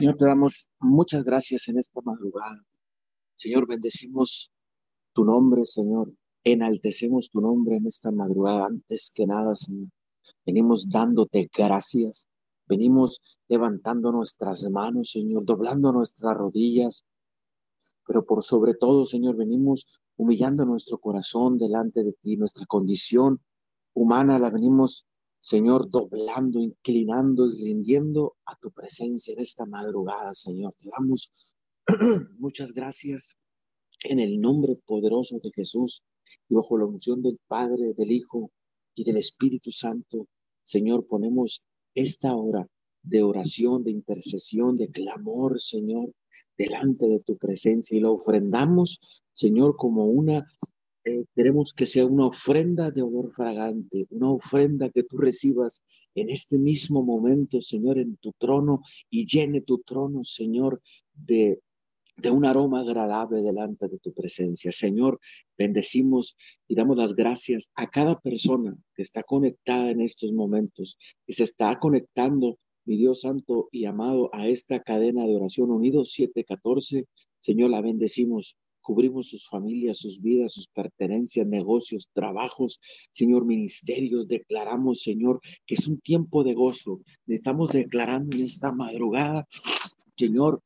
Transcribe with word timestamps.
Señor, 0.00 0.16
te 0.16 0.24
damos 0.24 0.70
muchas 0.78 1.24
gracias 1.24 1.68
en 1.68 1.78
esta 1.78 2.00
madrugada. 2.02 2.64
Señor, 3.36 3.66
bendecimos 3.68 4.50
tu 5.12 5.26
nombre, 5.26 5.66
Señor. 5.66 6.10
Enaltecemos 6.42 7.28
tu 7.28 7.42
nombre 7.42 7.76
en 7.76 7.86
esta 7.86 8.10
madrugada. 8.10 8.64
Antes 8.64 9.12
que 9.14 9.26
nada, 9.26 9.54
Señor, 9.54 9.90
venimos 10.46 10.88
dándote 10.88 11.50
gracias. 11.54 12.26
Venimos 12.66 13.38
levantando 13.46 14.10
nuestras 14.10 14.70
manos, 14.70 15.10
Señor, 15.10 15.44
doblando 15.44 15.92
nuestras 15.92 16.34
rodillas. 16.34 17.04
Pero 18.06 18.24
por 18.24 18.42
sobre 18.42 18.72
todo, 18.72 19.04
Señor, 19.04 19.36
venimos 19.36 20.00
humillando 20.16 20.64
nuestro 20.64 20.96
corazón 20.96 21.58
delante 21.58 22.02
de 22.02 22.14
ti. 22.14 22.38
Nuestra 22.38 22.64
condición 22.64 23.42
humana 23.92 24.38
la 24.38 24.48
venimos 24.48 25.04
Señor, 25.40 25.90
doblando, 25.90 26.60
inclinando 26.60 27.50
y 27.50 27.64
rindiendo 27.64 28.36
a 28.44 28.56
tu 28.56 28.70
presencia 28.70 29.32
en 29.32 29.40
esta 29.40 29.64
madrugada, 29.64 30.34
Señor. 30.34 30.74
Te 30.78 30.90
damos 30.90 31.32
muchas 32.38 32.74
gracias 32.74 33.36
en 34.04 34.18
el 34.20 34.38
nombre 34.38 34.76
poderoso 34.86 35.40
de 35.42 35.50
Jesús 35.54 36.04
y 36.48 36.54
bajo 36.54 36.76
la 36.76 36.84
unción 36.84 37.22
del 37.22 37.38
Padre, 37.48 37.94
del 37.96 38.12
Hijo 38.12 38.50
y 38.94 39.04
del 39.04 39.16
Espíritu 39.16 39.72
Santo. 39.72 40.26
Señor, 40.62 41.06
ponemos 41.06 41.66
esta 41.94 42.36
hora 42.36 42.68
de 43.02 43.22
oración, 43.22 43.82
de 43.82 43.92
intercesión, 43.92 44.76
de 44.76 44.90
clamor, 44.90 45.58
Señor, 45.58 46.12
delante 46.58 47.06
de 47.06 47.20
tu 47.20 47.38
presencia 47.38 47.96
y 47.96 48.00
lo 48.00 48.12
ofrendamos, 48.12 49.22
Señor, 49.32 49.76
como 49.76 50.04
una 50.04 50.46
eh, 51.04 51.24
queremos 51.34 51.72
que 51.72 51.86
sea 51.86 52.04
una 52.04 52.26
ofrenda 52.26 52.90
de 52.90 53.02
olor 53.02 53.32
fragante, 53.32 54.06
una 54.10 54.30
ofrenda 54.30 54.90
que 54.90 55.02
tú 55.02 55.16
recibas 55.16 55.82
en 56.14 56.28
este 56.28 56.58
mismo 56.58 57.02
momento, 57.02 57.62
Señor, 57.62 57.98
en 57.98 58.16
tu 58.16 58.32
trono 58.38 58.82
y 59.08 59.26
llene 59.26 59.62
tu 59.62 59.78
trono, 59.78 60.24
Señor, 60.24 60.82
de, 61.14 61.60
de 62.18 62.30
un 62.30 62.44
aroma 62.44 62.80
agradable 62.80 63.40
delante 63.40 63.88
de 63.88 63.98
tu 63.98 64.12
presencia. 64.12 64.72
Señor, 64.72 65.20
bendecimos 65.56 66.36
y 66.68 66.74
damos 66.74 66.98
las 66.98 67.14
gracias 67.14 67.70
a 67.74 67.88
cada 67.88 68.20
persona 68.20 68.76
que 68.94 69.02
está 69.02 69.22
conectada 69.22 69.90
en 69.90 70.02
estos 70.02 70.32
momentos, 70.32 70.98
que 71.26 71.32
se 71.32 71.44
está 71.44 71.78
conectando, 71.78 72.58
mi 72.84 72.98
Dios 72.98 73.22
santo 73.22 73.68
y 73.72 73.86
amado, 73.86 74.28
a 74.34 74.48
esta 74.48 74.82
cadena 74.82 75.26
de 75.26 75.36
oración 75.36 75.70
unidos 75.70 76.12
714. 76.12 77.06
Señor, 77.40 77.70
la 77.70 77.80
bendecimos 77.80 78.58
cubrimos 78.80 79.28
sus 79.28 79.48
familias, 79.48 79.98
sus 79.98 80.20
vidas, 80.20 80.52
sus 80.52 80.68
pertenencias, 80.68 81.46
negocios, 81.46 82.10
trabajos, 82.12 82.80
Señor, 83.12 83.44
ministerios. 83.44 84.28
Declaramos, 84.28 85.02
Señor, 85.02 85.40
que 85.66 85.74
es 85.74 85.86
un 85.86 86.00
tiempo 86.00 86.44
de 86.44 86.54
gozo. 86.54 87.00
Estamos 87.26 87.70
declarando 87.72 88.36
en 88.36 88.42
esta 88.44 88.72
madrugada, 88.72 89.46
Señor, 90.16 90.62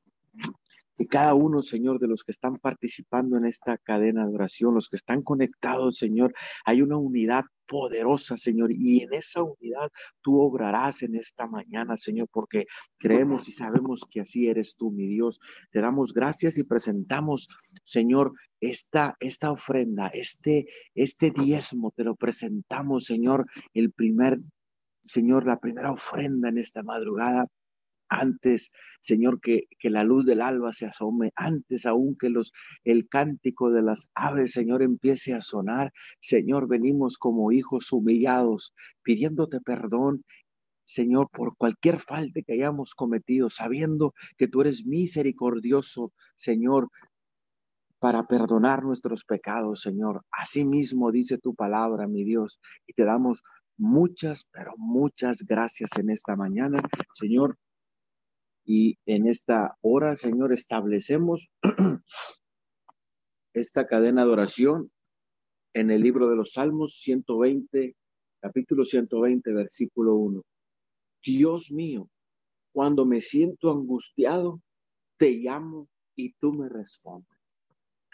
que 0.96 1.06
cada 1.06 1.34
uno, 1.34 1.62
Señor, 1.62 1.98
de 1.98 2.08
los 2.08 2.24
que 2.24 2.32
están 2.32 2.58
participando 2.58 3.36
en 3.36 3.46
esta 3.46 3.78
cadena 3.78 4.26
de 4.26 4.34
oración, 4.34 4.74
los 4.74 4.88
que 4.88 4.96
están 4.96 5.22
conectados, 5.22 5.96
Señor, 5.96 6.34
hay 6.64 6.82
una 6.82 6.96
unidad 6.96 7.44
poderosa, 7.66 8.36
Señor, 8.36 8.72
y 8.72 9.02
en 9.02 9.14
esa 9.14 9.42
unidad 9.42 9.90
tú 10.20 10.40
obrarás 10.40 11.02
en 11.02 11.14
esta 11.14 11.46
mañana, 11.46 11.96
Señor, 11.96 12.28
porque 12.30 12.66
creemos 12.98 13.48
y 13.48 13.52
sabemos 13.52 14.06
que 14.10 14.20
así 14.20 14.48
eres 14.48 14.76
tú, 14.76 14.90
mi 14.90 15.06
Dios. 15.06 15.40
Te 15.70 15.80
damos 15.80 16.12
gracias 16.12 16.58
y 16.58 16.64
presentamos, 16.64 17.48
Señor, 17.82 18.32
esta, 18.60 19.16
esta 19.20 19.50
ofrenda, 19.50 20.08
este, 20.08 20.66
este 20.94 21.30
diezmo, 21.30 21.92
te 21.96 22.04
lo 22.04 22.14
presentamos, 22.16 23.04
Señor, 23.04 23.46
el 23.72 23.92
primer, 23.92 24.40
Señor, 25.02 25.46
la 25.46 25.58
primera 25.58 25.92
ofrenda 25.92 26.48
en 26.48 26.58
esta 26.58 26.82
madrugada 26.82 27.48
antes, 28.08 28.72
Señor, 29.00 29.40
que, 29.40 29.64
que, 29.78 29.90
la 29.90 30.04
luz 30.04 30.24
del 30.24 30.40
alba 30.40 30.72
se 30.72 30.86
asome, 30.86 31.32
antes 31.36 31.86
aún 31.86 32.16
que 32.18 32.30
los, 32.30 32.52
el 32.84 33.08
cántico 33.08 33.70
de 33.70 33.82
las 33.82 34.10
aves, 34.14 34.52
Señor, 34.52 34.82
empiece 34.82 35.34
a 35.34 35.40
sonar. 35.42 35.92
Señor, 36.20 36.68
venimos 36.68 37.18
como 37.18 37.52
hijos 37.52 37.92
humillados, 37.92 38.74
pidiéndote 39.02 39.60
perdón. 39.60 40.24
Señor, 40.84 41.30
por 41.32 41.56
cualquier 41.56 41.98
falta 41.98 42.42
que 42.46 42.52
hayamos 42.52 42.94
cometido, 42.94 43.48
sabiendo 43.48 44.12
que 44.36 44.48
tú 44.48 44.60
eres 44.60 44.86
misericordioso, 44.86 46.12
Señor, 46.36 46.88
para 47.98 48.26
perdonar 48.26 48.84
nuestros 48.84 49.24
pecados, 49.24 49.80
Señor. 49.80 50.26
Asimismo 50.30 51.10
dice 51.10 51.38
tu 51.38 51.54
palabra, 51.54 52.06
mi 52.06 52.22
Dios, 52.22 52.60
y 52.86 52.92
te 52.92 53.04
damos 53.04 53.42
muchas, 53.78 54.46
pero 54.52 54.74
muchas 54.76 55.38
gracias 55.46 55.90
en 55.98 56.10
esta 56.10 56.36
mañana, 56.36 56.78
Señor. 57.14 57.56
Y 58.64 58.98
en 59.06 59.26
esta 59.26 59.76
hora, 59.82 60.16
Señor, 60.16 60.52
establecemos 60.52 61.52
esta 63.52 63.86
cadena 63.86 64.24
de 64.24 64.30
oración 64.30 64.90
en 65.74 65.90
el 65.90 66.02
libro 66.02 66.28
de 66.28 66.36
los 66.36 66.52
Salmos 66.52 66.98
120, 67.00 67.94
capítulo 68.40 68.84
120, 68.84 69.52
versículo 69.52 70.14
1. 70.16 70.42
Dios 71.22 71.70
mío, 71.70 72.08
cuando 72.72 73.06
me 73.06 73.20
siento 73.20 73.70
angustiado, 73.70 74.60
te 75.18 75.32
llamo 75.32 75.88
y 76.16 76.32
tú 76.34 76.52
me 76.52 76.68
respondes. 76.68 77.38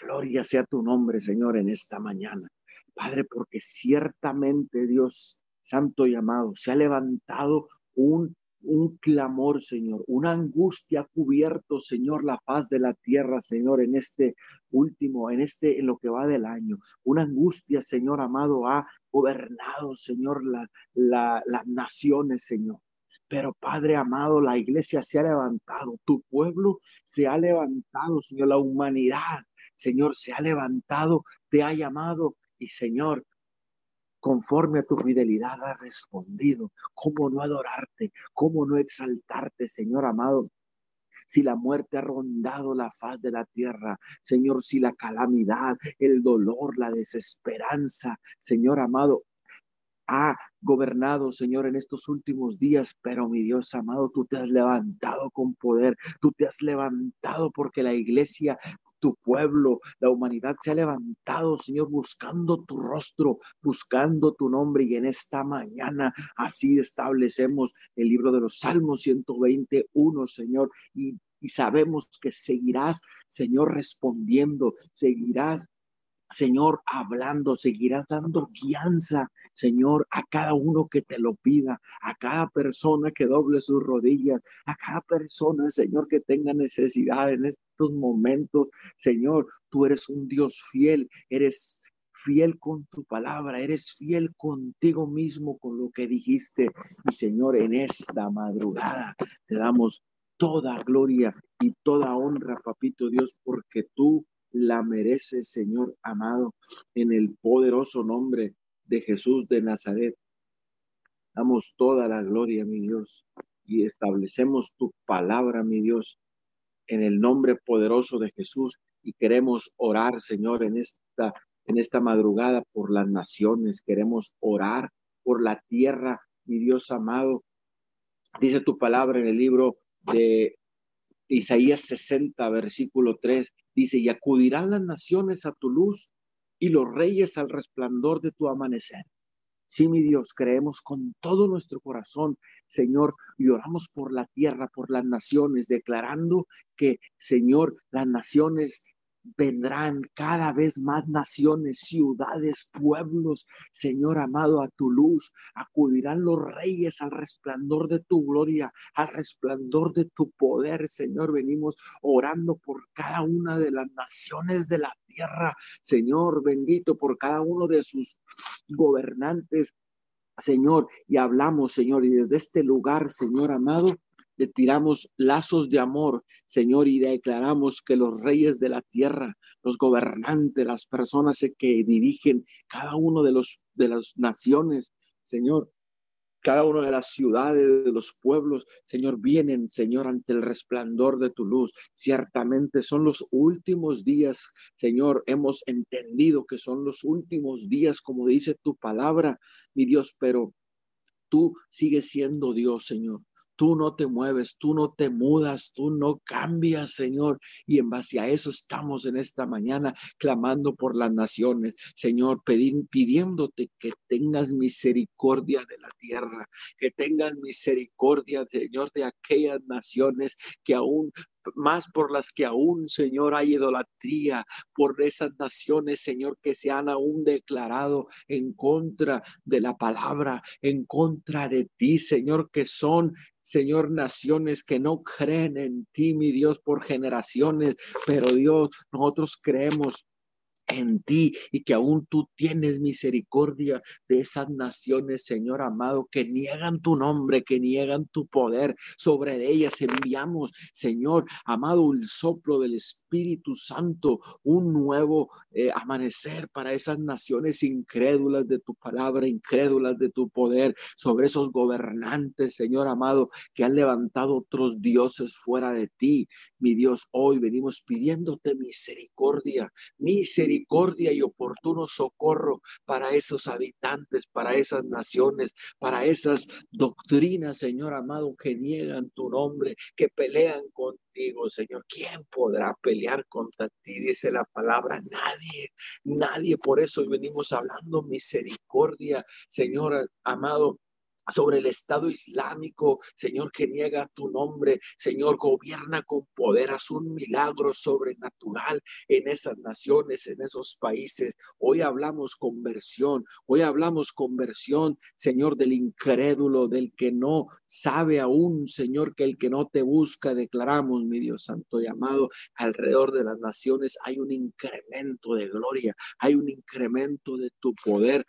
Gloria 0.01 0.45
sea 0.45 0.65
tu 0.65 0.83
nombre, 0.83 1.21
Señor, 1.21 1.59
en 1.59 1.69
esta 1.69 2.01
mañana. 2.01 2.49
Padre, 2.95 3.25
porque 3.25 3.61
ciertamente 3.61 4.87
Dios 4.87 5.43
Santo 5.63 6.07
y 6.07 6.15
amado, 6.15 6.53
se 6.57 6.73
ha 6.73 6.77
levantado 6.77 7.69
un 7.95 8.35
un 8.63 8.97
clamor, 8.99 9.61
Señor, 9.63 10.05
una 10.07 10.33
angustia 10.33 11.07
cubierto, 11.13 11.81
Señor, 11.81 12.25
la 12.25 12.39
paz 12.39 12.69
de 12.69 12.79
la 12.79 12.95
tierra, 12.95 13.41
Señor, 13.41 13.83
en 13.83 13.97
este 13.97 14.37
último, 14.71 15.31
en 15.31 15.41
este, 15.41 15.79
en 15.79 15.87
lo 15.87 15.99
que 15.99 16.09
va 16.09 16.27
del 16.27 16.45
año. 16.45 16.79
Una 17.05 17.23
angustia, 17.23 17.81
Señor 17.83 18.21
amado, 18.21 18.67
ha 18.67 18.87
gobernado, 19.11 19.95
Señor, 19.95 20.45
la, 20.45 20.67
la, 20.95 21.43
las 21.47 21.67
naciones, 21.67 22.45
Señor. 22.45 22.79
Pero 23.29 23.55
Padre 23.55 23.97
amado, 23.97 24.41
la 24.41 24.59
iglesia 24.59 25.03
se 25.03 25.19
ha 25.19 25.23
levantado, 25.23 25.99
tu 26.05 26.23
pueblo 26.23 26.81
se 27.05 27.27
ha 27.27 27.39
levantado, 27.39 28.21
Señor, 28.21 28.49
la 28.49 28.59
humanidad, 28.59 29.45
Señor, 29.77 30.15
se 30.15 30.33
ha 30.33 30.41
levantado, 30.41 31.25
te 31.49 31.63
ha 31.63 31.73
llamado 31.73 32.37
y 32.59 32.67
Señor, 32.67 33.25
conforme 34.21 34.81
a 34.81 34.83
tu 34.85 34.97
fidelidad 34.97 35.63
ha 35.65 35.75
respondido. 35.75 36.71
¿Cómo 36.95 37.31
no 37.31 37.41
adorarte? 37.41 38.13
¿Cómo 38.33 38.67
no 38.67 38.77
exaltarte, 38.77 39.69
Señor 39.69 40.05
amado? 40.05 40.51
si 41.31 41.43
la 41.43 41.55
muerte 41.55 41.97
ha 41.97 42.01
rondado 42.01 42.75
la 42.75 42.91
faz 42.91 43.21
de 43.21 43.31
la 43.31 43.45
tierra, 43.45 43.99
Señor, 44.23 44.65
si 44.65 44.81
la 44.81 44.93
calamidad, 44.93 45.77
el 45.99 46.23
dolor, 46.23 46.77
la 46.77 46.91
desesperanza, 46.91 48.19
Señor 48.41 48.81
amado, 48.81 49.23
ha 50.09 50.37
gobernado, 50.61 51.31
Señor, 51.31 51.67
en 51.67 51.77
estos 51.77 52.09
últimos 52.09 52.59
días, 52.59 52.97
pero 53.01 53.29
mi 53.29 53.43
Dios 53.43 53.73
amado, 53.75 54.11
tú 54.13 54.25
te 54.25 54.39
has 54.39 54.49
levantado 54.49 55.31
con 55.31 55.55
poder, 55.55 55.97
tú 56.21 56.33
te 56.33 56.47
has 56.47 56.61
levantado 56.63 57.53
porque 57.53 57.85
la 57.85 57.95
iglesia 57.95 58.59
tu 59.01 59.17
pueblo, 59.23 59.81
la 59.99 60.11
humanidad 60.11 60.57
se 60.61 60.71
ha 60.71 60.75
levantado, 60.75 61.57
Señor, 61.57 61.91
buscando 61.91 62.63
tu 62.65 62.79
rostro, 62.79 63.39
buscando 63.63 64.35
tu 64.35 64.49
nombre. 64.49 64.85
Y 64.85 64.97
en 64.97 65.07
esta 65.07 65.45
mañana 65.45 66.13
así 66.37 66.79
establecemos 66.79 67.75
el 67.97 68.09
libro 68.09 68.33
de 68.33 68.41
los 68.41 68.59
Salmos 68.59 69.03
121, 69.03 70.27
Señor. 70.27 70.71
Y, 70.95 71.19
sabemos 71.49 72.19
que 72.21 72.33
seguirás, 72.33 73.01
Señor, 73.27 73.75
respondiendo, 73.75 74.75
seguirás 74.93 75.67
Señor, 76.31 76.81
hablando, 76.87 77.57
seguirás 77.57 78.05
dando 78.09 78.51
guianza, 78.53 79.33
Señor, 79.53 80.07
a 80.13 80.23
cada 80.31 80.55
uno 80.55 80.87
que 80.89 81.03
te 81.03 81.19
lo 81.19 81.35
pida, 81.35 81.81
a 82.03 82.15
cada 82.15 82.49
persona 82.49 83.11
que 83.11 83.27
doble 83.27 83.61
sus 83.61 83.83
rodillas, 83.83 84.41
a 84.65 84.77
cada 84.77 85.01
persona, 85.01 85.71
Señor, 85.71 86.07
que 86.07 86.21
tenga 86.21 86.55
necesidad 86.55 87.33
en 87.33 87.47
estos 87.81 87.93
momentos. 87.93 88.69
Señor, 88.99 89.47
tú 89.71 89.87
eres 89.87 90.09
un 90.09 90.29
Dios 90.29 90.61
fiel, 90.71 91.09
eres 91.29 91.81
fiel 92.13 92.59
con 92.59 92.85
tu 92.87 93.05
palabra, 93.05 93.61
eres 93.61 93.95
fiel 93.95 94.35
contigo 94.37 95.07
mismo 95.07 95.59
con 95.59 95.79
lo 95.79 95.91
que 95.91 96.07
dijiste. 96.07 96.69
Y 97.09 97.13
Señor, 97.15 97.57
en 97.57 97.75
esta 97.75 98.29
madrugada 98.31 99.17
te 99.47 99.57
damos 99.57 100.03
toda 100.37 100.83
gloria 100.83 101.35
y 101.61 101.73
toda 101.83 102.17
honra, 102.17 102.59
papito 102.63 103.09
Dios, 103.09 103.41
porque 103.43 103.85
tú 103.95 104.27
la 104.53 104.83
merece, 104.83 105.43
Señor 105.43 105.97
amado, 106.03 106.55
en 106.95 107.13
el 107.13 107.37
poderoso 107.41 108.05
nombre 108.05 108.55
de 108.85 109.01
Jesús 109.01 109.47
de 109.49 109.63
Nazaret. 109.63 110.15
Damos 111.35 111.75
toda 111.77 112.09
la 112.09 112.23
gloria, 112.23 112.65
mi 112.65 112.81
Dios, 112.81 113.25
y 113.65 113.85
establecemos 113.85 114.75
tu 114.77 114.93
palabra, 115.07 115.63
mi 115.63 115.81
Dios, 115.81 116.19
en 116.91 117.03
el 117.03 117.21
nombre 117.21 117.55
poderoso 117.55 118.19
de 118.19 118.33
Jesús. 118.33 118.81
Y 119.03 119.13
queremos 119.15 119.73
orar, 119.77 120.21
Señor, 120.21 120.65
en 120.65 120.77
esta, 120.77 121.33
en 121.65 121.79
esta 121.79 122.01
madrugada 122.01 122.63
por 122.73 122.93
las 122.93 123.09
naciones. 123.09 123.81
Queremos 123.81 124.35
orar 124.41 124.91
por 125.23 125.43
la 125.43 125.63
tierra, 125.69 126.21
mi 126.45 126.59
Dios 126.59 126.91
amado. 126.91 127.45
Dice 128.41 128.61
tu 128.61 128.77
palabra 128.77 129.21
en 129.21 129.29
el 129.29 129.39
libro 129.39 129.77
de 130.13 130.57
Isaías 131.29 131.83
60, 131.83 132.49
versículo 132.51 133.17
3, 133.23 133.55
dice, 133.75 133.99
y 133.99 134.09
acudirán 134.09 134.71
las 134.71 134.83
naciones 134.83 135.47
a 135.47 135.53
tu 135.53 135.71
luz 135.71 136.13
y 136.59 136.71
los 136.71 136.93
reyes 136.93 137.39
al 137.39 137.49
resplandor 137.49 138.21
de 138.21 138.33
tu 138.33 138.49
amanecer. 138.49 139.05
Sí, 139.73 139.87
mi 139.89 140.03
Dios, 140.03 140.35
creemos 140.35 140.81
con 140.81 141.15
todo 141.21 141.47
nuestro 141.47 141.79
corazón, 141.79 142.37
Señor, 142.67 143.15
y 143.39 143.51
oramos 143.51 143.89
por 143.89 144.13
la 144.13 144.27
tierra, 144.27 144.67
por 144.67 144.91
las 144.91 145.05
naciones, 145.05 145.69
declarando 145.69 146.49
que, 146.75 146.99
Señor, 147.19 147.77
las 147.93 148.09
naciones 148.09 148.83
vendrán 149.23 150.03
cada 150.15 150.53
vez 150.53 150.79
más 150.79 151.07
naciones, 151.09 151.81
ciudades, 151.81 152.71
pueblos, 152.73 153.47
Señor 153.73 154.19
amado, 154.19 154.63
a 154.63 154.69
tu 154.69 154.91
luz. 154.91 155.33
Acudirán 155.55 156.25
los 156.25 156.41
reyes 156.43 157.01
al 157.01 157.11
resplandor 157.11 157.89
de 157.89 158.01
tu 158.01 158.25
gloria, 158.25 158.73
al 158.95 159.09
resplandor 159.09 159.93
de 159.93 160.07
tu 160.07 160.31
poder, 160.31 160.89
Señor. 160.89 161.33
Venimos 161.33 161.77
orando 162.03 162.57
por 162.57 162.89
cada 162.93 163.23
una 163.23 163.59
de 163.59 163.71
las 163.71 163.91
naciones 163.93 164.69
de 164.69 164.79
la 164.79 164.93
tierra, 165.07 165.55
Señor, 165.83 166.43
bendito 166.43 166.97
por 166.97 167.19
cada 167.19 167.41
uno 167.41 167.67
de 167.67 167.83
sus 167.83 168.21
gobernantes. 168.69 169.75
Señor, 170.39 170.89
y 171.07 171.19
hablamos, 171.19 171.73
Señor, 171.73 172.05
y 172.05 172.11
desde 172.11 172.37
este 172.37 172.63
lugar, 172.63 173.11
Señor 173.11 173.53
amado, 173.53 173.95
le 174.41 174.47
tiramos 174.47 175.13
lazos 175.19 175.69
de 175.69 175.79
amor, 175.79 176.25
Señor, 176.47 176.89
y 176.89 176.99
declaramos 176.99 177.83
que 177.83 177.95
los 177.95 178.23
reyes 178.23 178.59
de 178.59 178.71
la 178.71 178.81
tierra, 178.81 179.37
los 179.63 179.77
gobernantes, 179.77 180.65
las 180.65 180.87
personas 180.87 181.45
que 181.59 181.85
dirigen 181.85 182.47
cada 182.67 182.97
uno 182.97 183.23
de 183.23 183.33
los 183.33 183.67
de 183.75 183.89
las 183.89 184.15
naciones, 184.17 184.95
Señor, 185.25 185.71
cada 186.41 186.65
una 186.65 186.87
de 186.87 186.91
las 186.91 187.11
ciudades, 187.11 187.85
de 187.85 187.93
los 187.93 188.19
pueblos, 188.23 188.67
Señor, 188.87 189.21
vienen, 189.21 189.69
Señor, 189.69 190.07
ante 190.07 190.33
el 190.33 190.41
resplandor 190.41 191.19
de 191.19 191.29
tu 191.29 191.45
luz. 191.45 191.75
Ciertamente 191.93 192.81
son 192.81 193.05
los 193.05 193.27
últimos 193.33 194.05
días, 194.05 194.55
Señor, 194.77 195.23
hemos 195.27 195.63
entendido 195.67 196.47
que 196.47 196.57
son 196.57 196.83
los 196.87 197.05
últimos 197.05 197.69
días, 197.69 198.01
como 198.01 198.27
dice 198.27 198.57
tu 198.63 198.75
palabra, 198.75 199.39
mi 199.75 199.85
Dios, 199.85 200.17
pero 200.19 200.55
tú 201.29 201.55
sigues 201.69 202.09
siendo 202.09 202.55
Dios, 202.55 202.87
Señor. 202.87 203.21
Tú 203.61 203.77
no 203.77 203.95
te 203.95 204.07
mueves, 204.07 204.57
tú 204.57 204.73
no 204.73 204.95
te 204.95 205.11
mudas, 205.11 205.75
tú 205.75 205.91
no 205.91 206.23
cambias, 206.25 206.95
Señor. 206.95 207.39
Y 207.67 207.79
en 207.79 207.91
base 207.91 208.19
a 208.19 208.27
eso 208.27 208.49
estamos 208.49 209.05
en 209.05 209.19
esta 209.19 209.45
mañana 209.45 209.93
clamando 210.17 210.75
por 210.75 210.97
las 210.97 211.13
naciones, 211.13 211.75
Señor, 211.95 212.43
pidiéndote 212.43 213.69
que 213.79 213.93
tengas 214.09 214.51
misericordia 214.53 215.59
de 215.69 215.77
la 215.77 215.91
tierra, 215.99 216.49
que 216.79 216.91
tengas 216.91 217.37
misericordia, 217.37 218.47
Señor, 218.51 218.91
de 218.95 219.05
aquellas 219.05 219.61
naciones 219.67 220.37
que 220.65 220.73
aún 220.73 221.13
más 221.55 221.91
por 221.93 222.11
las 222.13 222.31
que 222.31 222.45
aún, 222.45 222.89
Señor, 222.89 223.35
hay 223.35 223.55
idolatría, 223.55 224.45
por 224.75 225.01
esas 225.03 225.31
naciones, 225.39 226.03
Señor, 226.03 226.39
que 226.43 226.55
se 226.55 226.71
han 226.71 226.89
aún 226.89 227.25
declarado 227.25 228.09
en 228.29 228.53
contra 228.53 229.23
de 229.45 229.61
la 229.61 229.77
palabra, 229.77 230.43
en 230.63 230.85
contra 230.85 231.49
de 231.49 231.69
ti, 231.77 231.99
Señor, 231.99 232.51
que 232.51 232.67
son 232.67 233.15
Señor, 233.43 233.91
naciones 233.91 234.63
que 234.63 234.79
no 234.79 235.03
creen 235.03 235.57
en 235.57 235.87
ti, 235.93 236.15
mi 236.15 236.31
Dios, 236.31 236.61
por 236.61 236.85
generaciones, 236.85 237.75
pero 238.07 238.33
Dios, 238.33 238.71
nosotros 238.93 239.37
creemos 239.43 240.07
en 240.71 241.03
ti 241.03 241.35
y 241.53 241.63
que 241.65 241.75
aún 241.75 242.07
tú 242.07 242.29
tienes 242.35 242.81
misericordia 242.81 243.83
de 244.09 244.21
esas 244.21 244.49
naciones, 244.51 245.25
Señor 245.25 245.63
amado, 245.63 246.09
que 246.11 246.25
niegan 246.25 246.81
tu 246.81 246.97
nombre, 246.97 247.43
que 247.43 247.61
niegan 247.61 248.07
tu 248.07 248.27
poder. 248.27 248.77
Sobre 248.97 249.47
ellas 249.47 249.81
enviamos, 249.81 250.53
Señor 250.73 251.27
amado, 251.45 251.93
el 251.93 252.05
soplo 252.05 252.61
del 252.61 252.75
Espíritu 252.75 253.55
Santo, 253.55 254.21
un 254.43 254.73
nuevo 254.73 255.31
eh, 255.53 255.71
amanecer 255.75 256.49
para 256.49 256.73
esas 256.73 256.99
naciones 256.99 257.63
incrédulas 257.63 258.47
de 258.47 258.59
tu 258.61 258.75
palabra, 258.75 259.27
incrédulas 259.27 259.99
de 259.99 260.11
tu 260.11 260.29
poder, 260.29 260.75
sobre 260.97 261.27
esos 261.27 261.53
gobernantes, 261.53 262.55
Señor 262.55 262.89
amado, 262.89 263.31
que 263.55 263.65
han 263.65 263.75
levantado 263.75 264.37
otros 264.37 264.81
dioses 264.81 265.37
fuera 265.37 265.73
de 265.73 265.89
ti. 265.97 266.29
Mi 266.59 266.75
Dios, 266.75 267.09
hoy 267.11 267.39
venimos 267.39 267.83
pidiéndote 267.83 268.55
misericordia, 268.55 269.73
misericordia 269.99 270.60
misericordia 270.61 271.13
y 271.13 271.23
oportuno 271.23 271.87
socorro 271.87 272.61
para 272.85 273.11
esos 273.11 273.47
habitantes, 273.47 274.27
para 274.27 274.55
esas 274.55 274.85
naciones, 274.85 275.55
para 275.79 276.05
esas 276.05 276.47
doctrinas, 276.71 277.59
Señor 277.59 277.95
amado, 277.95 278.35
que 278.37 278.55
niegan 278.55 279.11
tu 279.11 279.31
nombre, 279.31 279.77
que 279.97 280.09
pelean 280.09 280.63
contigo, 280.73 281.49
Señor. 281.49 281.85
¿Quién 281.89 282.25
podrá 282.31 282.75
pelear 282.83 283.27
contra 283.27 283.69
ti? 283.83 284.01
Dice 284.01 284.31
la 284.33 284.45
palabra, 284.45 285.01
nadie, 285.11 285.69
nadie. 286.05 286.57
Por 286.59 286.81
eso 286.81 287.09
venimos 287.09 287.53
hablando 287.53 288.03
misericordia, 288.03 289.25
Señor 289.49 290.11
amado 290.25 290.79
sobre 291.33 291.59
el 291.59 291.67
Estado 291.67 292.09
Islámico, 292.09 293.01
Señor, 293.15 293.51
que 293.53 293.67
niega 293.67 294.11
tu 294.15 294.31
nombre, 294.31 294.81
Señor, 294.97 295.37
gobierna 295.37 296.03
con 296.03 296.27
poder, 296.35 296.71
haz 296.71 296.91
un 296.91 297.15
milagro 297.15 297.73
sobrenatural 297.73 298.83
en 299.09 299.29
esas 299.29 299.59
naciones, 299.59 300.27
en 300.27 300.41
esos 300.43 300.77
países. 300.81 301.35
Hoy 301.59 301.81
hablamos 301.81 302.37
conversión, 302.37 303.25
hoy 303.47 303.63
hablamos 303.63 304.13
conversión, 304.13 304.99
Señor, 305.17 305.57
del 305.57 305.73
incrédulo, 305.73 306.69
del 306.69 306.93
que 306.95 307.13
no 307.13 307.49
sabe 307.67 308.21
aún, 308.21 308.69
Señor, 308.69 309.15
que 309.15 309.25
el 309.25 309.39
que 309.39 309.51
no 309.51 309.69
te 309.69 309.83
busca, 309.83 310.35
declaramos, 310.35 311.05
mi 311.05 311.21
Dios 311.21 311.45
Santo 311.45 311.81
y 311.81 311.87
amado, 311.87 312.29
alrededor 312.55 313.13
de 313.13 313.25
las 313.25 313.39
naciones 313.39 313.99
hay 314.05 314.19
un 314.19 314.31
incremento 314.31 315.35
de 315.35 315.49
gloria, 315.49 315.95
hay 316.19 316.35
un 316.35 316.49
incremento 316.49 317.37
de 317.37 317.51
tu 317.61 317.75
poder. 317.85 318.25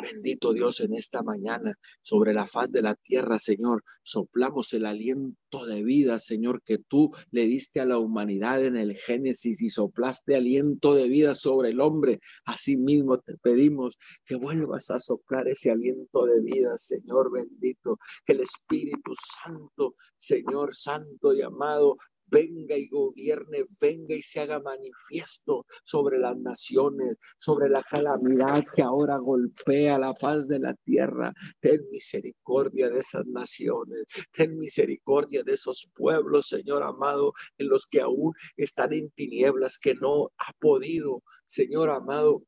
Bendito 0.00 0.52
Dios 0.52 0.78
en 0.80 0.94
esta 0.94 1.22
mañana 1.22 1.74
sobre 2.02 2.32
la 2.32 2.46
faz 2.46 2.70
de 2.70 2.82
la 2.82 2.94
tierra, 2.94 3.40
Señor. 3.40 3.82
Soplamos 4.04 4.72
el 4.72 4.86
aliento 4.86 5.66
de 5.66 5.82
vida, 5.82 6.20
Señor, 6.20 6.62
que 6.62 6.78
tú 6.78 7.10
le 7.32 7.46
diste 7.46 7.80
a 7.80 7.84
la 7.84 7.98
humanidad 7.98 8.64
en 8.64 8.76
el 8.76 8.94
Génesis 8.94 9.60
y 9.60 9.70
soplaste 9.70 10.36
aliento 10.36 10.94
de 10.94 11.08
vida 11.08 11.34
sobre 11.34 11.70
el 11.70 11.80
hombre. 11.80 12.20
Asimismo 12.44 13.18
te 13.18 13.36
pedimos 13.38 13.98
que 14.24 14.36
vuelvas 14.36 14.88
a 14.90 15.00
soplar 15.00 15.48
ese 15.48 15.72
aliento 15.72 16.26
de 16.26 16.42
vida, 16.42 16.76
Señor 16.76 17.32
bendito. 17.32 17.98
Que 18.24 18.34
el 18.34 18.40
Espíritu 18.40 19.12
Santo, 19.14 19.96
Señor 20.16 20.76
Santo 20.76 21.34
y 21.34 21.42
amado, 21.42 21.96
venga 22.30 22.76
y 22.76 22.88
gobierne, 22.88 23.64
venga 23.80 24.14
y 24.14 24.22
se 24.22 24.40
haga 24.40 24.60
manifiesto 24.60 25.66
sobre 25.84 26.18
las 26.18 26.36
naciones, 26.36 27.16
sobre 27.38 27.68
la 27.68 27.82
calamidad 27.82 28.64
que 28.74 28.82
ahora 28.82 29.16
golpea 29.18 29.98
la 29.98 30.14
paz 30.14 30.46
de 30.48 30.58
la 30.58 30.74
tierra. 30.84 31.32
Ten 31.60 31.80
misericordia 31.90 32.88
de 32.90 33.00
esas 33.00 33.26
naciones, 33.26 34.04
ten 34.32 34.58
misericordia 34.58 35.42
de 35.42 35.54
esos 35.54 35.90
pueblos, 35.94 36.48
Señor 36.48 36.82
amado, 36.82 37.32
en 37.58 37.68
los 37.68 37.86
que 37.86 38.00
aún 38.00 38.32
están 38.56 38.92
en 38.92 39.10
tinieblas, 39.10 39.78
que 39.78 39.94
no 39.94 40.30
ha 40.38 40.52
podido, 40.58 41.22
Señor 41.46 41.90
amado, 41.90 42.42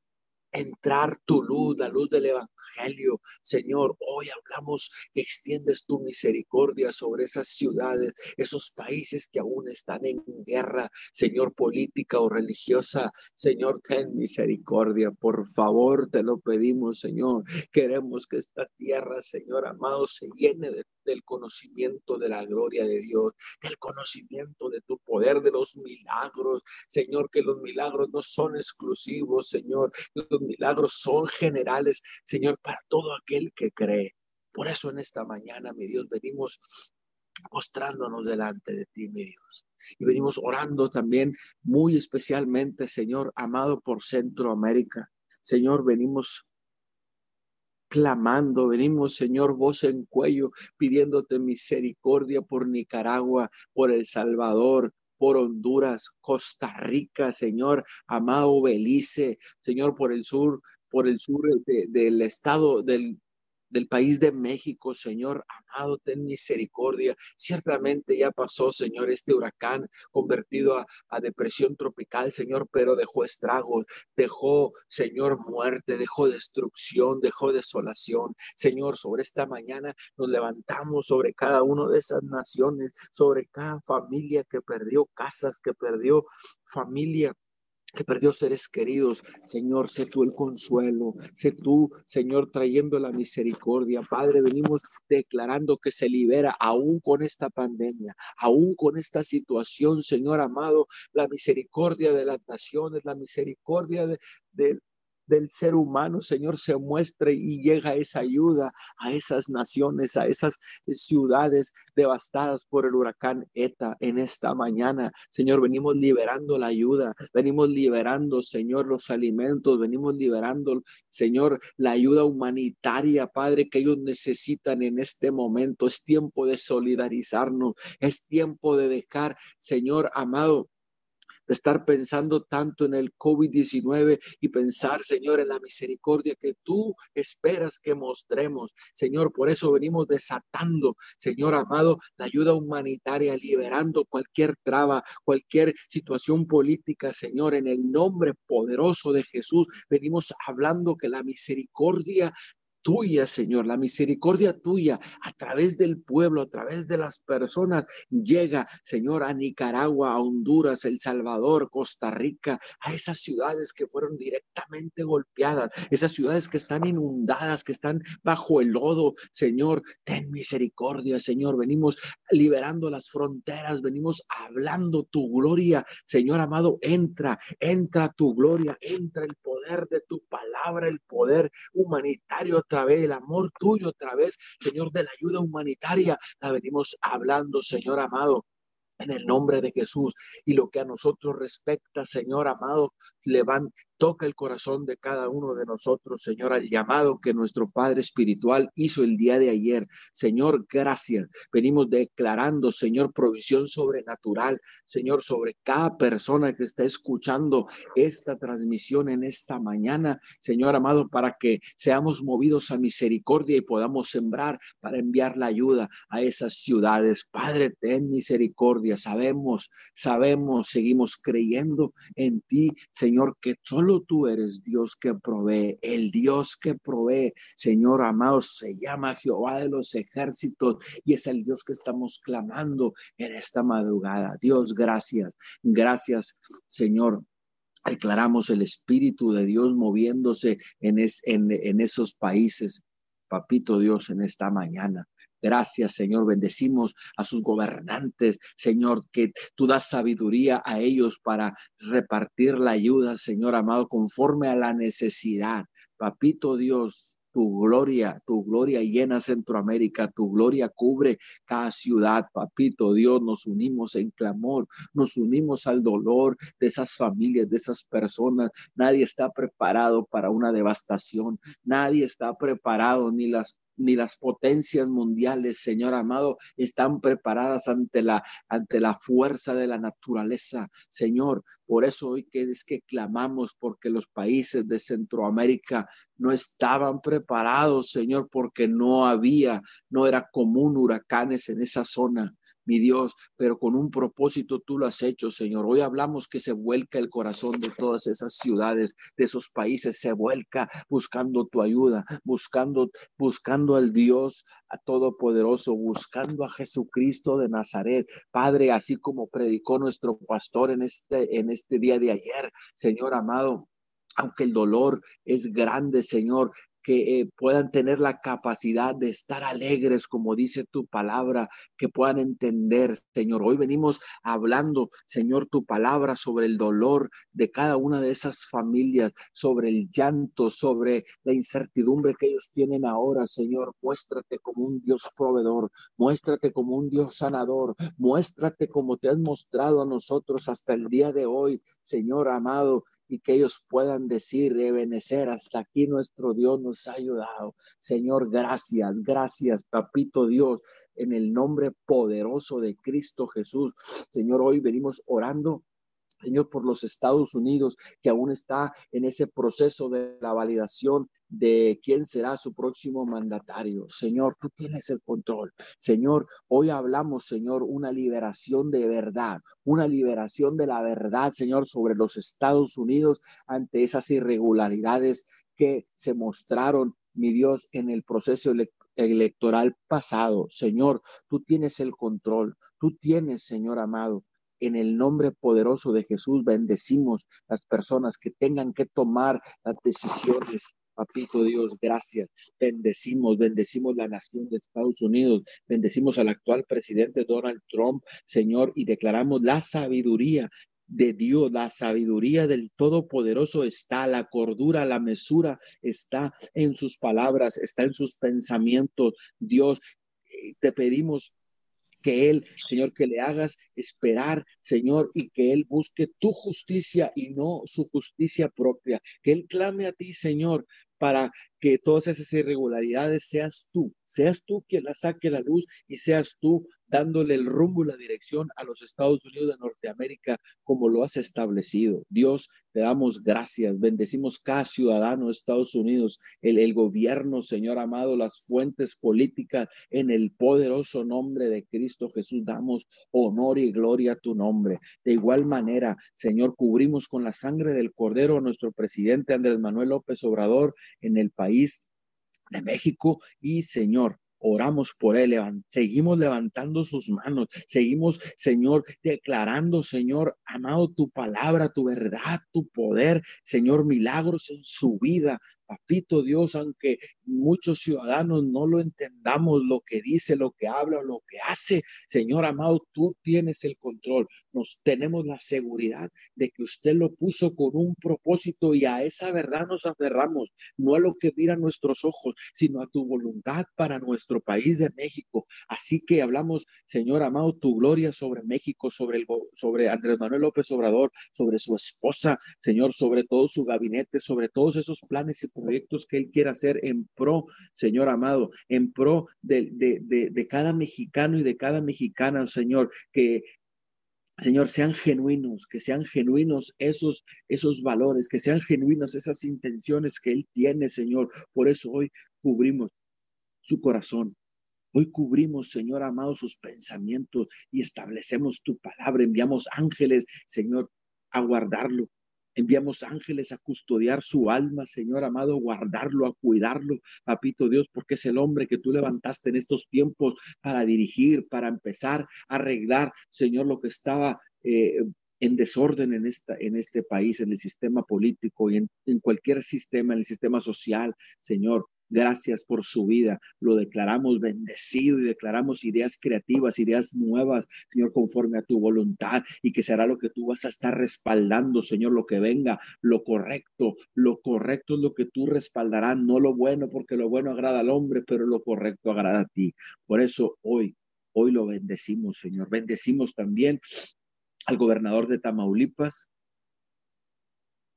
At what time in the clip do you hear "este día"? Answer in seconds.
311.51-311.99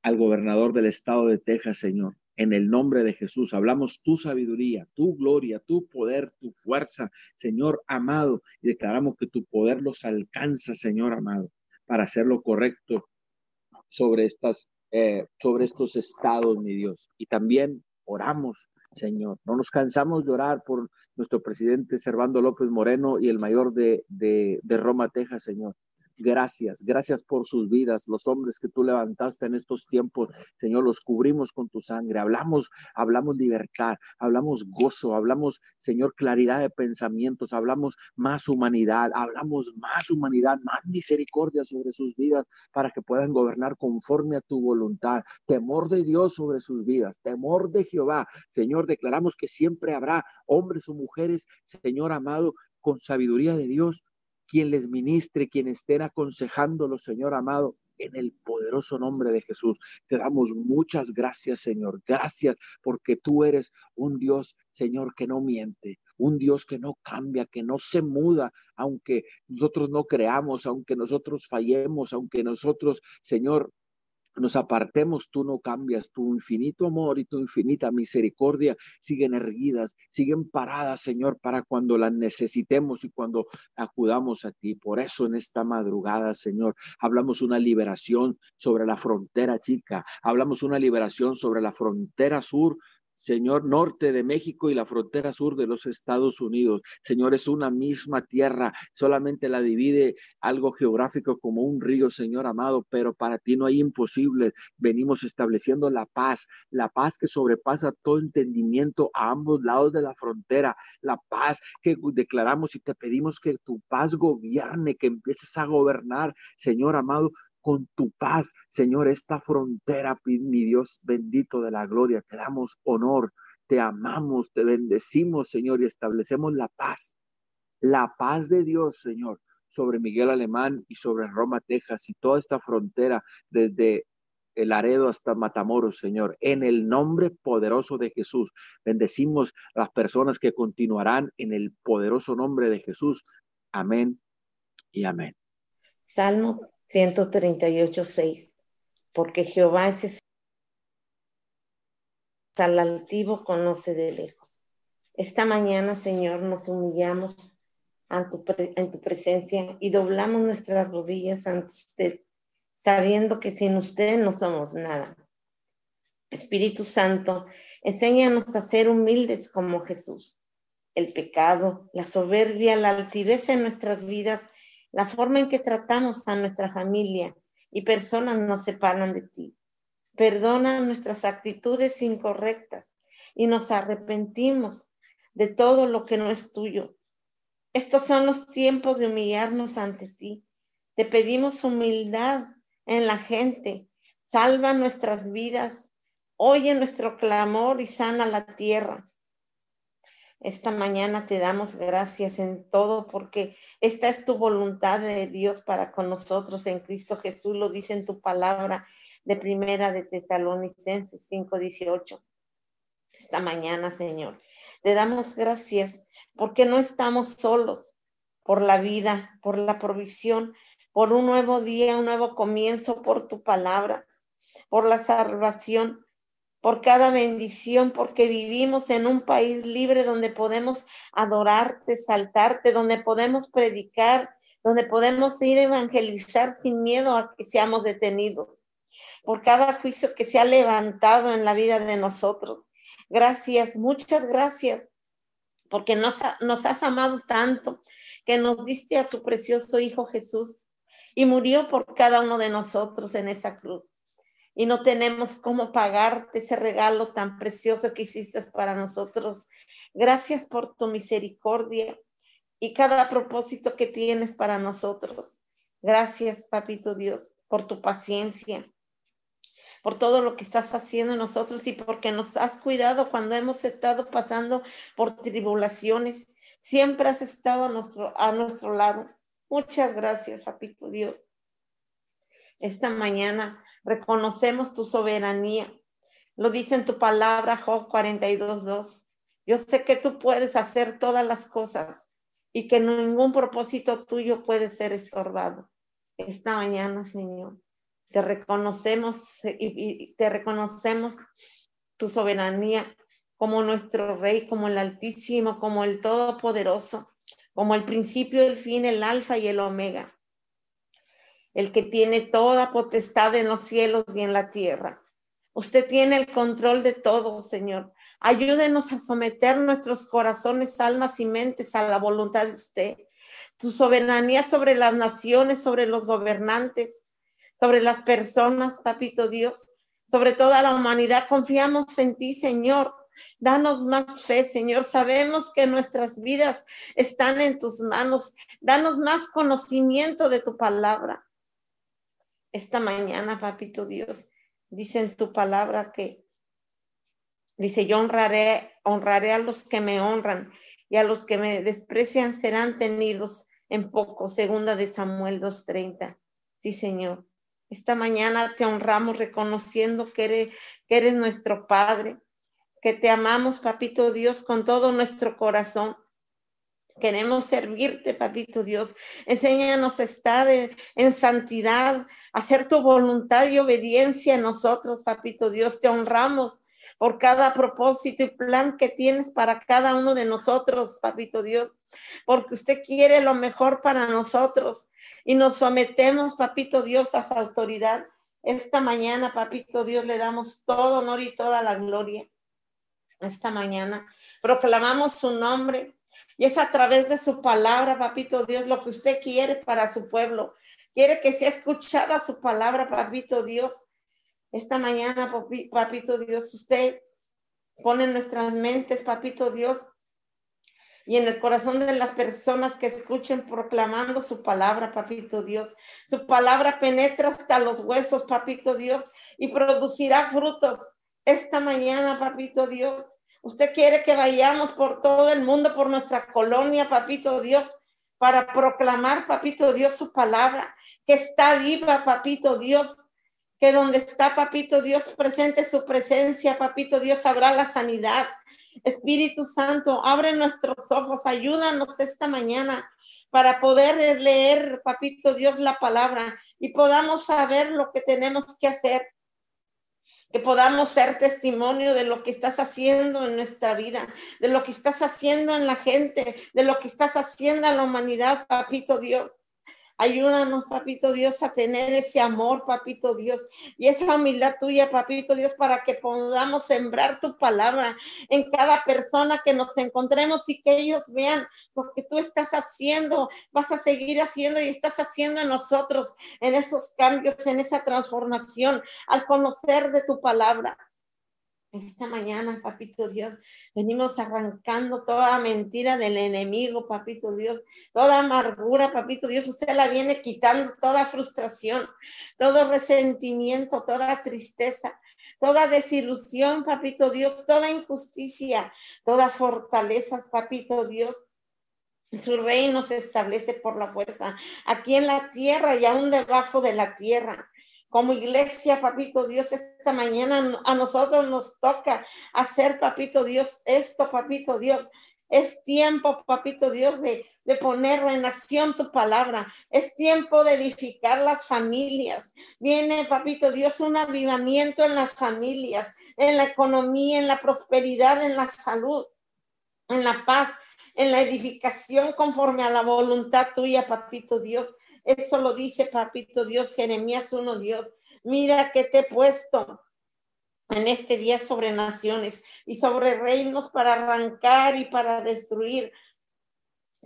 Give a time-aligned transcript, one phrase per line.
[0.02, 3.54] al gobernador del estado de Texas, Señor en el nombre de Jesús.
[3.54, 9.44] Hablamos tu sabiduría, tu gloria, tu poder, tu fuerza, Señor amado, y declaramos que tu
[9.44, 11.50] poder los alcanza, Señor amado,
[11.86, 13.08] para hacer lo correcto
[13.88, 17.10] sobre estas, eh, sobre estos estados, mi Dios.
[17.18, 19.38] Y también oramos, Señor.
[19.44, 24.04] No nos cansamos de orar por nuestro presidente Servando López Moreno y el mayor de,
[24.08, 25.74] de, de Roma, Texas, Señor.
[26.16, 30.28] Gracias, gracias por sus vidas, los hombres que tú levantaste en estos tiempos,
[30.60, 32.20] Señor, los cubrimos con tu sangre.
[32.20, 40.08] Hablamos, hablamos libertad, hablamos gozo, hablamos, Señor, claridad de pensamientos, hablamos más humanidad, hablamos más
[40.08, 45.24] humanidad, más misericordia sobre sus vidas para que puedan gobernar conforme a tu voluntad.
[45.46, 48.28] Temor de Dios sobre sus vidas, temor de Jehová.
[48.50, 54.04] Señor, declaramos que siempre habrá hombres o mujeres, Señor amado, con sabiduría de Dios
[54.46, 59.78] quien les ministre, quien estén aconsejándolo, Señor amado, en el poderoso nombre de Jesús.
[60.06, 62.02] Te damos muchas gracias, Señor.
[62.06, 67.46] Gracias porque tú eres un Dios, Señor, que no miente, un Dios que no cambia,
[67.46, 73.70] que no se muda, aunque nosotros no creamos, aunque nosotros fallemos, aunque nosotros, Señor,
[74.36, 80.48] nos apartemos, tú no cambias, tu infinito amor y tu infinita misericordia siguen erguidas, siguen
[80.50, 84.74] paradas, Señor, para cuando las necesitemos y cuando acudamos a ti.
[84.74, 90.78] Por eso en esta madrugada, Señor, hablamos una liberación sobre la frontera chica, hablamos una
[90.78, 92.78] liberación sobre la frontera sur
[93.16, 96.82] Señor, norte de México y la frontera sur de los Estados Unidos.
[97.02, 102.86] Señor, es una misma tierra, solamente la divide algo geográfico como un río, Señor amado,
[102.90, 104.52] pero para ti no hay imposible.
[104.76, 110.14] Venimos estableciendo la paz, la paz que sobrepasa todo entendimiento a ambos lados de la
[110.14, 115.66] frontera, la paz que declaramos y te pedimos que tu paz gobierne, que empieces a
[115.66, 117.30] gobernar, Señor amado,
[117.64, 122.20] con tu paz, Señor, esta frontera, mi Dios bendito de la gloria.
[122.20, 123.32] Te damos honor,
[123.66, 127.16] te amamos, te bendecimos, Señor, y establecemos la paz.
[127.80, 132.60] La paz de Dios, Señor, sobre Miguel Alemán y sobre Roma, Texas, y toda esta
[132.60, 134.04] frontera desde
[134.54, 138.52] el Aredo hasta Matamoros, Señor, en el nombre poderoso de Jesús.
[138.84, 143.24] Bendecimos las personas que continuarán en el poderoso nombre de Jesús.
[143.72, 144.20] Amén
[144.92, 145.34] y amén.
[146.14, 148.52] Salmo 138.6,
[149.12, 150.18] porque Jehová es
[152.56, 154.60] al altivo conoce de lejos.
[155.14, 157.56] Esta mañana, Señor, nos humillamos
[158.08, 162.20] en tu presencia y doblamos nuestras rodillas ante usted,
[162.76, 165.16] sabiendo que sin usted no somos nada.
[166.30, 167.46] Espíritu Santo,
[167.82, 170.36] enséñanos a ser humildes como Jesús.
[170.94, 174.42] El pecado, la soberbia, la altivez en nuestras vidas
[174.94, 177.34] la forma en que tratamos a nuestra familia
[177.72, 179.56] y personas nos separan de ti.
[180.16, 182.86] Perdona nuestras actitudes incorrectas
[183.34, 184.88] y nos arrepentimos
[185.32, 186.96] de todo lo que no es tuyo.
[187.72, 190.44] Estos son los tiempos de humillarnos ante ti.
[190.94, 192.46] Te pedimos humildad
[192.86, 193.88] en la gente.
[194.30, 195.90] Salva nuestras vidas.
[196.36, 199.10] Oye nuestro clamor y sana la tierra.
[200.44, 205.90] Esta mañana te damos gracias en todo porque esta es tu voluntad de Dios para
[205.90, 208.86] con nosotros en Cristo Jesús, lo dice en tu palabra
[209.24, 212.22] de primera de Tesalonicenses 5:18.
[213.12, 214.38] Esta mañana, Señor,
[214.82, 217.86] te damos gracias porque no estamos solos
[218.42, 220.54] por la vida, por la provisión,
[220.92, 224.06] por un nuevo día, un nuevo comienzo, por tu palabra,
[224.68, 226.03] por la salvación,
[226.64, 233.48] por cada bendición, porque vivimos en un país libre donde podemos adorarte, saltarte, donde podemos
[233.50, 238.48] predicar, donde podemos ir a evangelizar sin miedo a que seamos detenidos,
[239.24, 242.60] por cada juicio que se ha levantado en la vida de nosotros.
[243.10, 244.84] Gracias, muchas gracias,
[245.68, 247.84] porque nos, nos has amado tanto
[248.24, 250.66] que nos diste a tu precioso Hijo Jesús
[251.14, 253.93] y murió por cada uno de nosotros en esa cruz
[254.54, 259.48] y no tenemos cómo pagarte ese regalo tan precioso que hiciste para nosotros.
[259.92, 261.98] Gracias por tu misericordia
[262.60, 265.40] y cada propósito que tienes para nosotros.
[265.82, 268.70] Gracias, Papito Dios, por tu paciencia,
[269.82, 273.64] por todo lo que estás haciendo en nosotros y porque nos has cuidado cuando hemos
[273.64, 274.62] estado pasando
[274.96, 276.28] por tribulaciones.
[276.62, 279.10] Siempre has estado a nuestro, a nuestro lado.
[279.50, 281.16] Muchas gracias, Papito Dios.
[282.60, 285.72] Esta mañana reconocemos tu soberanía.
[286.36, 289.02] Lo dice en tu palabra, Job 42.2.
[289.46, 292.08] Yo sé que tú puedes hacer todas las cosas
[292.52, 295.70] y que ningún propósito tuyo puede ser estorbado.
[296.16, 297.58] Esta mañana, Señor,
[298.10, 301.14] te reconocemos y, te reconocemos
[301.96, 302.96] tu soberanía
[303.36, 307.10] como nuestro Rey, como el Altísimo, como el Todopoderoso,
[307.52, 310.14] como el principio, el fin, el Alfa y el Omega
[311.54, 315.00] el que tiene toda potestad en los cielos y en la tierra.
[315.52, 317.92] Usted tiene el control de todo, Señor.
[318.18, 322.96] Ayúdenos a someter nuestros corazones, almas y mentes a la voluntad de usted.
[323.56, 327.04] Tu soberanía sobre las naciones, sobre los gobernantes,
[327.60, 329.54] sobre las personas, papito Dios,
[330.10, 331.28] sobre toda la humanidad.
[331.28, 332.92] Confiamos en ti, Señor.
[333.38, 334.82] Danos más fe, Señor.
[334.82, 336.64] Sabemos que nuestras vidas
[336.96, 338.34] están en tus manos.
[338.60, 341.24] Danos más conocimiento de tu palabra
[342.54, 344.28] esta mañana, papito Dios,
[344.70, 346.24] dice en tu palabra que,
[347.56, 350.52] dice, yo honraré, honraré a los que me honran
[350.88, 354.30] y a los que me desprecian serán tenidos en poco.
[354.30, 356.16] Segunda de Samuel 2.30.
[356.60, 357.26] Sí, Señor.
[357.70, 360.52] Esta mañana te honramos reconociendo que
[360.88, 362.18] eres, nuestro Padre,
[362.80, 365.96] que te amamos, papito Dios, con todo nuestro corazón.
[367.00, 368.94] Queremos servirte, papito Dios.
[369.26, 375.80] Enséñanos a estar en santidad, hacer tu voluntad y obediencia en nosotros, papito Dios.
[375.80, 376.60] Te honramos
[376.98, 381.70] por cada propósito y plan que tienes para cada uno de nosotros, papito Dios,
[382.26, 384.88] porque usted quiere lo mejor para nosotros
[385.24, 388.04] y nos sometemos, papito Dios, a su autoridad.
[388.42, 392.28] Esta mañana, papito Dios, le damos todo honor y toda la gloria.
[393.20, 394.06] Esta mañana
[394.42, 395.96] proclamamos su nombre
[396.36, 400.08] y es a través de su palabra, papito Dios, lo que usted quiere para su
[400.08, 400.54] pueblo.
[400.94, 403.72] Quiere que sea escuchada su palabra, papito Dios.
[404.52, 405.32] Esta mañana,
[405.72, 407.02] papito Dios, usted
[407.82, 409.78] pone en nuestras mentes, papito Dios,
[411.06, 415.74] y en el corazón de las personas que escuchen proclamando su palabra, papito Dios.
[416.08, 419.04] Su palabra penetra hasta los huesos, papito Dios,
[419.36, 420.80] y producirá frutos
[421.24, 423.06] esta mañana, papito Dios.
[423.42, 427.70] Usted quiere que vayamos por todo el mundo, por nuestra colonia, papito Dios,
[428.16, 430.74] para proclamar, papito Dios, su palabra,
[431.06, 432.96] que está viva, papito Dios,
[433.60, 438.26] que donde está, papito Dios, presente su presencia, papito Dios, habrá la sanidad.
[438.82, 442.90] Espíritu Santo, abre nuestros ojos, ayúdanos esta mañana
[443.30, 449.14] para poder leer, papito Dios, la palabra y podamos saber lo que tenemos que hacer
[450.34, 454.08] que podamos ser testimonio de lo que estás haciendo en nuestra vida,
[454.40, 457.84] de lo que estás haciendo en la gente, de lo que estás haciendo en la
[457.84, 459.30] humanidad, papito Dios.
[459.96, 463.40] Ayúdanos, papito Dios, a tener ese amor, papito Dios,
[463.78, 467.96] y esa humildad tuya, papito Dios, para que podamos sembrar tu palabra
[468.28, 473.28] en cada persona que nos encontremos y que ellos vean lo que tú estás haciendo,
[473.52, 478.82] vas a seguir haciendo y estás haciendo en nosotros, en esos cambios, en esa transformación,
[479.06, 480.76] al conocer de tu palabra.
[481.74, 483.34] Esta mañana, papito Dios,
[483.74, 490.22] venimos arrancando toda mentira del enemigo, papito Dios, toda amargura, papito Dios, usted la viene
[490.22, 491.84] quitando, toda frustración,
[492.38, 495.00] todo resentimiento, toda tristeza,
[495.40, 498.72] toda desilusión, papito Dios, toda injusticia,
[499.04, 501.16] toda fortaleza, papito Dios.
[502.22, 506.72] Su reino se establece por la fuerza aquí en la tierra y aún debajo de
[506.72, 507.50] la tierra
[507.88, 514.58] como iglesia, papito Dios, esta mañana a nosotros nos toca hacer, papito Dios, esto, papito
[514.58, 514.88] Dios.
[515.28, 519.52] Es tiempo, papito Dios, de, de poner en acción tu palabra.
[519.70, 522.32] Es tiempo de edificar las familias.
[522.58, 528.36] Viene, papito Dios, un avivamiento en las familias, en la economía, en la prosperidad, en
[528.36, 529.06] la salud,
[529.88, 530.50] en la paz,
[530.94, 534.68] en la edificación conforme a la voluntad tuya, papito Dios.
[535.04, 537.86] Eso lo dice papito Dios, Jeremías uno Dios.
[538.22, 539.80] Mira que te he puesto
[540.70, 545.92] en este día sobre naciones y sobre reinos para arrancar y para destruir,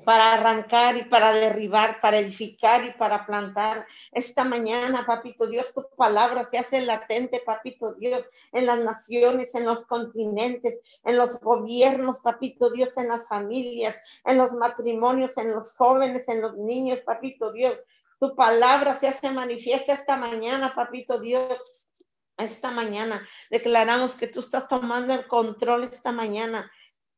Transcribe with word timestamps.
para 0.04 0.34
arrancar 0.34 0.96
y 0.96 1.04
para 1.04 1.32
derribar, 1.32 2.00
para 2.00 2.18
edificar 2.18 2.84
y 2.84 2.92
para 2.92 3.26
plantar. 3.26 3.86
Esta 4.12 4.44
mañana, 4.44 5.04
papito 5.06 5.46
Dios, 5.46 5.72
tu 5.74 5.86
palabra 5.96 6.44
se 6.50 6.58
hace 6.58 6.80
latente, 6.82 7.42
papito 7.44 7.94
Dios, 7.94 8.24
en 8.52 8.66
las 8.66 8.78
naciones, 8.80 9.54
en 9.54 9.66
los 9.66 9.84
continentes, 9.86 10.80
en 11.04 11.16
los 11.16 11.40
gobiernos, 11.40 12.20
papito 12.20 12.70
Dios, 12.70 12.96
en 12.96 13.08
las 13.08 13.26
familias, 13.28 14.00
en 14.24 14.38
los 14.38 14.52
matrimonios, 14.52 15.36
en 15.36 15.52
los 15.52 15.72
jóvenes, 15.72 16.28
en 16.28 16.40
los 16.40 16.56
niños, 16.56 17.00
papito 17.00 17.52
Dios. 17.52 17.78
Tu 18.18 18.34
palabra 18.34 18.96
se 18.96 19.08
hace 19.08 19.30
manifiesta 19.30 19.92
esta 19.92 20.16
mañana, 20.16 20.74
papito 20.74 21.20
Dios. 21.20 21.86
Esta 22.36 22.70
mañana 22.70 23.26
declaramos 23.50 24.12
que 24.12 24.28
tú 24.28 24.40
estás 24.40 24.68
tomando 24.68 25.12
el 25.12 25.26
control 25.26 25.84
esta 25.84 26.12
mañana. 26.12 26.70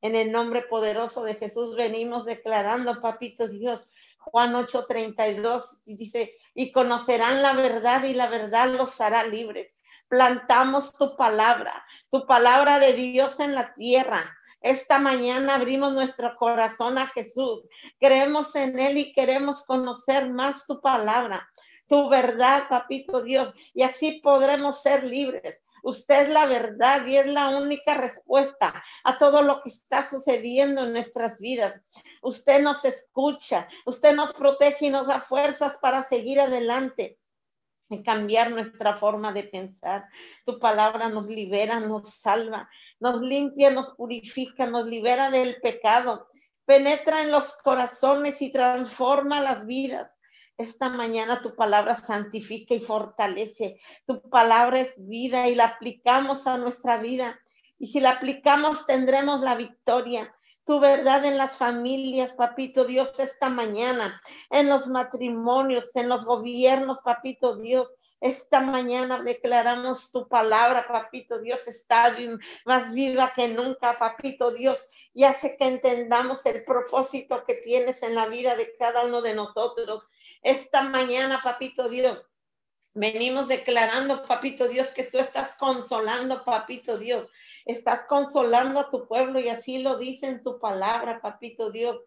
En 0.02 0.16
el 0.16 0.32
nombre 0.32 0.62
poderoso 0.62 1.24
de 1.24 1.34
Jesús 1.34 1.76
venimos 1.76 2.24
declarando, 2.24 3.00
papito 3.00 3.48
Dios. 3.48 3.82
Juan 4.18 4.54
8:32 4.54 5.80
dice, 5.84 6.36
y 6.54 6.72
conocerán 6.72 7.42
la 7.42 7.54
verdad 7.54 8.04
y 8.04 8.14
la 8.14 8.28
verdad 8.28 8.68
los 8.74 9.00
hará 9.00 9.24
libres. 9.24 9.72
Plantamos 10.08 10.92
tu 10.92 11.16
palabra, 11.16 11.84
tu 12.10 12.26
palabra 12.26 12.78
de 12.78 12.92
Dios 12.94 13.38
en 13.40 13.54
la 13.54 13.74
tierra 13.74 14.36
esta 14.60 14.98
mañana 14.98 15.54
abrimos 15.54 15.94
nuestro 15.94 16.36
corazón 16.36 16.98
a 16.98 17.06
Jesús. 17.06 17.62
Creemos 17.98 18.54
en 18.56 18.78
Él 18.78 18.98
y 18.98 19.12
queremos 19.12 19.64
conocer 19.64 20.30
más 20.30 20.66
tu 20.66 20.82
palabra, 20.82 21.50
tu 21.88 22.10
verdad, 22.10 22.64
papito 22.68 23.22
Dios. 23.22 23.54
Y 23.72 23.82
así 23.82 24.20
podremos 24.22 24.82
ser 24.82 25.04
libres. 25.04 25.62
Usted 25.82 26.22
es 26.22 26.28
la 26.30 26.46
verdad 26.46 27.06
y 27.06 27.16
es 27.16 27.26
la 27.26 27.48
única 27.50 27.94
respuesta 27.94 28.72
a 29.04 29.18
todo 29.18 29.42
lo 29.42 29.62
que 29.62 29.70
está 29.70 30.08
sucediendo 30.08 30.84
en 30.84 30.92
nuestras 30.92 31.38
vidas. 31.40 31.80
Usted 32.22 32.62
nos 32.62 32.84
escucha, 32.84 33.68
usted 33.86 34.14
nos 34.14 34.32
protege 34.34 34.86
y 34.86 34.90
nos 34.90 35.06
da 35.06 35.20
fuerzas 35.20 35.76
para 35.80 36.02
seguir 36.04 36.40
adelante 36.40 37.18
y 37.88 38.02
cambiar 38.02 38.50
nuestra 38.50 38.96
forma 38.96 39.32
de 39.32 39.44
pensar. 39.44 40.08
Tu 40.44 40.58
palabra 40.58 41.08
nos 41.08 41.26
libera, 41.26 41.80
nos 41.80 42.08
salva 42.10 42.68
nos 43.00 43.22
limpia, 43.22 43.70
nos 43.70 43.96
purifica, 43.96 44.66
nos 44.66 44.86
libera 44.86 45.30
del 45.30 45.56
pecado, 45.60 46.28
penetra 46.66 47.22
en 47.22 47.32
los 47.32 47.56
corazones 47.56 48.40
y 48.42 48.52
transforma 48.52 49.40
las 49.40 49.66
vidas. 49.66 50.10
Esta 50.60 50.90
mañana 50.90 51.40
tu 51.40 51.54
palabra 51.54 51.96
santifica 51.96 52.74
y 52.74 52.80
fortalece. 52.80 53.80
Tu 54.06 54.20
palabra 54.28 54.80
es 54.80 54.92
vida 54.98 55.48
y 55.48 55.54
la 55.54 55.64
aplicamos 55.64 56.46
a 56.46 56.58
nuestra 56.58 56.98
vida. 56.98 57.40
Y 57.78 57.88
si 57.88 57.98
la 57.98 58.10
aplicamos 58.10 58.84
tendremos 58.84 59.40
la 59.40 59.54
victoria. 59.54 60.34
Tu 60.66 60.78
verdad 60.78 61.24
en 61.24 61.38
las 61.38 61.52
familias, 61.52 62.34
papito 62.34 62.84
Dios, 62.84 63.18
esta 63.18 63.48
mañana, 63.48 64.20
en 64.50 64.68
los 64.68 64.86
matrimonios, 64.86 65.96
en 65.96 66.10
los 66.10 66.26
gobiernos, 66.26 66.98
papito 67.02 67.56
Dios, 67.56 67.88
esta 68.20 68.60
mañana 68.60 69.22
declaramos 69.22 70.12
tu 70.12 70.28
palabra, 70.28 70.86
papito 70.86 71.38
Dios, 71.38 71.66
está 71.66 72.14
más 72.66 72.92
viva 72.92 73.32
que 73.34 73.48
nunca, 73.48 73.98
papito 73.98 74.50
Dios, 74.50 74.78
y 75.14 75.24
hace 75.24 75.56
que 75.56 75.66
entendamos 75.66 76.44
el 76.44 76.62
propósito 76.64 77.42
que 77.46 77.54
tienes 77.54 78.02
en 78.02 78.14
la 78.14 78.26
vida 78.26 78.56
de 78.56 78.76
cada 78.78 79.06
uno 79.06 79.22
de 79.22 79.34
nosotros. 79.34 80.04
Esta 80.42 80.82
mañana, 80.82 81.40
papito 81.42 81.88
Dios, 81.88 82.26
venimos 82.94 83.48
declarando, 83.48 84.26
papito 84.26 84.68
Dios, 84.68 84.90
que 84.90 85.04
tú 85.04 85.18
estás 85.18 85.54
consolando, 85.58 86.44
papito 86.44 86.98
Dios, 86.98 87.28
estás 87.64 88.04
consolando 88.08 88.80
a 88.80 88.90
tu 88.90 89.06
pueblo 89.06 89.40
y 89.40 89.48
así 89.48 89.78
lo 89.78 89.96
dice 89.96 90.26
en 90.26 90.42
tu 90.42 90.58
palabra, 90.58 91.20
papito 91.20 91.70
Dios. 91.70 91.98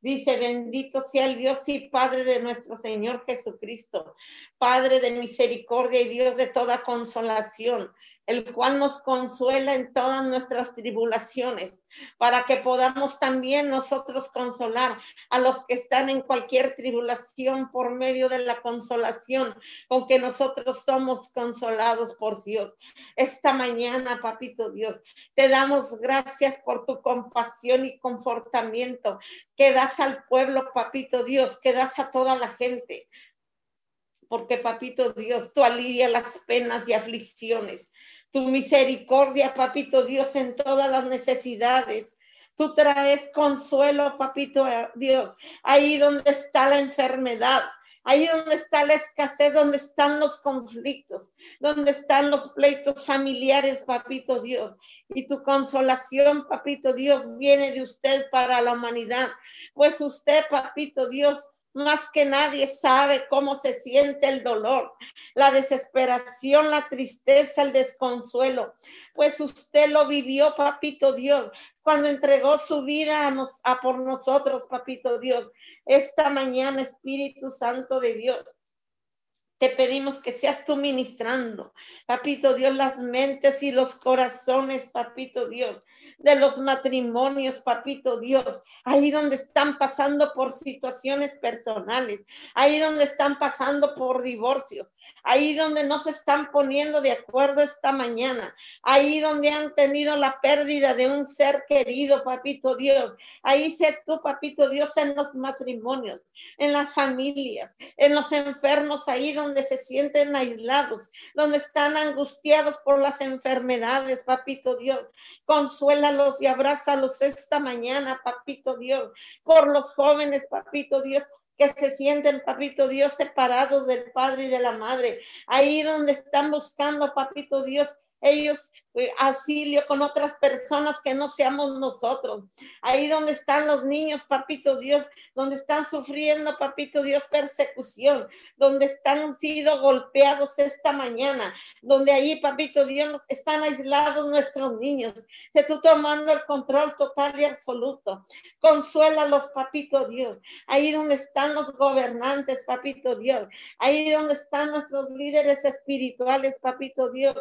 Dice, 0.00 0.36
bendito 0.36 1.04
sea 1.04 1.26
el 1.26 1.36
Dios 1.36 1.60
y 1.68 1.88
Padre 1.88 2.24
de 2.24 2.42
nuestro 2.42 2.76
Señor 2.76 3.24
Jesucristo, 3.24 4.16
Padre 4.58 4.98
de 4.98 5.12
misericordia 5.12 6.00
y 6.00 6.08
Dios 6.08 6.36
de 6.36 6.48
toda 6.48 6.82
consolación 6.82 7.92
el 8.26 8.52
cual 8.52 8.78
nos 8.78 9.00
consuela 9.02 9.74
en 9.74 9.92
todas 9.92 10.24
nuestras 10.24 10.74
tribulaciones, 10.74 11.74
para 12.18 12.44
que 12.44 12.56
podamos 12.56 13.18
también 13.18 13.68
nosotros 13.68 14.30
consolar 14.32 14.98
a 15.28 15.38
los 15.38 15.64
que 15.66 15.74
están 15.74 16.08
en 16.08 16.22
cualquier 16.22 16.74
tribulación 16.74 17.70
por 17.70 17.90
medio 17.90 18.28
de 18.28 18.38
la 18.38 18.62
consolación 18.62 19.54
con 19.88 20.06
que 20.06 20.18
nosotros 20.18 20.82
somos 20.86 21.30
consolados 21.30 22.14
por 22.14 22.42
Dios. 22.44 22.72
Esta 23.16 23.52
mañana, 23.52 24.20
papito 24.22 24.70
Dios, 24.70 24.96
te 25.34 25.48
damos 25.48 26.00
gracias 26.00 26.56
por 26.64 26.86
tu 26.86 27.02
compasión 27.02 27.84
y 27.86 27.98
confortamiento 27.98 29.18
que 29.56 29.72
das 29.72 30.00
al 30.00 30.24
pueblo, 30.24 30.72
papito 30.72 31.24
Dios, 31.24 31.58
que 31.60 31.72
das 31.72 31.98
a 31.98 32.10
toda 32.10 32.36
la 32.36 32.48
gente 32.48 33.08
porque 34.32 34.56
papito 34.56 35.12
Dios, 35.12 35.52
tú 35.52 35.62
alivia 35.62 36.08
las 36.08 36.38
penas 36.46 36.88
y 36.88 36.94
aflicciones. 36.94 37.92
Tu 38.30 38.40
misericordia, 38.48 39.52
papito 39.52 40.06
Dios, 40.06 40.34
en 40.36 40.56
todas 40.56 40.90
las 40.90 41.04
necesidades. 41.04 42.16
Tú 42.56 42.74
traes 42.74 43.28
consuelo, 43.34 44.16
papito 44.16 44.66
Dios, 44.94 45.34
ahí 45.62 45.98
donde 45.98 46.30
está 46.30 46.70
la 46.70 46.78
enfermedad, 46.78 47.60
ahí 48.04 48.26
donde 48.26 48.54
está 48.54 48.86
la 48.86 48.94
escasez, 48.94 49.52
donde 49.52 49.76
están 49.76 50.18
los 50.18 50.40
conflictos, 50.40 51.28
donde 51.60 51.90
están 51.90 52.30
los 52.30 52.52
pleitos 52.52 53.04
familiares, 53.04 53.80
papito 53.86 54.40
Dios. 54.40 54.74
Y 55.10 55.28
tu 55.28 55.42
consolación, 55.42 56.48
papito 56.48 56.94
Dios, 56.94 57.36
viene 57.36 57.72
de 57.72 57.82
usted 57.82 58.30
para 58.30 58.62
la 58.62 58.72
humanidad. 58.72 59.28
Pues 59.74 60.00
usted, 60.00 60.42
papito 60.48 61.10
Dios, 61.10 61.38
más 61.74 62.08
que 62.12 62.24
nadie 62.24 62.66
sabe 62.66 63.26
cómo 63.28 63.58
se 63.60 63.74
siente 63.80 64.28
el 64.28 64.42
dolor, 64.42 64.92
la 65.34 65.50
desesperación, 65.50 66.70
la 66.70 66.88
tristeza, 66.88 67.62
el 67.62 67.72
desconsuelo. 67.72 68.74
Pues 69.14 69.40
usted 69.40 69.90
lo 69.90 70.06
vivió, 70.06 70.54
papito 70.54 71.12
Dios, 71.12 71.50
cuando 71.82 72.08
entregó 72.08 72.58
su 72.58 72.82
vida 72.82 73.32
a, 73.64 73.80
por 73.80 73.98
nosotros, 73.98 74.64
papito 74.68 75.18
Dios. 75.18 75.50
Esta 75.86 76.30
mañana, 76.30 76.82
Espíritu 76.82 77.50
Santo 77.50 78.00
de 78.00 78.14
Dios, 78.14 78.44
te 79.58 79.70
pedimos 79.70 80.18
que 80.18 80.32
seas 80.32 80.64
tú 80.64 80.76
ministrando, 80.76 81.72
papito 82.04 82.54
Dios, 82.54 82.74
las 82.74 82.98
mentes 82.98 83.62
y 83.62 83.70
los 83.70 83.94
corazones, 84.00 84.90
papito 84.90 85.48
Dios 85.48 85.82
de 86.22 86.36
los 86.36 86.58
matrimonios, 86.58 87.60
papito 87.60 88.18
Dios, 88.18 88.62
ahí 88.84 89.10
donde 89.10 89.36
están 89.36 89.78
pasando 89.78 90.32
por 90.34 90.52
situaciones 90.52 91.34
personales, 91.34 92.24
ahí 92.54 92.78
donde 92.78 93.04
están 93.04 93.38
pasando 93.38 93.94
por 93.94 94.22
divorcios, 94.22 94.88
ahí 95.22 95.54
donde 95.54 95.84
no 95.84 95.98
se 95.98 96.10
están 96.10 96.50
poniendo 96.50 97.00
de 97.00 97.12
acuerdo 97.12 97.62
esta 97.62 97.92
mañana, 97.92 98.54
ahí 98.82 99.20
donde 99.20 99.50
han 99.50 99.74
tenido 99.74 100.16
la 100.16 100.40
pérdida 100.40 100.94
de 100.94 101.08
un 101.08 101.28
ser 101.28 101.64
querido, 101.68 102.24
papito 102.24 102.76
Dios. 102.76 103.14
Ahí 103.42 103.74
sé 103.74 103.98
tú, 104.06 104.20
papito 104.22 104.68
Dios, 104.68 104.96
en 104.96 105.14
los 105.14 105.34
matrimonios, 105.34 106.20
en 106.58 106.72
las 106.72 106.92
familias, 106.94 107.72
en 107.96 108.14
los 108.14 108.32
enfermos, 108.32 109.08
ahí 109.08 109.32
donde 109.32 109.62
se 109.64 109.76
sienten 109.76 110.34
aislados, 110.34 111.10
donde 111.34 111.58
están 111.58 111.96
angustiados 111.96 112.76
por 112.84 112.98
las 112.98 113.20
enfermedades, 113.20 114.22
papito 114.24 114.76
Dios. 114.76 115.00
Consuélalos 115.44 116.40
y 116.40 116.46
abrázalos 116.46 117.22
esta 117.22 117.60
mañana, 117.60 118.20
papito 118.24 118.76
Dios, 118.76 119.12
por 119.44 119.68
los 119.68 119.94
jóvenes, 119.94 120.46
papito 120.48 121.02
Dios 121.02 121.22
que 121.58 121.68
se 121.68 121.96
sienten, 121.96 122.42
papito 122.44 122.88
Dios, 122.88 123.12
separados 123.16 123.86
del 123.86 124.10
Padre 124.12 124.44
y 124.44 124.48
de 124.48 124.60
la 124.60 124.72
Madre. 124.72 125.20
Ahí 125.46 125.82
donde 125.82 126.12
están 126.12 126.50
buscando, 126.50 127.14
papito 127.14 127.62
Dios, 127.62 127.88
ellos 128.22 128.72
eh, 128.94 129.10
auxilio 129.18 129.86
con 129.86 130.02
otras 130.02 130.34
personas 130.34 131.00
que 131.02 131.14
no 131.14 131.30
seamos 131.30 131.78
nosotros. 131.78 132.44
Ahí 132.82 133.08
donde 133.08 133.32
están 133.32 133.66
los 133.66 133.84
niños, 133.84 134.20
papito 134.28 134.76
Dios, 134.76 135.06
donde 135.34 135.56
están 135.56 135.88
sufriendo, 135.88 136.58
papito 136.58 137.02
Dios, 137.02 137.24
persecución, 137.30 138.28
donde 138.56 138.86
están 138.86 139.34
sido 139.38 139.80
golpeados 139.80 140.58
esta 140.58 140.92
mañana, 140.92 141.54
donde 141.80 142.12
ahí, 142.12 142.36
papito 142.36 142.84
Dios, 142.84 143.22
están 143.28 143.62
aislados 143.62 144.28
nuestros 144.28 144.78
niños. 144.78 145.14
Que 145.54 145.62
tú 145.62 145.80
tomando 145.80 146.30
el 146.30 146.44
control 146.44 146.94
total 146.98 147.40
y 147.40 147.46
absoluto. 147.46 148.26
Consuela 148.60 149.26
los 149.26 149.44
papito 149.52 150.06
Dios. 150.06 150.36
Ahí 150.66 150.92
donde 150.92 151.14
están 151.14 151.54
los 151.54 151.72
gobernantes, 151.78 152.62
papito 152.66 153.16
Dios. 153.16 153.48
Ahí 153.78 154.10
donde 154.10 154.34
están 154.34 154.70
nuestros 154.70 155.08
líderes 155.12 155.64
espirituales, 155.64 156.58
papito 156.60 157.10
Dios. 157.10 157.36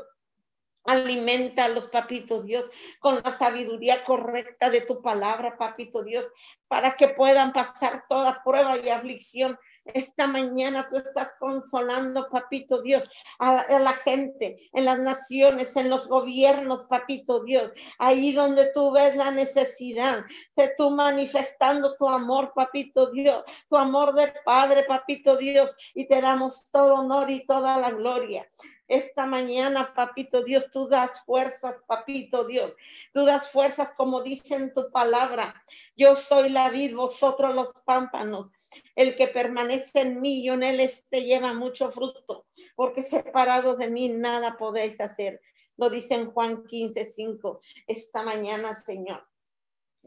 Alimenta 0.84 1.66
a 1.66 1.70
los 1.70 1.90
papitos 1.90 2.46
Dios 2.46 2.66
con 3.00 3.22
la 3.24 3.32
sabiduría 3.32 4.04
correcta 4.04 4.70
de 4.70 4.82
tu 4.82 5.02
palabra, 5.02 5.58
papito 5.58 6.04
Dios, 6.04 6.26
para 6.68 6.96
que 6.96 7.10
puedan 7.10 7.54
pasar 7.54 8.06
toda 8.10 8.42
prueba 8.44 8.78
y 8.78 8.90
aflicción. 8.90 9.60
Esta 9.84 10.28
mañana 10.28 10.88
tú 10.90 10.98
estás 10.98 11.34
consolando, 11.40 12.30
papito 12.30 12.82
Dios, 12.82 13.04
a, 13.40 13.80
la 13.80 13.94
gente, 13.94 14.70
en 14.74 14.86
las 14.86 15.00
naciones, 15.00 15.76
en 15.76 15.90
los 15.90 16.08
gobiernos, 16.08 16.86
papito 16.86 17.44
Dios, 17.44 17.72
ahí 17.98 18.32
donde 18.32 18.72
tú 18.74 18.92
ves 18.92 19.16
la 19.16 19.32
necesidad 19.32 20.24
de 20.56 20.72
tú 20.78 20.92
manifestando 20.92 21.96
tu 21.98 22.08
amor, 22.08 22.54
papito 22.56 23.12
Dios, 23.12 23.44
tu 23.70 23.76
amor 23.76 24.14
de 24.14 24.32
Padre, 24.46 24.84
papito 24.84 25.36
Dios, 25.36 25.76
y 25.96 26.08
te 26.08 26.22
damos 26.22 26.70
todo 26.72 26.96
honor 26.96 27.32
y 27.32 27.46
toda 27.46 27.78
la 27.78 27.92
gloria. 27.92 28.48
Esta 28.92 29.26
mañana, 29.26 29.94
papito 29.96 30.44
Dios, 30.44 30.66
tú 30.74 30.90
das 30.90 31.12
fuerzas, 31.26 31.76
papito 31.88 32.44
Dios. 32.44 32.74
Tú 33.14 33.24
das 33.24 33.50
fuerzas 33.50 33.94
como 33.96 34.22
dice 34.22 34.56
en 34.56 34.74
tu 34.74 34.92
palabra. 34.92 35.64
Yo 35.96 36.18
soy 36.18 36.50
la 36.50 36.70
vid, 36.70 36.94
vosotros 36.94 37.56
los 37.56 37.74
pámpanos. 37.86 38.52
El 38.98 39.16
que 39.16 39.28
permanece 39.28 40.02
en 40.02 40.20
mí, 40.20 40.44
yo 40.44 40.56
en 40.56 40.64
él 40.64 40.82
este 40.82 41.24
lleva 41.24 41.54
mucho 41.54 41.90
fruto, 41.94 42.46
porque 42.76 43.02
separados 43.02 43.78
de 43.78 43.90
mí 43.90 44.10
nada 44.10 44.58
podéis 44.58 45.00
hacer. 45.00 45.40
Lo 45.78 45.90
dice 45.90 46.16
en 46.16 46.30
Juan 46.30 46.66
15, 46.66 47.06
5. 47.06 47.62
Esta 47.88 48.24
mañana, 48.24 48.76
Señor. 48.76 49.26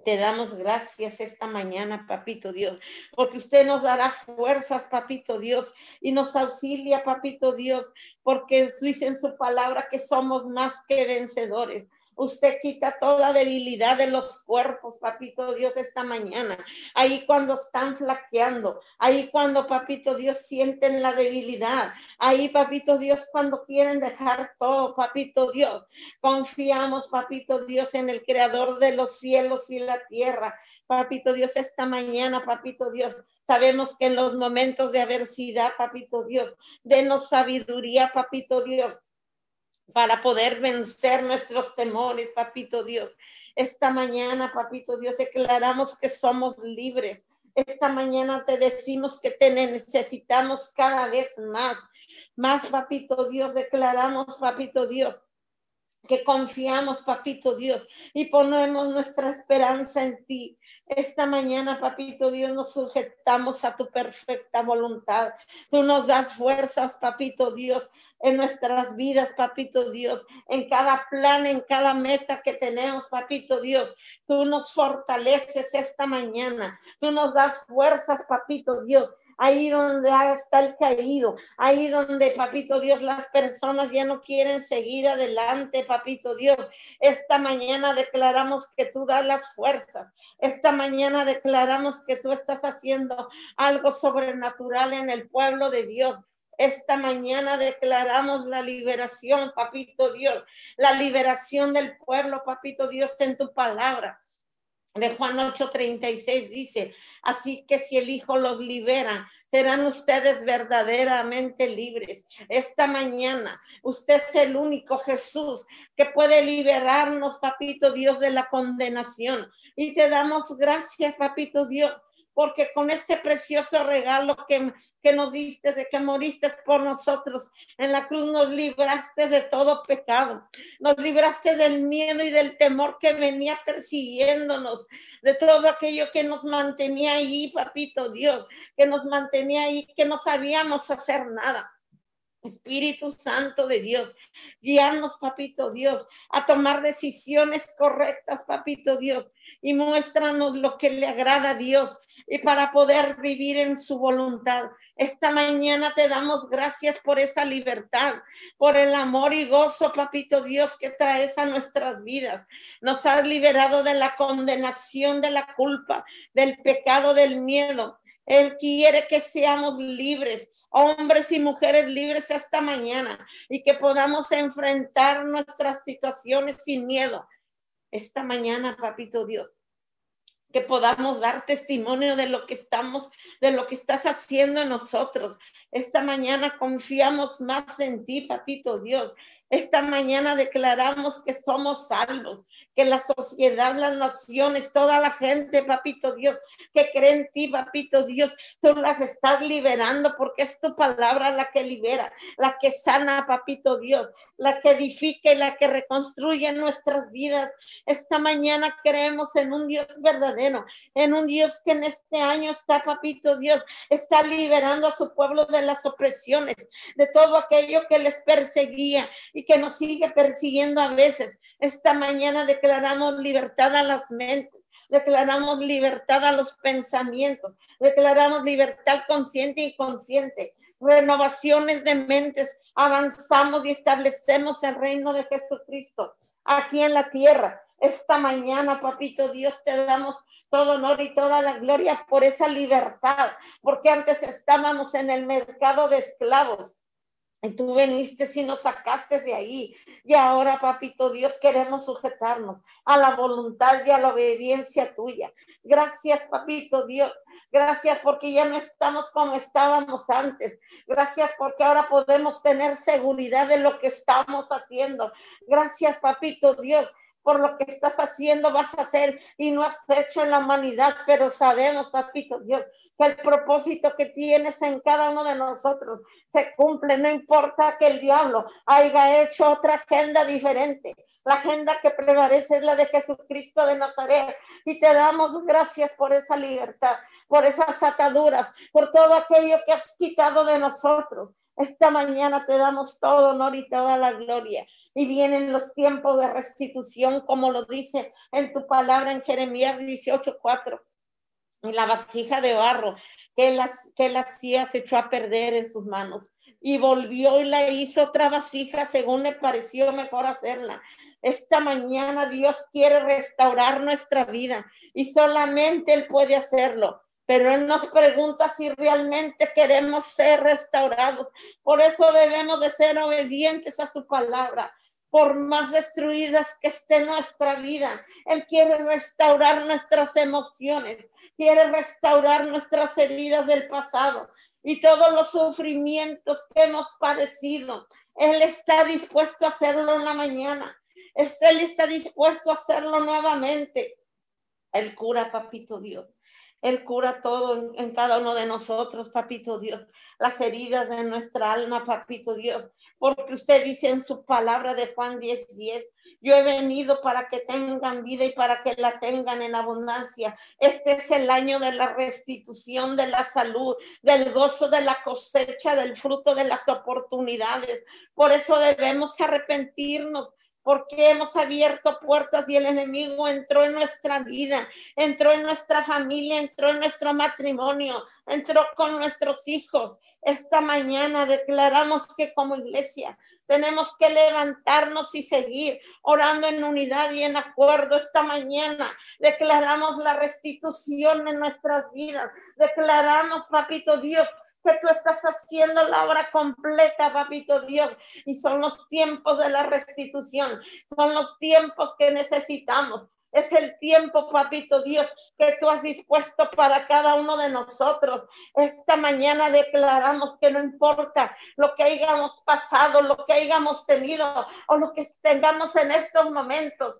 Te 0.03 0.17
damos 0.17 0.55
gracias 0.57 1.21
esta 1.21 1.47
mañana, 1.47 2.07
papito 2.07 2.53
Dios, 2.53 2.79
porque 3.15 3.39
usted 3.39 3.67
nos 3.67 3.83
dará 3.83 4.11
fuerzas, 4.11 4.83
papito 4.91 5.39
Dios, 5.39 5.73
y 6.01 6.13
nos 6.13 6.35
auxilia, 6.37 7.05
papito 7.05 7.53
Dios, 7.53 7.87
porque 8.23 8.71
dice 8.81 9.07
en 9.07 9.21
su 9.21 9.37
palabra 9.37 9.89
que 9.91 9.99
somos 9.99 10.47
más 10.47 10.75
que 10.89 11.07
vencedores. 11.07 11.87
Usted 12.17 12.59
quita 12.63 12.97
toda 13.01 13.33
debilidad 13.33 13.99
de 13.99 14.07
los 14.07 14.43
cuerpos, 14.43 14.99
papito 14.99 15.55
Dios, 15.55 15.77
esta 15.77 16.05
mañana. 16.05 16.57
Ahí 16.95 17.25
cuando 17.27 17.55
están 17.55 17.97
flaqueando, 17.97 18.81
ahí 18.99 19.29
cuando, 19.33 19.67
papito 19.67 20.15
Dios, 20.15 20.39
sienten 20.39 21.03
la 21.03 21.13
debilidad. 21.13 21.93
Ahí, 22.19 22.49
papito 22.49 22.99
Dios, 22.99 23.29
cuando 23.33 23.65
quieren 23.65 24.01
dejar 24.01 24.53
todo, 24.59 24.95
papito 24.95 25.53
Dios. 25.53 25.85
Confiamos, 26.21 27.09
papito 27.09 27.65
Dios, 27.65 27.95
en 27.95 28.09
el 28.09 28.25
creador 28.25 28.79
de 28.79 28.97
los 28.97 29.19
cielos 29.19 29.71
y 29.71 29.79
la 29.79 30.07
tierra. 30.07 30.55
Papito 30.87 31.33
Dios, 31.33 31.53
esta 31.57 31.87
mañana, 31.87 32.45
papito 32.45 32.91
Dios, 32.91 33.17
sabemos 33.47 33.97
que 33.97 34.07
en 34.07 34.17
los 34.17 34.37
momentos 34.37 34.93
de 34.93 35.01
adversidad, 35.01 35.73
papito 35.79 36.25
Dios, 36.25 36.53
denos 36.83 37.29
sabiduría, 37.29 38.11
papito 38.13 38.63
Dios, 38.63 38.99
para 39.93 40.23
poder 40.23 40.61
vencer 40.61 41.23
nuestros 41.23 41.75
temores, 41.75 42.33
papito 42.35 42.85
Dios. 42.85 43.11
Esta 43.55 43.91
mañana, 43.91 44.53
papito 44.53 44.97
Dios, 44.97 45.17
declaramos 45.17 45.99
que 45.99 46.09
somos 46.09 46.57
libres. 46.59 47.23
Esta 47.55 47.89
mañana 47.89 48.45
te 48.45 48.59
decimos 48.59 49.21
que 49.21 49.31
te 49.31 49.55
necesitamos 49.55 50.73
cada 50.75 51.09
vez 51.09 51.39
más. 51.39 51.77
Más, 52.37 52.67
papito 52.67 53.29
Dios, 53.29 53.55
declaramos, 53.55 54.37
papito 54.39 54.89
Dios, 54.89 55.23
que 56.07 56.25
confiamos, 56.25 57.03
papito 57.03 57.57
Dios, 57.57 57.87
y 58.13 58.27
ponemos 58.27 58.89
nuestra 58.89 59.31
esperanza 59.31 60.03
en 60.03 60.25
ti. 60.25 60.59
Esta 60.87 61.27
mañana, 61.27 61.81
papito 61.81 62.31
Dios, 62.31 62.53
nos 62.53 62.75
sujetamos 62.75 63.65
a 63.65 63.77
tu 63.77 63.91
perfecta 63.91 64.63
voluntad. 64.63 65.33
Tú 65.71 65.83
nos 65.83 66.07
das 66.07 66.35
fuerzas, 66.35 66.97
papito 67.01 67.53
Dios, 67.53 67.89
en 68.21 68.37
nuestras 68.37 68.95
vidas, 68.97 69.31
papito 69.37 69.91
Dios, 69.91 70.25
en 70.49 70.69
cada 70.69 71.07
plan, 71.11 71.47
en 71.47 71.61
cada 71.61 71.95
meta 71.95 72.43
que 72.43 72.55
tenemos, 72.55 73.09
papito 73.09 73.61
Dios. 73.61 73.95
Tú 74.27 74.45
nos 74.45 74.73
fortaleces 74.73 75.75
esta 75.75 76.07
mañana. 76.07 76.81
Tú 77.01 77.11
nos 77.11 77.35
das 77.35 77.65
fuerzas, 77.67 78.21
papito 78.29 78.83
Dios 78.85 79.11
ahí 79.39 79.71
donde 79.71 80.11
está 80.35 80.61
el 80.61 80.77
caído, 80.77 81.37
ahí 81.57 81.89
donde, 81.89 82.31
papito 82.31 82.81
Dios, 82.81 83.03
las 83.03 83.27
personas 83.27 83.91
ya 83.91 84.05
no 84.05 84.23
quieren 84.23 84.65
seguir 84.65 85.09
adelante, 85.09 85.85
papito 85.85 86.35
Dios. 86.35 86.59
Esta 87.01 87.39
mañana 87.39 87.95
declaramos 87.95 88.69
que 88.77 88.87
tú 88.87 89.07
das 89.07 89.25
las 89.25 89.55
fuerzas. 89.55 90.13
Esta 90.39 90.73
mañana 90.73 91.25
declaramos 91.25 92.03
que 92.07 92.17
tú 92.17 92.33
estás 92.33 92.61
haciendo 92.61 93.29
algo 93.57 93.93
sobrenatural 93.93 94.93
en 94.93 95.11
el 95.11 95.29
pueblo 95.29 95.71
de 95.71 95.85
Dios. 95.85 96.17
Esta 96.59 96.97
mañana 96.97 97.57
declaramos 97.57 98.47
la 98.47 98.63
liberación, 98.63 99.53
papito 99.55 100.13
Dios, 100.13 100.45
la 100.77 100.93
liberación 100.93 101.73
del 101.73 101.97
pueblo, 101.97 102.43
papito 102.45 102.89
Dios, 102.89 103.11
en 103.19 103.37
tu 103.37 103.53
palabra. 103.53 104.21
De 104.95 105.11
Juan 105.11 105.39
8:36 105.39 106.49
dice, 106.51 106.95
así 107.25 107.65
que 107.67 107.79
si 107.79 107.97
el 107.97 108.09
Hijo 108.09 108.39
los 108.39 108.61
libera, 108.61 109.31
serán 109.55 109.87
ustedes 109.87 110.45
verdaderamente 110.45 111.69
libres. 111.69 112.25
Esta 112.49 112.89
mañana, 112.89 113.63
usted 113.85 114.17
es 114.17 114.35
el 114.35 114.57
único 114.57 114.99
Jesús 114.99 115.65
que 115.97 116.07
puede 116.07 116.45
liberarnos, 116.45 117.39
papito 117.39 117.93
Dios, 117.93 118.19
de 118.19 118.31
la 118.31 118.49
condenación. 118.49 119.49
Y 119.77 119.95
te 119.95 120.09
damos 120.09 120.57
gracias, 120.59 121.15
papito 121.15 121.67
Dios, 121.67 121.95
porque 122.35 122.71
con 122.75 122.91
ese 122.91 123.17
precioso 123.17 123.85
regalo 123.85 124.37
que, 124.47 124.73
que, 125.03 125.13
nos 125.13 125.33
diste, 125.33 125.73
de 125.73 125.87
que 125.91 126.01
moriste 126.01 126.51
por 126.67 126.83
nosotros 126.83 127.45
en 127.79 127.93
la 127.93 128.09
cruz, 128.09 128.27
nos 128.27 128.51
libraste 128.51 129.29
de 129.29 129.43
todo 129.43 129.83
pecado, 129.85 130.49
nos 130.81 130.99
libraste 130.99 131.57
del 131.57 131.83
miedo 131.83 132.23
y 132.23 132.31
del 132.31 132.59
temor 132.59 132.99
que 133.01 133.13
venía 133.13 133.59
persiguiéndonos, 133.65 134.87
de 135.23 135.35
todo 135.35 135.69
aquello 135.69 136.07
que 136.13 136.25
nos 136.25 136.45
mantenía 136.45 137.15
ahí, 137.15 137.51
papito 137.53 138.11
Dios, 138.11 138.47
que 138.77 138.87
nos 138.87 139.05
mantenía 139.05 139.65
ahí, 139.65 139.87
que 139.97 140.05
no 140.05 140.19
sabíamos 140.19 140.91
hacer 140.91 141.27
nada. 141.29 141.74
Espíritu 142.45 143.11
Santo 143.11 143.67
de 143.67 143.81
Dios, 143.81 144.15
guiarnos, 144.61 145.17
papito 145.19 145.71
Dios, 145.71 146.07
a 146.31 146.47
tomar 146.47 146.83
decisiones 146.83 147.67
correctas, 147.79 148.45
papito 148.45 148.97
Dios, 148.97 149.27
y 149.63 149.75
muéstranos 149.75 150.55
lo 150.55 150.77
que 150.77 150.91
le 150.91 151.07
agrada 151.07 151.51
a 151.51 151.55
Dios 151.55 151.97
y 152.27 152.39
para 152.39 152.73
poder 152.73 153.17
vivir 153.21 153.59
en 153.59 153.81
su 153.81 153.99
voluntad. 153.99 154.71
Esta 154.97 155.33
mañana 155.33 155.93
te 155.95 156.09
damos 156.09 156.49
gracias 156.49 156.99
por 157.01 157.19
esa 157.19 157.45
libertad, 157.45 158.15
por 158.57 158.77
el 158.77 158.95
amor 158.95 159.33
y 159.35 159.47
gozo, 159.47 159.93
papito 159.93 160.43
Dios, 160.43 160.79
que 160.79 160.91
traes 160.91 161.37
a 161.37 161.47
nuestras 161.47 162.03
vidas. 162.05 162.47
Nos 162.81 163.05
has 163.05 163.27
liberado 163.27 163.83
de 163.83 163.95
la 163.95 164.15
condenación, 164.17 165.21
de 165.21 165.31
la 165.31 165.55
culpa, 165.55 166.05
del 166.33 166.59
pecado, 166.63 167.15
del 167.15 167.41
miedo. 167.41 167.99
Él 168.27 168.57
quiere 168.59 169.07
que 169.09 169.21
seamos 169.21 169.79
libres, 169.79 170.51
hombres 170.75 171.31
y 171.31 171.39
mujeres 171.39 171.87
libres 171.87 172.31
esta 172.31 172.61
mañana 172.61 173.25
y 173.49 173.63
que 173.63 173.75
podamos 173.75 174.31
enfrentar 174.33 175.25
nuestras 175.25 175.79
situaciones 175.85 176.57
sin 176.65 176.87
miedo. 176.87 177.29
Esta 177.93 178.25
mañana, 178.25 178.77
papito 178.79 179.25
Dios, 179.25 179.49
que 180.53 180.63
podamos 180.63 181.21
dar 181.21 181.47
testimonio 181.47 182.17
de 182.17 182.29
lo 182.29 182.47
que 182.47 182.55
estamos, 182.55 183.09
de 183.41 183.53
lo 183.53 183.69
que 183.69 183.77
estás 183.77 184.05
haciendo 184.05 184.63
en 184.63 184.69
nosotros. 184.69 185.39
Esta 185.71 186.03
mañana 186.03 186.59
confiamos 186.59 187.41
más 187.41 187.79
en 187.79 188.05
ti, 188.05 188.23
papito 188.23 188.81
Dios. 188.81 189.13
Esta 189.51 189.81
mañana 189.81 190.35
declaramos 190.35 191.23
que 191.23 191.41
somos 191.45 191.87
salvos, 191.87 192.45
que 192.75 192.85
la 192.85 193.01
sociedad, 193.01 193.75
las 193.77 193.97
naciones, 193.97 194.73
toda 194.73 195.01
la 195.01 195.11
gente, 195.11 195.63
papito 195.63 196.15
Dios, 196.15 196.39
que 196.73 196.91
cree 196.93 197.13
en 197.13 197.31
ti, 197.33 197.49
papito 197.49 198.05
Dios, 198.05 198.33
tú 198.61 198.75
las 198.77 199.01
estás 199.01 199.41
liberando 199.47 200.15
porque 200.17 200.43
es 200.43 200.61
tu 200.61 200.75
palabra 200.77 201.31
la 201.31 201.51
que 201.51 201.63
libera, 201.63 202.13
la 202.37 202.57
que 202.61 202.71
sana, 202.71 203.27
papito 203.27 203.79
Dios, 203.79 204.09
la 204.37 204.61
que 204.61 204.71
edifica 204.71 205.33
y 205.33 205.37
la 205.37 205.57
que 205.57 205.69
reconstruye 205.69 206.53
nuestras 206.53 207.11
vidas. 207.11 207.53
Esta 207.87 208.19
mañana 208.19 208.77
creemos 208.83 209.35
en 209.37 209.53
un 209.53 209.69
Dios 209.69 209.87
verdadero, 209.99 210.65
en 210.95 211.15
un 211.15 211.27
Dios 211.27 211.53
que 211.65 211.73
en 211.73 211.85
este 211.85 212.21
año 212.21 212.53
está, 212.53 212.83
papito 212.83 213.37
Dios, 213.37 213.63
está 213.91 214.23
liberando 214.23 214.89
a 214.89 214.97
su 214.97 215.15
pueblo 215.15 215.45
de 215.47 215.63
las 215.63 215.87
opresiones, 215.87 216.57
de 216.97 217.07
todo 217.07 217.37
aquello 217.37 217.83
que 217.89 217.99
les 217.99 218.23
perseguía 218.23 219.09
y 219.33 219.45
que 219.45 219.59
nos 219.59 219.77
sigue 219.77 220.11
persiguiendo 220.11 220.81
a 220.81 220.89
veces. 220.89 221.39
Esta 221.59 221.95
mañana 221.95 222.45
declaramos 222.65 223.19
libertad 223.19 223.77
a 223.77 223.83
las 223.83 224.11
mentes, 224.11 224.63
declaramos 224.89 225.59
libertad 225.59 226.25
a 226.25 226.33
los 226.33 226.55
pensamientos, 226.63 227.53
declaramos 227.79 228.43
libertad 228.43 229.03
consciente 229.07 229.61
y 229.61 229.65
inconsciente, 229.73 230.55
renovaciones 230.81 231.85
de 231.85 231.95
mentes, 231.95 232.59
avanzamos 232.75 233.67
y 233.67 233.73
establecemos 233.73 234.63
el 234.63 234.77
reino 234.77 235.13
de 235.13 235.25
Jesucristo 235.25 236.15
aquí 236.43 236.83
en 236.83 236.95
la 236.95 237.11
tierra. 237.11 237.63
Esta 237.79 238.17
mañana, 238.17 238.81
papito 238.81 239.29
Dios, 239.29 239.53
te 239.63 239.85
damos 239.85 240.17
todo 240.49 240.77
honor 240.77 241.03
y 241.03 241.15
toda 241.15 241.43
la 241.43 241.59
gloria 241.59 242.07
por 242.09 242.25
esa 242.25 242.49
libertad, 242.49 243.33
porque 243.61 243.91
antes 243.91 244.23
estábamos 244.23 244.95
en 244.95 245.11
el 245.11 245.27
mercado 245.27 245.89
de 245.89 245.99
esclavos. 245.99 246.73
Tú 247.53 247.75
viniste 247.75 248.29
y 248.35 248.43
nos 248.43 248.63
sacaste 248.63 249.21
de 249.21 249.35
ahí. 249.35 249.77
Y 250.03 250.15
ahora, 250.15 250.59
papito 250.61 251.11
Dios, 251.11 251.35
queremos 251.41 251.85
sujetarnos 251.85 252.59
a 252.85 252.97
la 252.97 253.15
voluntad 253.15 253.85
y 253.85 253.91
a 253.91 253.99
la 253.99 254.09
obediencia 254.09 254.95
tuya. 254.95 255.33
Gracias, 255.63 256.21
papito 256.31 256.87
Dios. 256.87 257.13
Gracias 257.53 258.01
porque 258.01 258.33
ya 258.33 258.47
no 258.47 258.57
estamos 258.57 259.11
como 259.13 259.35
estábamos 259.37 260.03
antes. 260.09 260.59
Gracias 260.87 261.31
porque 261.39 261.65
ahora 261.65 261.89
podemos 261.89 262.43
tener 262.43 262.77
seguridad 262.79 263.47
de 263.47 263.59
lo 263.59 263.79
que 263.79 263.89
estamos 263.89 264.47
haciendo. 264.51 265.13
Gracias, 265.47 265.99
papito 265.99 266.55
Dios, 266.55 266.91
por 267.23 267.41
lo 267.41 267.57
que 267.57 267.71
estás 267.71 267.95
haciendo, 267.95 268.53
vas 268.53 268.77
a 268.79 268.83
hacer 268.83 269.21
y 269.39 269.51
no 269.51 269.63
has 269.63 269.77
hecho 269.89 270.23
en 270.23 270.31
la 270.31 270.41
humanidad, 270.41 270.95
pero 271.07 271.31
sabemos, 271.31 271.91
papito 271.91 272.41
Dios, 272.41 272.63
que 272.99 273.07
el 273.07 273.17
propósito 273.17 273.95
que 273.97 274.07
tienes 274.07 274.61
en 274.63 274.81
cada 274.81 275.11
uno 275.11 275.25
de 275.25 275.35
nosotros 275.35 276.01
se 276.33 276.55
cumple, 276.57 276.99
no 276.99 277.11
importa 277.11 277.77
que 277.79 277.87
el 277.87 278.01
diablo 278.01 278.47
haya 278.67 279.23
hecho 279.23 279.51
otra 279.51 279.75
agenda 279.75 280.25
diferente. 280.25 280.95
La 281.25 281.35
agenda 281.35 281.75
que 281.81 281.91
prevalece 281.91 282.59
es 282.59 282.65
la 282.65 282.77
de 282.77 282.87
Jesucristo 282.87 283.65
de 283.67 283.79
Nazaret. 283.79 284.37
Y 284.67 284.79
te 284.79 284.93
damos 284.93 285.43
gracias 285.45 285.93
por 285.95 286.13
esa 286.13 286.37
libertad, 286.37 286.97
por 287.27 287.47
esas 287.47 287.83
ataduras, 287.83 288.53
por 288.73 288.93
todo 288.93 289.15
aquello 289.15 289.57
que 289.67 289.73
has 289.73 289.95
quitado 289.99 290.45
de 290.45 290.59
nosotros. 290.59 291.31
Esta 291.57 291.91
mañana 291.91 292.45
te 292.45 292.59
damos 292.59 292.99
todo 293.01 293.31
honor 293.31 293.55
y 293.55 293.69
toda 293.71 293.97
la 293.97 294.13
gloria. 294.13 294.67
Y 294.95 295.07
vienen 295.07 295.53
los 295.53 295.73
tiempos 295.73 296.21
de 296.21 296.31
restitución, 296.31 297.23
como 297.23 297.51
lo 297.51 297.65
dice 297.65 298.13
en 298.31 298.53
tu 298.53 298.67
palabra 298.67 299.13
en 299.13 299.23
Jeremías 299.23 299.79
18:4 299.79 300.83
la 301.73 301.87
vasija 301.87 302.41
de 302.41 302.55
barro 302.55 302.97
que 303.37 303.55
las 303.55 303.89
que 303.97 304.09
la 304.09 304.21
hacía 304.21 304.67
se 304.67 304.79
echó 304.79 304.97
a 304.97 305.11
perder 305.11 305.55
en 305.55 305.73
sus 305.73 305.85
manos 305.85 306.27
y 306.61 306.79
volvió 306.79 307.41
y 307.41 307.45
la 307.45 307.69
hizo 307.69 308.05
otra 308.05 308.31
vasija 308.31 308.89
según 308.91 309.23
le 309.23 309.33
pareció 309.33 309.93
mejor 309.93 310.27
hacerla. 310.27 310.83
Esta 311.21 311.61
mañana 311.61 312.29
Dios 312.29 312.57
quiere 312.73 313.01
restaurar 313.01 313.83
nuestra 313.83 314.25
vida 314.25 314.71
y 314.95 315.13
solamente 315.13 315.93
Él 315.93 316.07
puede 316.07 316.37
hacerlo. 316.37 317.03
Pero 317.27 317.51
Él 317.51 317.67
nos 317.67 317.87
pregunta 317.87 318.53
si 318.55 318.71
realmente 318.71 319.49
queremos 319.55 320.07
ser 320.07 320.43
restaurados. 320.43 321.29
Por 321.63 321.81
eso 321.81 322.13
debemos 322.13 322.61
de 322.61 322.71
ser 322.71 322.99
obedientes 322.99 323.81
a 323.81 323.91
su 323.91 324.07
palabra 324.07 324.75
por 325.11 325.35
más 325.35 325.71
destruidas 325.71 326.47
que 326.61 326.69
esté 326.69 327.05
nuestra 327.05 327.57
vida. 327.57 327.89
Él 328.27 328.47
quiere 328.47 328.79
restaurar 328.79 329.65
nuestras 329.65 330.17
emociones 330.17 330.99
quiere 331.37 331.71
restaurar 331.71 332.47
nuestras 332.47 332.97
heridas 332.99 333.47
del 333.47 333.69
pasado 333.69 334.31
y 334.63 334.81
todos 334.81 335.13
los 335.13 335.31
sufrimientos 335.31 336.39
que 336.55 336.65
hemos 336.65 336.87
padecido. 336.99 337.87
Él 338.17 338.43
está 338.43 338.85
dispuesto 338.85 339.45
a 339.45 339.49
hacerlo 339.49 339.95
en 339.97 340.05
la 340.05 340.15
mañana. 340.15 340.81
Él 341.15 341.61
está 341.61 341.87
dispuesto 341.87 342.51
a 342.51 342.55
hacerlo 342.55 343.01
nuevamente. 343.01 343.99
Él 344.73 344.95
cura, 344.95 345.31
papito 345.31 345.81
Dios. 345.81 346.07
Él 346.63 346.83
cura 346.83 347.21
todo 347.21 347.75
en, 347.77 347.95
cada 347.95 348.19
uno 348.19 348.35
de 348.35 348.47
nosotros, 348.47 349.11
papito 349.11 349.59
Dios. 349.59 349.87
Las 350.19 350.41
heridas 350.41 350.89
de 350.89 351.05
nuestra 351.05 351.53
alma, 351.53 351.85
papito 351.85 352.35
Dios. 352.35 352.65
Porque 352.99 353.35
usted 353.35 353.65
dice 353.65 353.91
en 353.91 354.05
su 354.05 354.25
palabra 354.25 354.75
de 354.75 354.93
Juan 354.95 355.21
10, 355.21 355.57
10, 355.57 355.87
yo 356.21 356.35
he 356.35 356.43
venido 356.43 357.03
para 357.03 357.29
que 357.29 357.41
tengan 357.41 358.03
vida 358.03 358.25
y 358.25 358.33
para 358.33 358.63
que 358.63 358.75
la 358.79 358.99
tengan 358.99 359.43
en 359.43 359.55
abundancia. 359.55 360.39
Este 360.59 360.93
es 360.93 361.11
el 361.11 361.29
año 361.29 361.59
de 361.59 361.73
la 361.73 361.93
restitución 361.93 362.97
de 362.97 363.09
la 363.09 363.25
salud, 363.25 363.77
del 364.01 364.33
gozo 364.33 364.71
de 364.71 364.81
la 364.81 364.97
cosecha, 365.05 365.77
del 365.77 365.99
fruto 365.99 366.35
de 366.35 366.45
las 366.45 366.67
oportunidades. 366.67 367.85
Por 368.15 368.33
eso 368.33 368.59
debemos 368.59 369.21
arrepentirnos 369.21 370.31
porque 370.65 371.11
hemos 371.11 371.37
abierto 371.37 372.01
puertas 372.01 372.49
y 372.49 372.57
el 372.57 372.65
enemigo 372.65 373.29
entró 373.29 373.65
en 373.65 373.75
nuestra 373.75 374.21
vida, 374.21 374.67
entró 374.97 375.31
en 375.33 375.43
nuestra 375.43 375.83
familia, 375.83 376.41
entró 376.41 376.71
en 376.71 376.79
nuestro 376.79 377.13
matrimonio, 377.13 378.03
entró 378.27 378.65
con 378.75 378.97
nuestros 378.99 379.47
hijos. 379.47 379.99
Esta 380.25 380.61
mañana 380.61 381.27
declaramos 381.27 382.07
que 382.17 382.33
como 382.33 382.57
iglesia 382.57 383.19
tenemos 383.47 383.97
que 383.99 384.09
levantarnos 384.09 385.15
y 385.15 385.23
seguir 385.23 385.81
orando 386.03 386.47
en 386.47 386.65
unidad 386.65 387.11
y 387.13 387.23
en 387.23 387.37
acuerdo 387.37 387.97
esta 387.97 388.23
mañana. 388.23 388.87
Declaramos 389.19 389.99
la 389.99 390.15
restitución 390.15 391.29
en 391.29 391.39
nuestras 391.39 391.93
vidas. 391.93 392.31
Declaramos, 392.57 393.45
papito 393.51 393.99
Dios, 393.99 394.27
que 394.65 394.73
tú 394.81 394.89
estás 394.89 395.21
haciendo 395.21 395.87
la 395.89 396.05
obra 396.05 396.31
completa, 396.31 397.13
papito 397.13 397.61
Dios. 397.63 397.95
Y 398.25 398.37
son 398.37 398.61
los 398.61 398.89
tiempos 398.89 399.39
de 399.39 399.51
la 399.51 399.65
restitución, 399.65 400.61
son 400.97 401.15
los 401.15 401.39
tiempos 401.39 401.95
que 401.99 402.11
necesitamos. 402.13 403.09
Es 403.35 403.51
el 403.51 403.79
tiempo, 403.81 404.31
papito 404.31 404.83
Dios, 404.83 405.07
que 405.37 405.57
tú 405.61 405.69
has 405.69 405.83
dispuesto 405.83 406.49
para 406.53 406.87
cada 406.87 407.17
uno 407.17 407.37
de 407.37 407.51
nosotros. 407.51 408.23
Esta 408.55 408.97
mañana 408.97 409.51
declaramos 409.51 410.39
que 410.41 410.53
no 410.53 410.61
importa 410.61 411.37
lo 411.57 411.75
que 411.75 411.83
hayamos 411.83 412.31
pasado, 412.47 413.03
lo 413.03 413.27
que 413.27 413.33
hayamos 413.33 413.85
tenido 413.87 414.25
o 414.69 414.77
lo 414.77 414.93
que 414.93 415.13
tengamos 415.21 415.75
en 415.75 415.91
estos 415.91 416.31
momentos. 416.31 416.95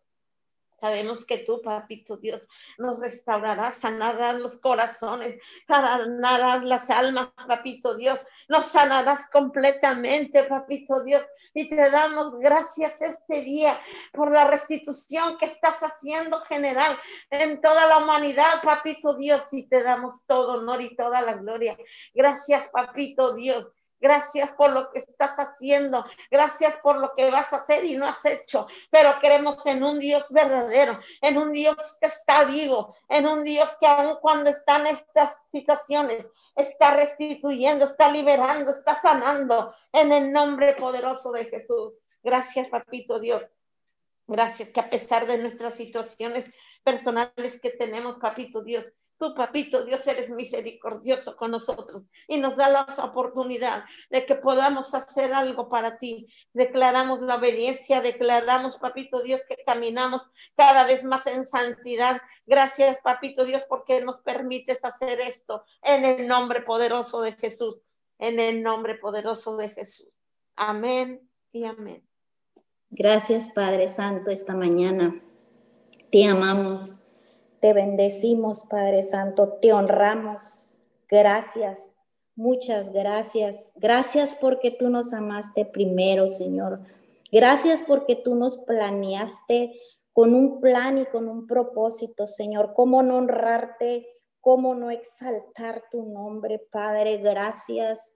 Sabemos 0.81 1.25
que 1.25 1.39
tú, 1.39 1.63
papito 1.63 2.17
Dios, 2.17 2.43
nos 2.79 2.99
restaurarás, 2.99 3.77
sanarás 3.77 4.39
los 4.39 4.59
corazones, 4.59 5.41
sanarás 5.67 6.63
las 6.65 6.91
almas, 6.91 7.29
papito 7.47 7.95
Dios, 7.95 8.21
nos 8.49 8.67
sanarás 8.67 9.29
completamente, 9.33 10.45
papito 10.45 11.03
Dios. 11.03 11.23
Y 11.57 11.69
te 11.69 11.89
damos 11.89 12.39
gracias 12.41 13.01
este 13.01 13.43
día 13.43 13.73
por 14.13 14.33
la 14.33 14.45
restitución 14.49 15.39
que 15.39 15.47
estás 15.47 15.79
haciendo 15.81 16.41
general 16.41 16.93
en 17.31 17.61
toda 17.61 17.87
la 17.87 17.99
humanidad, 17.99 18.61
papito 18.63 19.15
Dios. 19.15 19.43
Y 19.53 19.69
te 19.69 19.83
damos 19.83 20.17
todo 20.27 20.59
honor 20.59 20.83
y 20.83 20.97
toda 20.97 21.23
la 21.23 21.35
gloria. 21.35 21.77
Gracias, 22.13 22.69
papito 22.71 23.35
Dios. 23.35 23.67
Gracias 24.01 24.51
por 24.53 24.71
lo 24.71 24.91
que 24.91 24.99
estás 24.99 25.35
haciendo. 25.37 26.05
Gracias 26.31 26.75
por 26.83 26.99
lo 26.99 27.15
que 27.15 27.31
vas 27.31 27.53
a 27.53 27.57
hacer 27.57 27.85
y 27.85 27.97
no 27.97 28.07
has 28.07 28.25
hecho. 28.25 28.67
Pero 28.91 29.19
queremos 29.21 29.65
en 29.67 29.83
un 29.83 29.99
Dios 29.99 30.25
verdadero, 30.31 31.01
en 31.21 31.39
un 31.39 31.53
Dios 31.53 31.77
que 32.01 32.07
está 32.07 32.45
vivo, 32.45 32.95
en 33.09 33.27
un 33.27 33.45
Dios 33.45 33.69
que 33.81 33.87
aun 33.87 34.17
cuando 34.21 34.51
están 34.51 34.87
estas 34.87 35.37
situaciones, 35.51 36.27
está 36.55 36.95
restituyendo, 36.95 37.87
está 37.87 38.11
liberando, 38.11 38.71
está 38.71 39.01
sanando 39.01 39.75
en 39.93 40.13
el 40.13 40.33
nombre 40.33 40.75
poderoso 40.75 41.33
de 41.33 41.47
Jesús. 41.47 41.95
Gracias, 42.23 42.69
papito 42.69 43.19
Dios. 43.19 43.45
Gracias 44.27 44.71
que 44.71 44.81
a 44.81 44.89
pesar 44.89 45.27
de 45.27 45.39
nuestras 45.39 45.75
situaciones 45.75 46.47
personales 46.83 47.61
que 47.61 47.71
tenemos, 47.71 48.17
papito 48.17 48.63
Dios, 48.63 48.85
Tú, 49.17 49.33
papito, 49.35 49.85
Dios, 49.85 50.05
eres 50.09 50.31
misericordioso 50.31 51.37
con 51.37 51.53
nosotros 51.53 52.03
y 52.27 52.39
nos 52.39 52.57
da 52.57 52.69
la 52.69 52.83
oportunidad 53.05 53.85
de 54.11 54.27
que 54.27 54.35
podamos 54.35 54.93
hacer 54.93 55.33
algo 55.33 55.69
para 55.69 55.99
ti. 55.99 56.27
Declaramos 56.53 57.21
la 57.21 57.37
obediencia, 57.37 58.03
declaramos, 58.03 58.77
papito 58.79 59.23
Dios, 59.23 59.43
que 59.49 59.57
caminamos 59.65 60.23
cada 60.57 60.85
vez 60.85 61.05
más 61.05 61.27
en 61.29 61.47
santidad. 61.47 62.21
Gracias, 62.45 62.99
papito 63.03 63.45
Dios, 63.45 63.63
porque 63.69 64.01
nos 64.05 64.21
permites 64.23 64.85
hacer 64.85 65.21
esto 65.21 65.65
en 65.83 66.05
el 66.05 66.27
nombre 66.27 66.63
poderoso 66.63 67.23
de 67.23 67.33
Jesús. 67.33 67.77
En 68.19 68.41
el 68.41 68.63
nombre 68.63 68.97
poderoso 68.97 69.57
de 69.57 69.69
Jesús. 69.71 70.09
Amén 70.57 71.29
y 71.53 71.65
amén. 71.65 72.03
Gracias, 72.91 73.51
Padre 73.51 73.89
Santo, 73.89 74.31
esta 74.31 74.55
mañana. 74.55 75.21
Te 76.11 76.25
amamos 76.27 77.04
te 77.65 77.73
bendecimos, 77.73 78.63
Padre 78.65 79.01
Santo, 79.01 79.55
te 79.55 79.73
honramos. 79.73 80.77
Gracias, 81.09 81.79
muchas 82.37 82.93
gracias. 82.93 83.73
Gracias 83.77 84.37
porque 84.39 84.71
tú 84.71 84.91
nos 84.91 85.15
amaste 85.15 85.65
primero, 85.65 86.27
Señor. 86.27 86.81
Gracias 87.33 87.81
porque 87.81 88.17
tú 88.17 88.35
nos 88.35 88.59
planeaste 88.59 89.81
con 90.13 90.35
un 90.35 90.61
plan 90.61 90.99
y 90.99 91.07
con 91.07 91.27
un 91.27 91.47
propósito, 91.47 92.27
Señor. 92.27 92.75
¿Cómo 92.75 93.03
no 93.03 93.17
honrarte? 93.17 94.09
¿Cómo 94.43 94.75
no 94.75 94.91
exaltar 94.91 95.85
tu 95.91 96.03
nombre, 96.03 96.59
Padre? 96.71 97.17
Gracias. 97.17 98.13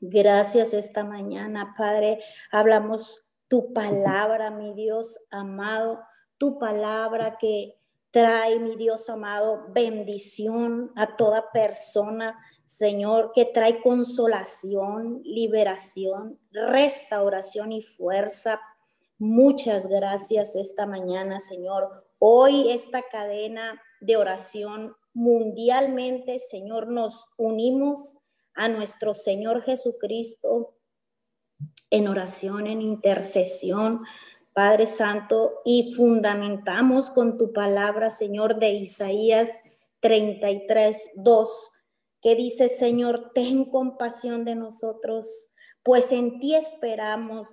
Gracias 0.00 0.74
esta 0.74 1.04
mañana, 1.04 1.76
Padre. 1.78 2.18
Hablamos 2.50 3.24
tu 3.46 3.72
palabra, 3.72 4.50
mi 4.50 4.74
Dios 4.74 5.16
amado, 5.30 6.00
tu 6.38 6.58
palabra 6.58 7.38
que 7.38 7.78
Trae, 8.10 8.58
mi 8.58 8.76
Dios 8.76 9.08
amado, 9.10 9.66
bendición 9.68 10.90
a 10.96 11.16
toda 11.16 11.52
persona, 11.52 12.38
Señor, 12.64 13.32
que 13.34 13.44
trae 13.44 13.82
consolación, 13.82 15.20
liberación, 15.24 16.38
restauración 16.50 17.72
y 17.72 17.82
fuerza. 17.82 18.60
Muchas 19.18 19.88
gracias 19.88 20.56
esta 20.56 20.86
mañana, 20.86 21.38
Señor. 21.40 22.06
Hoy 22.18 22.70
esta 22.70 23.02
cadena 23.02 23.80
de 24.00 24.16
oración 24.16 24.96
mundialmente, 25.12 26.38
Señor, 26.38 26.88
nos 26.88 27.26
unimos 27.36 28.16
a 28.54 28.68
nuestro 28.68 29.12
Señor 29.12 29.62
Jesucristo 29.62 30.74
en 31.90 32.08
oración, 32.08 32.66
en 32.66 32.80
intercesión 32.80 34.04
Padre 34.58 34.88
Santo, 34.88 35.60
y 35.64 35.94
fundamentamos 35.94 37.10
con 37.10 37.38
tu 37.38 37.52
palabra, 37.52 38.10
Señor, 38.10 38.58
de 38.58 38.70
Isaías 38.70 39.48
33, 40.00 41.00
2, 41.14 41.70
que 42.20 42.34
dice, 42.34 42.68
Señor, 42.68 43.30
ten 43.32 43.66
compasión 43.66 44.44
de 44.44 44.56
nosotros, 44.56 45.28
pues 45.84 46.10
en 46.10 46.40
ti 46.40 46.56
esperamos. 46.56 47.48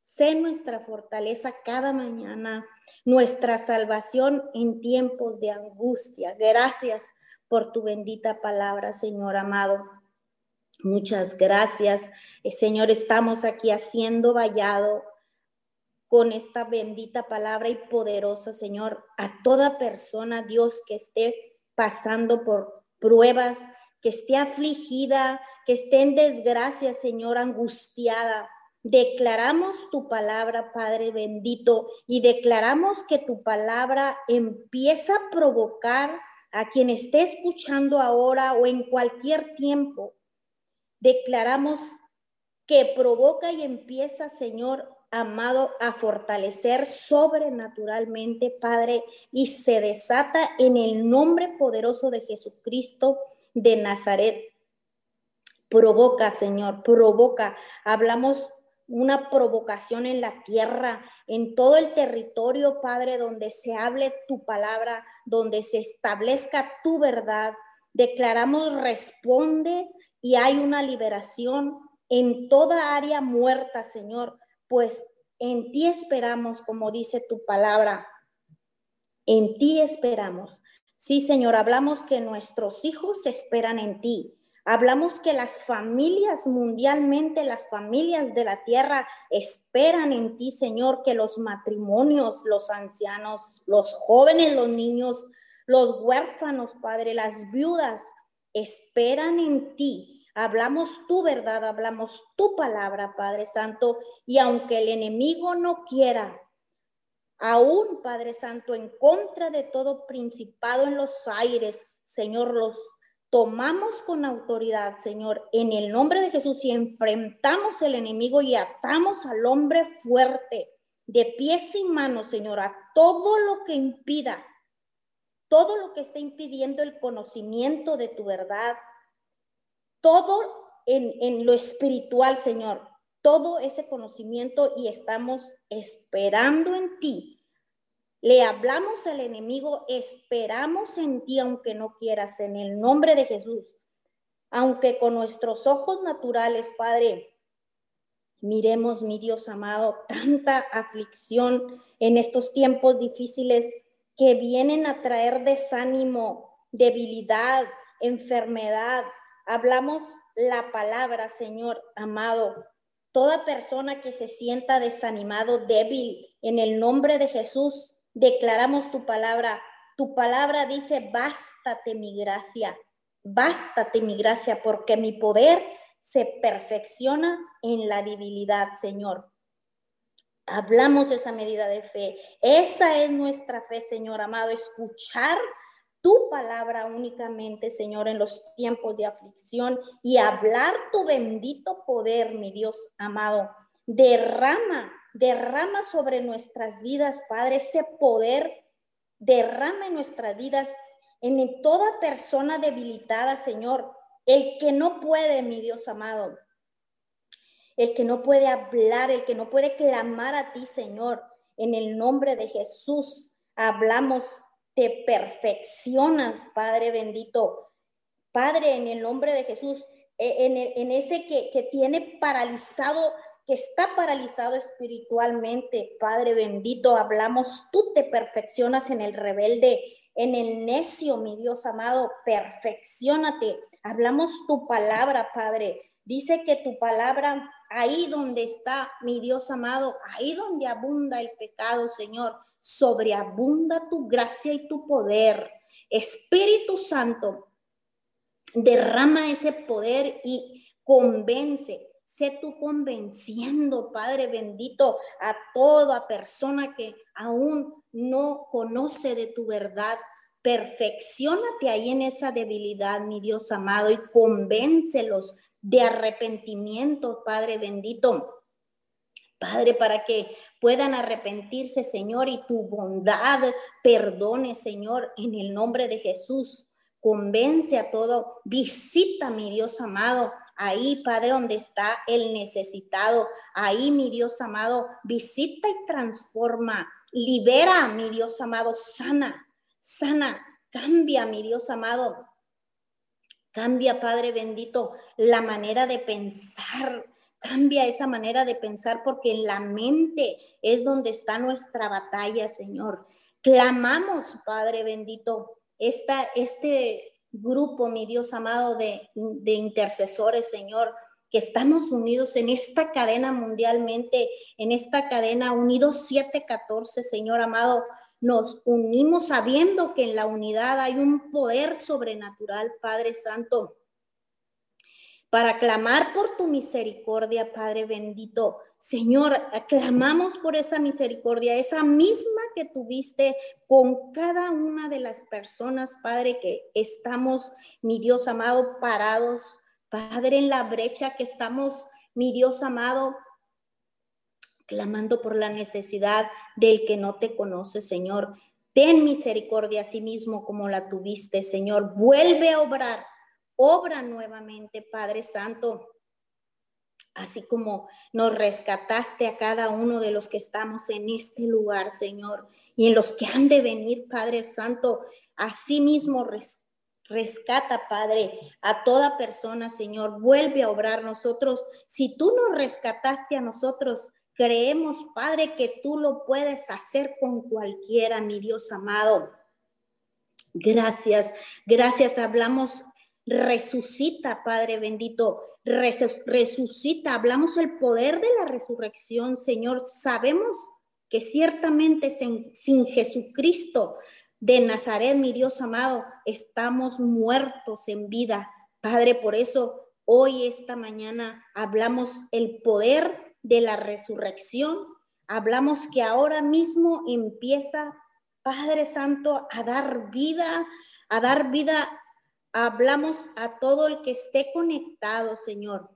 Sé 0.00 0.34
nuestra 0.34 0.80
fortaleza 0.80 1.54
cada 1.62 1.92
mañana, 1.92 2.64
nuestra 3.04 3.58
salvación 3.66 4.42
en 4.54 4.80
tiempos 4.80 5.38
de 5.40 5.50
angustia. 5.50 6.36
Gracias 6.38 7.02
por 7.48 7.70
tu 7.72 7.82
bendita 7.82 8.40
palabra, 8.40 8.94
Señor 8.94 9.36
amado. 9.36 9.84
Muchas 10.82 11.36
gracias, 11.36 12.00
eh, 12.44 12.50
Señor. 12.50 12.90
Estamos 12.90 13.44
aquí 13.44 13.70
haciendo 13.70 14.32
vallado 14.32 15.02
con 16.08 16.32
esta 16.32 16.64
bendita 16.64 17.24
palabra 17.24 17.68
y 17.68 17.76
poderosa, 17.90 18.52
Señor, 18.52 19.04
a 19.18 19.42
toda 19.42 19.78
persona, 19.78 20.42
Dios, 20.42 20.82
que 20.86 20.96
esté 20.96 21.34
pasando 21.74 22.44
por 22.44 22.84
pruebas, 22.98 23.58
que 24.00 24.10
esté 24.10 24.36
afligida, 24.36 25.40
que 25.66 25.72
esté 25.72 26.02
en 26.02 26.14
desgracia, 26.14 26.94
Señor, 26.94 27.38
angustiada. 27.38 28.48
Declaramos 28.82 29.76
tu 29.90 30.08
palabra, 30.08 30.72
Padre 30.72 31.10
bendito, 31.10 31.88
y 32.06 32.20
declaramos 32.20 33.02
que 33.08 33.18
tu 33.18 33.42
palabra 33.42 34.16
empieza 34.28 35.16
a 35.16 35.30
provocar 35.32 36.20
a 36.52 36.68
quien 36.68 36.88
esté 36.88 37.22
escuchando 37.22 38.00
ahora 38.00 38.52
o 38.52 38.64
en 38.64 38.88
cualquier 38.88 39.54
tiempo. 39.54 40.14
Declaramos 41.00 41.80
que 42.66 42.92
provoca 42.96 43.52
y 43.52 43.62
empieza, 43.62 44.28
Señor, 44.28 44.95
amado, 45.10 45.70
a 45.80 45.92
fortalecer 45.92 46.86
sobrenaturalmente, 46.86 48.56
Padre, 48.60 49.04
y 49.30 49.46
se 49.48 49.80
desata 49.80 50.50
en 50.58 50.76
el 50.76 51.08
nombre 51.08 51.54
poderoso 51.58 52.10
de 52.10 52.20
Jesucristo 52.22 53.18
de 53.54 53.76
Nazaret. 53.76 54.42
Provoca, 55.68 56.30
Señor, 56.30 56.82
provoca. 56.82 57.56
Hablamos 57.84 58.48
una 58.88 59.30
provocación 59.30 60.06
en 60.06 60.20
la 60.20 60.44
tierra, 60.44 61.02
en 61.26 61.54
todo 61.54 61.76
el 61.76 61.94
territorio, 61.94 62.80
Padre, 62.80 63.18
donde 63.18 63.50
se 63.50 63.74
hable 63.74 64.14
tu 64.28 64.44
palabra, 64.44 65.04
donde 65.24 65.62
se 65.62 65.78
establezca 65.78 66.70
tu 66.84 66.98
verdad. 66.98 67.54
Declaramos 67.92 68.74
responde 68.74 69.88
y 70.20 70.36
hay 70.36 70.58
una 70.58 70.82
liberación 70.82 71.78
en 72.08 72.48
toda 72.48 72.94
área 72.94 73.20
muerta, 73.20 73.82
Señor 73.82 74.38
pues 74.68 75.06
en 75.38 75.70
ti 75.72 75.86
esperamos, 75.86 76.62
como 76.62 76.90
dice 76.90 77.24
tu 77.28 77.44
palabra, 77.44 78.06
en 79.26 79.56
ti 79.58 79.80
esperamos. 79.80 80.60
Sí, 80.96 81.20
Señor, 81.20 81.54
hablamos 81.54 82.02
que 82.04 82.20
nuestros 82.20 82.84
hijos 82.84 83.26
esperan 83.26 83.78
en 83.78 84.00
ti. 84.00 84.32
Hablamos 84.64 85.20
que 85.20 85.32
las 85.32 85.58
familias 85.64 86.46
mundialmente, 86.46 87.44
las 87.44 87.68
familias 87.68 88.34
de 88.34 88.44
la 88.44 88.64
tierra 88.64 89.06
esperan 89.30 90.12
en 90.12 90.36
ti, 90.36 90.50
Señor, 90.50 91.02
que 91.04 91.14
los 91.14 91.38
matrimonios, 91.38 92.42
los 92.44 92.70
ancianos, 92.70 93.40
los 93.66 93.92
jóvenes, 93.94 94.56
los 94.56 94.68
niños, 94.68 95.28
los 95.66 96.00
huérfanos, 96.00 96.72
Padre, 96.82 97.14
las 97.14 97.48
viudas, 97.52 98.00
esperan 98.54 99.38
en 99.38 99.76
ti 99.76 100.15
Hablamos 100.38 100.90
tu 101.08 101.22
verdad, 101.22 101.64
hablamos 101.64 102.22
tu 102.36 102.56
palabra, 102.56 103.14
Padre 103.16 103.46
Santo, 103.46 103.98
y 104.26 104.36
aunque 104.36 104.80
el 104.82 104.90
enemigo 104.90 105.54
no 105.54 105.86
quiera, 105.86 106.38
aún, 107.38 108.02
Padre 108.02 108.34
Santo, 108.34 108.74
en 108.74 108.92
contra 108.98 109.48
de 109.48 109.62
todo 109.62 110.06
principado 110.06 110.82
en 110.84 110.94
los 110.94 111.26
aires, 111.26 112.02
Señor, 112.04 112.52
los 112.52 112.76
tomamos 113.30 114.02
con 114.02 114.26
autoridad, 114.26 114.98
Señor, 114.98 115.48
en 115.52 115.72
el 115.72 115.90
nombre 115.90 116.20
de 116.20 116.30
Jesús 116.30 116.62
y 116.66 116.70
enfrentamos 116.70 117.80
el 117.80 117.94
enemigo 117.94 118.42
y 118.42 118.56
atamos 118.56 119.24
al 119.24 119.46
hombre 119.46 119.86
fuerte, 120.02 120.68
de 121.06 121.34
pies 121.38 121.74
y 121.74 121.84
manos, 121.84 122.26
Señor, 122.26 122.60
a 122.60 122.76
todo 122.94 123.38
lo 123.38 123.64
que 123.64 123.72
impida, 123.72 124.44
todo 125.48 125.78
lo 125.78 125.94
que 125.94 126.02
esté 126.02 126.18
impidiendo 126.20 126.82
el 126.82 127.00
conocimiento 127.00 127.96
de 127.96 128.08
tu 128.08 128.26
verdad, 128.26 128.76
todo 130.06 130.40
en, 130.86 131.14
en 131.20 131.44
lo 131.44 131.52
espiritual, 131.52 132.38
Señor, 132.38 132.80
todo 133.22 133.58
ese 133.58 133.88
conocimiento 133.88 134.72
y 134.76 134.86
estamos 134.86 135.42
esperando 135.68 136.76
en 136.76 137.00
ti. 137.00 137.44
Le 138.20 138.44
hablamos 138.44 139.04
al 139.08 139.18
enemigo, 139.18 139.84
esperamos 139.88 140.96
en 140.96 141.24
ti 141.24 141.40
aunque 141.40 141.74
no 141.74 141.96
quieras, 141.98 142.38
en 142.38 142.54
el 142.54 142.78
nombre 142.78 143.16
de 143.16 143.24
Jesús. 143.24 143.74
Aunque 144.50 145.00
con 145.00 145.14
nuestros 145.14 145.66
ojos 145.66 146.04
naturales, 146.04 146.68
Padre, 146.78 147.34
miremos, 148.38 149.02
mi 149.02 149.18
Dios 149.18 149.48
amado, 149.48 149.96
tanta 150.06 150.58
aflicción 150.70 151.82
en 151.98 152.16
estos 152.16 152.52
tiempos 152.52 153.00
difíciles 153.00 153.66
que 154.16 154.34
vienen 154.34 154.86
a 154.86 155.02
traer 155.02 155.42
desánimo, 155.42 156.48
debilidad, 156.70 157.66
enfermedad. 158.00 159.04
Hablamos 159.46 160.02
la 160.34 160.70
palabra, 160.72 161.28
Señor 161.28 161.82
amado, 161.94 162.66
Toda 163.16 163.46
persona 163.46 164.02
que 164.02 164.12
se 164.12 164.28
sienta 164.28 164.78
desanimado, 164.78 165.64
débil, 165.64 166.36
en 166.42 166.58
el 166.58 166.78
nombre 166.78 167.16
de 167.16 167.28
Jesús, 167.28 167.94
declaramos 168.12 168.90
tu 168.90 169.06
palabra. 169.06 169.62
Tu 169.96 170.14
palabra 170.14 170.66
dice, 170.66 171.08
bástate 171.10 171.94
mi 171.94 172.14
gracia, 172.20 172.76
bástate 173.24 174.02
mi 174.02 174.18
gracia, 174.18 174.62
porque 174.62 174.98
mi 174.98 175.12
poder 175.12 175.62
se 175.98 176.26
perfecciona 176.42 177.38
en 177.62 177.88
la 177.88 178.02
debilidad, 178.02 178.68
Señor. 178.82 179.32
Hablamos 180.44 181.10
esa 181.10 181.32
medida 181.32 181.68
de 181.68 181.84
fe. 181.84 182.18
Esa 182.42 183.02
es 183.02 183.10
nuestra 183.10 183.62
fe, 183.62 183.80
Señor 183.80 184.20
amado, 184.20 184.50
escuchar 184.50 185.38
tu 186.06 186.30
palabra 186.30 186.86
únicamente, 186.86 187.68
Señor, 187.68 188.06
en 188.06 188.20
los 188.20 188.40
tiempos 188.54 188.96
de 188.96 189.06
aflicción 189.06 189.80
y 190.04 190.18
hablar 190.18 190.72
tu 190.92 191.04
bendito 191.04 191.82
poder, 191.84 192.36
mi 192.36 192.52
Dios 192.52 192.76
amado. 192.96 193.50
Derrama, 193.86 194.92
derrama 195.14 195.82
sobre 195.82 196.20
nuestras 196.20 196.80
vidas, 196.80 197.24
Padre, 197.28 197.56
ese 197.56 197.82
poder, 197.98 198.52
derrama 199.18 199.88
en 199.88 199.94
nuestras 199.94 200.36
vidas, 200.36 200.68
en 201.22 201.60
toda 201.60 201.98
persona 201.98 202.58
debilitada, 202.58 203.34
Señor, 203.34 203.90
el 204.26 204.58
que 204.60 204.70
no 204.70 205.00
puede, 205.00 205.42
mi 205.42 205.60
Dios 205.60 205.88
amado, 205.88 206.38
el 207.76 207.94
que 207.94 208.04
no 208.04 208.22
puede 208.22 208.46
hablar, 208.46 209.10
el 209.10 209.24
que 209.24 209.34
no 209.34 209.50
puede 209.50 209.74
clamar 209.74 210.36
a 210.36 210.52
ti, 210.52 210.66
Señor, 210.66 211.24
en 211.56 211.74
el 211.74 211.98
nombre 211.98 212.36
de 212.36 212.46
Jesús. 212.46 213.32
Hablamos 213.56 214.45
te 214.76 215.02
perfeccionas, 215.06 216.46
Padre 216.54 216.92
bendito. 216.92 217.72
Padre, 218.30 218.74
en 218.74 218.86
el 218.86 219.00
nombre 219.00 219.32
de 219.32 219.44
Jesús, 219.44 219.82
e, 220.18 220.74
en, 220.76 220.92
ese 220.92 221.26
que, 221.26 221.50
que 221.52 221.62
tiene 221.64 222.18
paralizado, 222.20 223.14
que 223.46 223.54
está 223.54 223.96
paralizado 223.96 224.54
espiritualmente, 224.54 225.96
Padre 225.98 226.34
bendito, 226.34 226.96
hablamos, 226.96 227.62
tú 227.72 227.92
te 227.94 228.04
perfeccionas 228.04 228.90
en 228.90 229.00
el 229.00 229.14
rebelde, 229.14 229.80
en 230.14 230.34
el 230.34 230.66
necio, 230.66 231.16
mi 231.16 231.36
Dios 231.36 231.64
amado, 231.64 232.12
perfeccionate. 232.26 233.58
Hablamos 233.82 234.30
tu 234.46 234.66
palabra, 234.66 235.30
Padre. 235.34 235.92
Dice 236.04 236.42
que 236.44 236.56
tu 236.56 236.78
palabra, 236.78 237.50
ahí 237.70 238.06
donde 238.06 238.44
está, 238.44 238.90
mi 239.02 239.20
Dios 239.20 239.50
amado, 239.50 239.96
ahí 240.12 240.34
donde 240.34 240.66
abunda 240.66 241.20
el 241.20 241.30
pecado, 241.38 241.88
Señor, 241.88 242.36
sobreabunda 242.58 243.88
tu 243.88 244.08
gracia 244.08 244.52
y 244.52 244.68
tu 244.68 244.86
poder. 244.86 245.50
Espíritu 245.88 246.78
Santo, 246.78 247.48
derrama 248.54 249.30
ese 249.30 249.52
poder 249.52 250.20
y 250.24 250.66
convence. 250.82 251.88
Sé 252.04 252.38
tú 252.40 252.58
convenciendo, 252.58 253.92
Padre 253.92 254.28
bendito, 254.28 254.98
a 255.20 255.36
toda 255.52 256.06
persona 256.06 256.74
que 256.74 256.94
aún 257.14 257.84
no 257.92 258.48
conoce 258.50 259.14
de 259.14 259.26
tu 259.26 259.46
verdad. 259.46 259.98
Perfeccionate 260.46 261.68
ahí 261.68 261.90
en 261.90 262.02
esa 262.02 262.30
debilidad, 262.30 263.00
mi 263.00 263.20
Dios 263.20 263.50
amado, 263.50 263.90
y 263.90 263.98
convéncelos 264.12 265.34
de 265.60 265.80
arrepentimiento, 265.80 267.24
Padre 267.24 267.58
bendito 267.58 268.44
Padre, 269.38 269.74
para 269.74 270.04
que 270.04 270.34
puedan 270.60 270.94
arrepentirse, 270.94 271.82
Señor, 271.82 272.28
y 272.28 272.40
tu 272.46 272.62
bondad 272.62 273.52
perdone, 273.82 274.54
Señor, 274.54 275.12
en 275.16 275.34
el 275.34 275.52
nombre 275.52 275.88
de 275.88 275.98
Jesús. 275.98 276.66
Convence 277.00 277.76
a 277.76 277.90
todo, 277.90 278.40
visita, 278.44 279.30
mi 279.30 279.50
Dios 279.50 279.80
amado, 279.80 280.32
ahí, 280.56 281.02
Padre, 281.04 281.30
donde 281.30 281.56
está 281.56 281.98
el 282.06 282.32
necesitado. 282.32 283.28
Ahí, 283.52 283.90
mi 283.90 284.10
Dios 284.10 284.40
amado, 284.40 284.88
visita 285.04 285.68
y 285.68 285.86
transforma. 285.86 286.88
Libera, 287.12 287.88
mi 287.88 288.08
Dios 288.08 288.40
amado, 288.40 288.74
sana, 288.74 289.45
sana, 289.86 290.44
cambia, 290.70 291.26
mi 291.26 291.42
Dios 291.42 291.70
amado. 291.70 292.28
Cambia, 293.52 294.00
Padre 294.00 294.32
bendito, 294.32 294.92
la 295.16 295.40
manera 295.40 295.86
de 295.86 295.98
pensar, 295.98 297.06
Cambia 297.38 297.86
esa 297.86 298.06
manera 298.06 298.44
de 298.44 298.54
pensar 298.54 299.02
porque 299.04 299.30
en 299.30 299.44
la 299.44 299.60
mente 299.60 300.36
es 300.62 300.84
donde 300.84 301.10
está 301.10 301.38
nuestra 301.38 301.88
batalla, 301.88 302.48
Señor. 302.48 303.06
Clamamos, 303.42 304.36
Padre 304.44 304.82
bendito, 304.82 305.52
esta, 305.78 306.24
este 306.34 307.12
grupo, 307.30 307.88
mi 307.88 308.06
Dios 308.06 308.32
amado, 308.32 308.76
de, 308.76 309.10
de 309.14 309.52
intercesores, 309.52 310.50
Señor, 310.50 310.94
que 311.30 311.38
estamos 311.38 311.92
unidos 311.92 312.34
en 312.36 312.48
esta 312.48 312.90
cadena 312.92 313.32
mundialmente, 313.32 314.28
en 314.56 314.72
esta 314.72 315.08
cadena 315.08 315.52
unidos 315.52 316.08
714, 316.08 317.02
Señor 317.02 317.40
amado, 317.40 317.84
nos 318.20 318.60
unimos 318.64 319.28
sabiendo 319.28 319.94
que 319.94 320.04
en 320.04 320.16
la 320.16 320.26
unidad 320.26 320.80
hay 320.80 320.96
un 320.96 321.30
poder 321.30 321.78
sobrenatural, 321.78 322.72
Padre 322.80 323.14
Santo 323.14 323.76
para 325.36 325.58
clamar 325.58 326.14
por 326.14 326.36
tu 326.36 326.46
misericordia, 326.46 327.52
Padre 327.52 327.84
bendito. 327.84 328.58
Señor, 328.78 329.38
clamamos 329.68 330.38
por 330.38 330.56
esa 330.56 330.78
misericordia, 330.78 331.56
esa 331.56 331.82
misma 331.82 332.40
que 332.54 332.64
tuviste 332.64 333.36
con 333.66 334.12
cada 334.12 334.50
una 334.50 334.88
de 334.88 335.00
las 335.00 335.24
personas, 335.24 335.90
Padre, 336.02 336.38
que 336.40 336.62
estamos, 336.74 337.52
mi 337.82 337.98
Dios 337.98 338.28
amado, 338.28 338.78
parados, 338.80 339.42
Padre, 339.88 340.38
en 340.38 340.48
la 340.48 340.62
brecha 340.62 341.16
que 341.16 341.24
estamos, 341.24 341.84
mi 342.14 342.32
Dios 342.32 342.62
amado, 342.62 343.14
clamando 344.66 345.22
por 345.22 345.36
la 345.36 345.48
necesidad 345.48 346.28
del 346.56 346.84
que 346.84 346.96
no 346.96 347.16
te 347.16 347.34
conoce, 347.36 347.82
Señor. 347.82 348.34
Ten 348.74 349.04
misericordia 349.04 349.82
a 349.82 349.84
sí 349.84 350.00
mismo 350.00 350.44
como 350.44 350.68
la 350.68 350.88
tuviste, 350.88 351.42
Señor. 351.42 351.94
Vuelve 351.94 352.50
a 352.50 352.60
obrar 352.60 353.06
Obra 353.56 354.02
nuevamente, 354.02 354.82
Padre 354.82 355.22
Santo, 355.22 355.88
así 357.14 357.42
como 357.42 357.88
nos 358.12 358.34
rescataste 358.34 359.26
a 359.26 359.38
cada 359.38 359.70
uno 359.70 359.98
de 359.98 360.10
los 360.10 360.28
que 360.28 360.36
estamos 360.36 360.90
en 360.90 361.08
este 361.08 361.44
lugar, 361.44 361.90
Señor, 361.90 362.48
y 362.76 362.88
en 362.88 362.94
los 362.94 363.14
que 363.14 363.24
han 363.24 363.48
de 363.48 363.62
venir, 363.62 364.06
Padre 364.10 364.44
Santo, 364.44 365.00
así 365.36 365.80
mismo 365.80 366.28
rescata, 367.08 367.88
Padre, 367.88 368.38
a 368.60 368.84
toda 368.84 369.16
persona, 369.16 369.70
Señor, 369.70 370.20
vuelve 370.20 370.62
a 370.62 370.70
obrar 370.70 371.02
nosotros. 371.02 371.64
Si 371.86 372.14
tú 372.18 372.34
nos 372.36 372.58
rescataste 372.58 373.36
a 373.36 373.40
nosotros, 373.40 374.02
creemos, 374.36 374.96
Padre, 375.14 375.54
que 375.54 375.80
tú 375.82 375.98
lo 375.98 376.24
puedes 376.24 376.68
hacer 376.70 377.14
con 377.20 377.48
cualquiera, 377.48 378.20
mi 378.20 378.38
Dios 378.38 378.70
amado. 378.70 379.30
Gracias, 380.54 381.32
gracias. 381.66 382.18
Hablamos 382.18 382.84
resucita, 383.26 384.42
Padre 384.44 384.78
bendito, 384.78 385.42
resucita. 385.64 387.14
Hablamos 387.14 387.56
el 387.56 387.78
poder 387.78 388.20
de 388.20 388.28
la 388.38 388.46
resurrección, 388.46 389.38
Señor. 389.42 389.84
Sabemos 389.88 390.56
que 391.08 391.20
ciertamente 391.20 392.10
sin, 392.10 392.86
Jesucristo 392.86 393.96
de 394.38 394.60
Nazaret, 394.60 395.16
mi 395.16 395.32
Dios 395.32 395.60
amado, 395.60 396.04
estamos 396.24 397.00
muertos 397.00 397.88
en 397.88 398.08
vida. 398.08 398.50
Padre, 398.80 399.14
por 399.14 399.34
eso 399.34 399.88
hoy, 400.04 400.46
esta 400.46 400.76
mañana, 400.76 401.44
hablamos 401.54 402.12
el 402.30 402.60
poder 402.62 403.25
de 403.48 403.60
la 403.60 403.76
resurrección. 403.76 404.86
Hablamos 405.28 405.88
que 405.92 406.02
ahora 406.02 406.42
mismo 406.42 407.02
empieza, 407.08 407.96
Padre 408.42 408.86
Santo, 408.86 409.46
a 409.50 409.62
dar 409.62 410.10
vida, 410.10 410.66
a 411.08 411.20
dar 411.20 411.50
vida. 411.50 411.88
Hablamos 412.52 413.16
a 413.36 413.58
todo 413.58 413.86
el 413.86 414.02
que 414.02 414.12
esté 414.12 414.50
conectado, 414.52 415.36
Señor. 415.44 415.90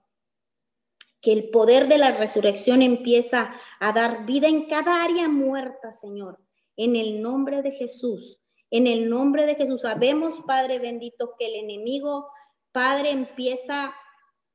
Que 1.20 1.32
el 1.32 1.50
poder 1.50 1.88
de 1.88 1.98
la 1.98 2.12
resurrección 2.12 2.82
empieza 2.82 3.52
a 3.78 3.92
dar 3.92 4.24
vida 4.26 4.48
en 4.48 4.66
cada 4.68 5.02
área 5.02 5.28
muerta, 5.28 5.92
Señor. 5.92 6.40
En 6.76 6.96
el 6.96 7.20
nombre 7.20 7.62
de 7.62 7.72
Jesús. 7.72 8.40
En 8.70 8.86
el 8.86 9.10
nombre 9.10 9.44
de 9.46 9.56
Jesús. 9.56 9.82
Sabemos, 9.82 10.40
Padre 10.46 10.78
bendito, 10.78 11.34
que 11.38 11.46
el 11.46 11.56
enemigo, 11.56 12.28
Padre, 12.72 13.10
empieza 13.10 13.94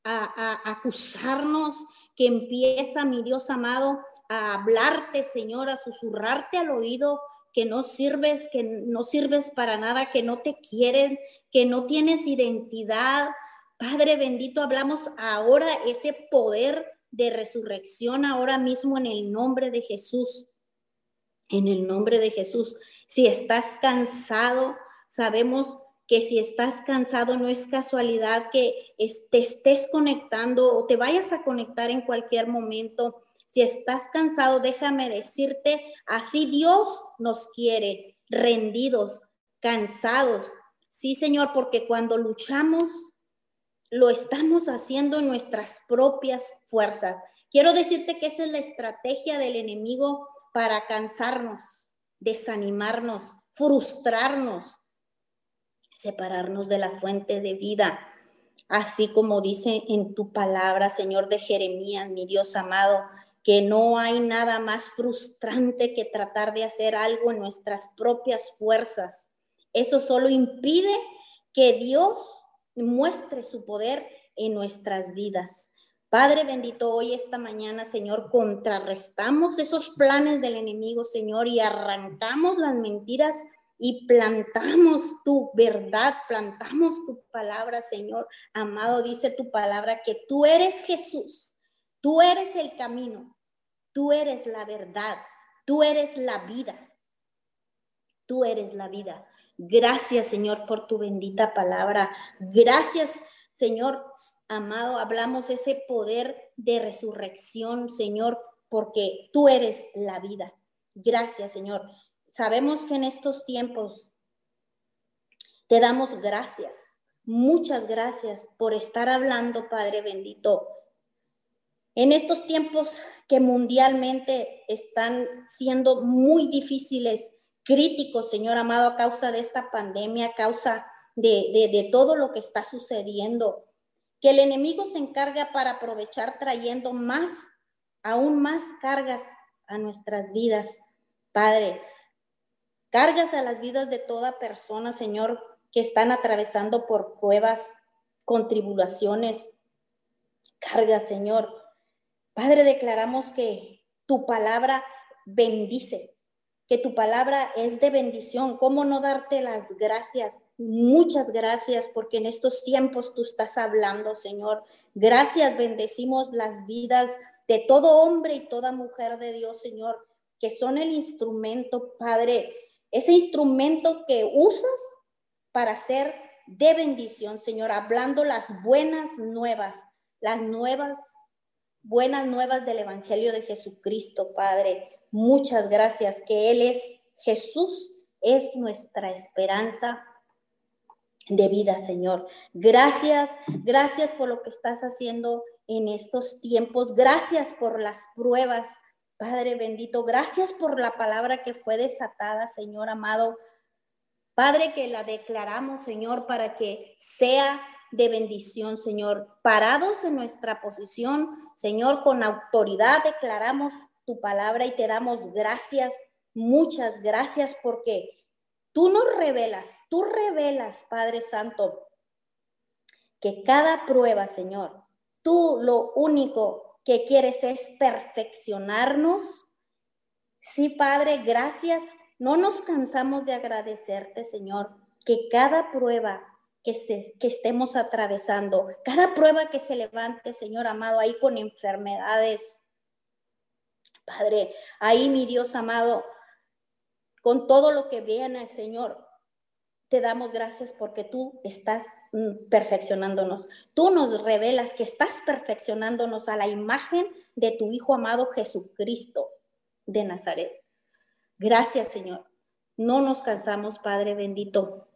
a, 0.05 0.61
acusarnos, 0.71 1.75
que 2.15 2.27
empieza, 2.27 3.05
mi 3.05 3.23
Dios 3.23 3.49
amado, 3.49 3.99
a 4.29 4.55
hablarte, 4.55 5.23
Señor, 5.23 5.69
a 5.69 5.77
susurrarte 5.77 6.57
al 6.57 6.69
oído 6.69 7.19
que 7.53 7.65
no 7.65 7.83
sirves, 7.83 8.49
que 8.51 8.63
no 8.63 9.03
sirves 9.03 9.51
para 9.55 9.77
nada, 9.77 10.11
que 10.11 10.23
no 10.23 10.39
te 10.39 10.57
quieren, 10.59 11.17
que 11.51 11.65
no 11.65 11.85
tienes 11.85 12.27
identidad. 12.27 13.29
Padre 13.77 14.17
bendito, 14.17 14.61
hablamos 14.61 15.09
ahora 15.17 15.69
ese 15.85 16.27
poder 16.29 16.85
de 17.11 17.29
resurrección 17.29 18.25
ahora 18.25 18.57
mismo 18.57 18.97
en 18.97 19.05
el 19.05 19.31
nombre 19.31 19.71
de 19.71 19.81
Jesús. 19.81 20.47
En 21.47 21.69
el 21.69 21.87
nombre 21.87 22.19
de 22.19 22.31
Jesús. 22.31 22.75
Si 23.07 23.25
estás 23.25 23.77
cansado, 23.81 24.75
sabemos 25.07 25.79
que 26.07 26.21
si 26.21 26.39
estás 26.39 26.81
cansado 26.83 27.37
no 27.37 27.47
es 27.47 27.65
casualidad 27.67 28.49
que 28.51 28.95
te 29.31 29.39
estés 29.39 29.89
conectando 29.91 30.75
o 30.75 30.85
te 30.85 30.97
vayas 30.97 31.31
a 31.31 31.43
conectar 31.43 31.89
en 31.89 32.01
cualquier 32.01 32.47
momento. 32.47 33.23
Si 33.47 33.61
estás 33.61 34.03
cansado, 34.13 34.59
déjame 34.59 35.09
decirte, 35.09 35.93
así 36.05 36.45
Dios 36.45 37.01
nos 37.17 37.47
quiere, 37.55 38.17
rendidos, 38.29 39.21
cansados. 39.61 40.45
Sí, 40.89 41.15
Señor, 41.15 41.51
porque 41.53 41.87
cuando 41.87 42.17
luchamos, 42.17 42.91
lo 43.89 44.09
estamos 44.09 44.67
haciendo 44.67 45.19
en 45.19 45.27
nuestras 45.27 45.79
propias 45.87 46.53
fuerzas. 46.65 47.17
Quiero 47.49 47.73
decirte 47.73 48.19
que 48.19 48.27
esa 48.27 48.43
es 48.43 48.51
la 48.51 48.57
estrategia 48.57 49.39
del 49.39 49.55
enemigo 49.55 50.27
para 50.53 50.85
cansarnos, 50.87 51.61
desanimarnos, 52.19 53.23
frustrarnos, 53.53 54.75
separarnos 55.97 56.67
de 56.67 56.77
la 56.77 56.91
fuente 56.99 57.41
de 57.41 57.53
vida. 57.53 57.99
Así 58.67 59.07
como 59.09 59.41
dice 59.41 59.83
en 59.89 60.13
tu 60.13 60.31
palabra, 60.31 60.89
Señor 60.89 61.29
de 61.29 61.39
Jeremías, 61.39 62.09
mi 62.09 62.25
Dios 62.25 62.55
amado, 62.55 63.03
que 63.43 63.61
no 63.61 63.99
hay 63.99 64.19
nada 64.19 64.59
más 64.59 64.85
frustrante 64.95 65.93
que 65.93 66.05
tratar 66.05 66.53
de 66.53 66.63
hacer 66.63 66.95
algo 66.95 67.31
en 67.31 67.39
nuestras 67.39 67.89
propias 67.95 68.53
fuerzas. 68.57 69.29
Eso 69.71 69.99
solo 69.99 70.29
impide 70.29 70.95
que 71.53 71.73
Dios 71.73 72.17
muestre 72.75 73.43
su 73.43 73.65
poder 73.65 74.05
en 74.35 74.53
nuestras 74.53 75.13
vidas. 75.13 75.69
Padre 76.09 76.43
bendito, 76.43 76.93
hoy 76.93 77.13
esta 77.13 77.37
mañana, 77.37 77.85
Señor, 77.85 78.29
contrarrestamos 78.31 79.59
esos 79.59 79.89
planes 79.89 80.41
del 80.41 80.55
enemigo, 80.55 81.03
Señor, 81.03 81.47
y 81.47 81.59
arrancamos 81.59 82.57
las 82.57 82.73
mentiras 82.75 83.35
y 83.77 84.07
plantamos 84.07 85.03
tu 85.23 85.51
verdad, 85.53 86.15
plantamos 86.27 86.95
tu 87.05 87.23
palabra, 87.31 87.81
Señor. 87.81 88.27
Amado, 88.53 89.03
dice 89.03 89.31
tu 89.31 89.51
palabra 89.51 90.01
que 90.03 90.25
tú 90.27 90.45
eres 90.45 90.75
Jesús, 90.85 91.53
tú 92.01 92.21
eres 92.21 92.55
el 92.55 92.75
camino, 92.77 93.35
tú 93.91 94.11
eres 94.11 94.45
la 94.45 94.65
verdad, 94.65 95.17
tú 95.65 95.83
eres 95.83 96.17
la 96.17 96.45
vida, 96.45 96.93
tú 98.25 98.45
eres 98.45 98.73
la 98.73 98.87
vida. 98.87 99.27
Gracias, 99.57 100.27
Señor, 100.27 100.65
por 100.65 100.87
tu 100.87 100.97
bendita 100.97 101.53
palabra. 101.53 102.11
Gracias, 102.39 103.11
Señor, 103.55 104.05
amado, 104.47 104.97
hablamos 104.97 105.49
ese 105.49 105.83
poder 105.87 106.51
de 106.57 106.79
resurrección, 106.79 107.89
Señor, 107.89 108.39
porque 108.69 109.29
tú 109.31 109.47
eres 109.47 109.85
la 109.95 110.19
vida. 110.19 110.53
Gracias, 110.93 111.51
Señor. 111.51 111.89
Sabemos 112.35 112.83
que 112.83 112.95
en 112.95 113.05
estos 113.05 113.45
tiempos 113.45 114.11
te 115.69 115.79
damos 115.79 116.19
gracias, 116.19 116.75
muchas 117.23 117.87
gracias 117.87 118.49
por 118.57 118.73
estar 118.73 119.07
hablando, 119.07 119.69
Padre 119.69 120.01
bendito. 120.01 120.67
En 121.95 122.11
estos 122.11 122.45
tiempos 122.45 122.89
que 123.29 123.39
mundialmente 123.39 124.65
están 124.67 125.25
siendo 125.47 126.01
muy 126.01 126.47
difíciles, 126.47 127.21
críticos, 127.63 128.29
Señor 128.29 128.57
amado, 128.57 128.89
a 128.89 128.97
causa 128.97 129.31
de 129.31 129.39
esta 129.39 129.71
pandemia, 129.71 130.25
a 130.25 130.33
causa 130.33 130.85
de, 131.15 131.69
de 131.71 131.87
todo 131.89 132.17
lo 132.17 132.33
que 132.33 132.39
está 132.39 132.65
sucediendo, 132.65 133.63
que 134.19 134.31
el 134.31 134.39
enemigo 134.39 134.85
se 134.87 134.97
encarga 134.97 135.53
para 135.53 135.71
aprovechar 135.71 136.37
trayendo 136.37 136.91
más, 136.91 137.31
aún 138.03 138.41
más 138.41 138.61
cargas 138.81 139.21
a 139.67 139.77
nuestras 139.77 140.33
vidas. 140.33 140.67
Padre, 141.31 141.81
Cargas 142.95 143.33
a 143.33 143.41
las 143.41 143.59
vidas 143.59 143.89
de 143.89 143.99
toda 143.99 144.39
persona, 144.39 144.93
Señor, 144.93 145.37
que 145.73 145.81
están 145.81 146.13
atravesando 146.13 146.85
por 146.85 147.19
pruebas, 147.19 147.59
con 148.23 148.47
tribulaciones. 148.47 149.49
Carga, 150.59 151.01
Señor. 151.01 151.53
Padre, 152.33 152.63
declaramos 152.63 153.33
que 153.33 153.83
tu 154.05 154.25
palabra 154.25 154.81
bendice, 155.25 156.15
que 156.69 156.77
tu 156.77 156.95
palabra 156.95 157.51
es 157.57 157.81
de 157.81 157.89
bendición. 157.89 158.55
¿Cómo 158.55 158.85
no 158.85 159.01
darte 159.01 159.41
las 159.41 159.75
gracias? 159.75 160.33
Muchas 160.57 161.33
gracias 161.33 161.89
porque 161.93 162.19
en 162.19 162.27
estos 162.27 162.63
tiempos 162.63 163.13
tú 163.13 163.23
estás 163.23 163.57
hablando, 163.57 164.15
Señor. 164.15 164.63
Gracias, 164.93 165.57
bendecimos 165.57 166.31
las 166.31 166.65
vidas 166.65 167.11
de 167.49 167.59
todo 167.59 168.03
hombre 168.03 168.35
y 168.35 168.47
toda 168.47 168.71
mujer 168.71 169.17
de 169.17 169.33
Dios, 169.33 169.61
Señor, 169.61 169.97
que 170.39 170.49
son 170.49 170.77
el 170.77 170.93
instrumento, 170.93 171.95
Padre, 171.99 172.53
ese 172.91 173.11
instrumento 173.11 174.05
que 174.07 174.29
usas 174.33 174.79
para 175.51 175.75
ser 175.75 176.15
de 176.47 176.73
bendición, 176.73 177.39
Señor, 177.39 177.71
hablando 177.71 178.23
las 178.23 178.47
buenas 178.63 179.11
nuevas, 179.17 179.75
las 180.19 180.41
nuevas, 180.41 180.97
buenas 181.81 182.27
nuevas 182.27 182.65
del 182.65 182.79
Evangelio 182.79 183.31
de 183.31 183.41
Jesucristo, 183.41 184.33
Padre. 184.35 184.89
Muchas 185.11 185.69
gracias, 185.69 186.21
que 186.27 186.51
Él 186.51 186.61
es 186.61 187.01
Jesús, 187.17 187.93
es 188.21 188.55
nuestra 188.55 189.11
esperanza 189.11 190.03
de 191.29 191.47
vida, 191.47 191.85
Señor. 191.85 192.27
Gracias, 192.53 193.29
gracias 193.47 194.11
por 194.11 194.29
lo 194.29 194.43
que 194.43 194.49
estás 194.49 194.81
haciendo 194.81 195.43
en 195.67 195.87
estos 195.87 196.39
tiempos. 196.41 196.95
Gracias 196.95 197.47
por 197.59 197.81
las 197.81 197.99
pruebas 198.15 198.67
Padre 199.17 199.55
bendito, 199.55 200.03
gracias 200.03 200.51
por 200.53 200.79
la 200.79 200.91
palabra 200.91 201.43
que 201.43 201.53
fue 201.53 201.77
desatada, 201.77 202.47
Señor 202.47 202.89
amado. 202.89 203.37
Padre, 204.33 204.73
que 204.73 204.89
la 204.89 205.03
declaramos, 205.03 205.83
Señor, 205.83 206.27
para 206.27 206.57
que 206.57 206.97
sea 206.99 207.61
de 207.91 208.09
bendición, 208.09 208.77
Señor. 208.77 209.39
Parados 209.41 210.03
en 210.03 210.15
nuestra 210.15 210.61
posición, 210.61 211.29
Señor, 211.55 212.03
con 212.03 212.23
autoridad 212.23 213.03
declaramos 213.03 213.71
tu 214.05 214.19
palabra 214.19 214.65
y 214.65 214.75
te 214.75 214.87
damos 214.87 215.33
gracias, 215.33 215.93
muchas 216.33 217.01
gracias 217.01 217.55
porque 217.63 218.09
tú 218.73 218.89
nos 218.89 219.05
revelas, 219.15 219.65
tú 219.89 220.03
revelas, 220.03 220.85
Padre 220.89 221.21
Santo, 221.21 221.87
que 223.21 223.43
cada 223.43 223.85
prueba, 223.85 224.27
Señor, 224.27 224.83
tú 225.21 225.59
lo 225.61 225.93
único 225.93 226.64
que 226.85 227.03
quieres 227.05 227.43
es 227.43 227.59
perfeccionarnos. 227.79 229.45
Sí, 230.53 230.69
Padre, 230.69 231.23
gracias. 231.23 231.83
No 232.19 232.37
nos 232.37 232.61
cansamos 232.61 233.25
de 233.25 233.33
agradecerte, 233.33 234.23
Señor, 234.23 234.69
que 235.03 235.27
cada 235.29 235.71
prueba 235.71 236.23
que, 236.63 236.73
que 237.19 237.27
estemos 237.27 237.75
atravesando, 237.75 238.69
cada 238.85 239.13
prueba 239.13 239.49
que 239.49 239.59
se 239.59 239.75
levante, 239.75 240.33
Señor 240.33 240.67
amado, 240.67 240.99
ahí 240.99 241.17
con 241.19 241.37
enfermedades, 241.37 242.61
Padre, 244.05 244.53
ahí 244.79 245.09
mi 245.09 245.25
Dios 245.25 245.55
amado, 245.55 246.05
con 247.21 247.47
todo 247.47 247.71
lo 247.71 247.89
que 247.89 248.01
viene, 248.01 248.47
Señor, 248.55 249.03
te 249.89 249.99
damos 249.99 250.31
gracias 250.31 250.73
porque 250.73 251.03
tú 251.03 251.41
estás 251.43 251.83
perfeccionándonos. 252.49 253.47
Tú 253.73 253.89
nos 253.91 254.23
revelas 254.23 254.73
que 254.73 254.83
estás 254.83 255.21
perfeccionándonos 255.25 256.29
a 256.29 256.37
la 256.37 256.47
imagen 256.47 257.05
de 257.35 257.51
tu 257.51 257.71
Hijo 257.71 257.93
amado 257.93 258.27
Jesucristo 258.33 259.29
de 259.85 260.03
Nazaret. 260.03 260.51
Gracias, 261.37 261.89
Señor. 261.89 262.25
No 262.77 263.01
nos 263.01 263.21
cansamos, 263.21 263.79
Padre 263.79 264.15
bendito, 264.15 264.87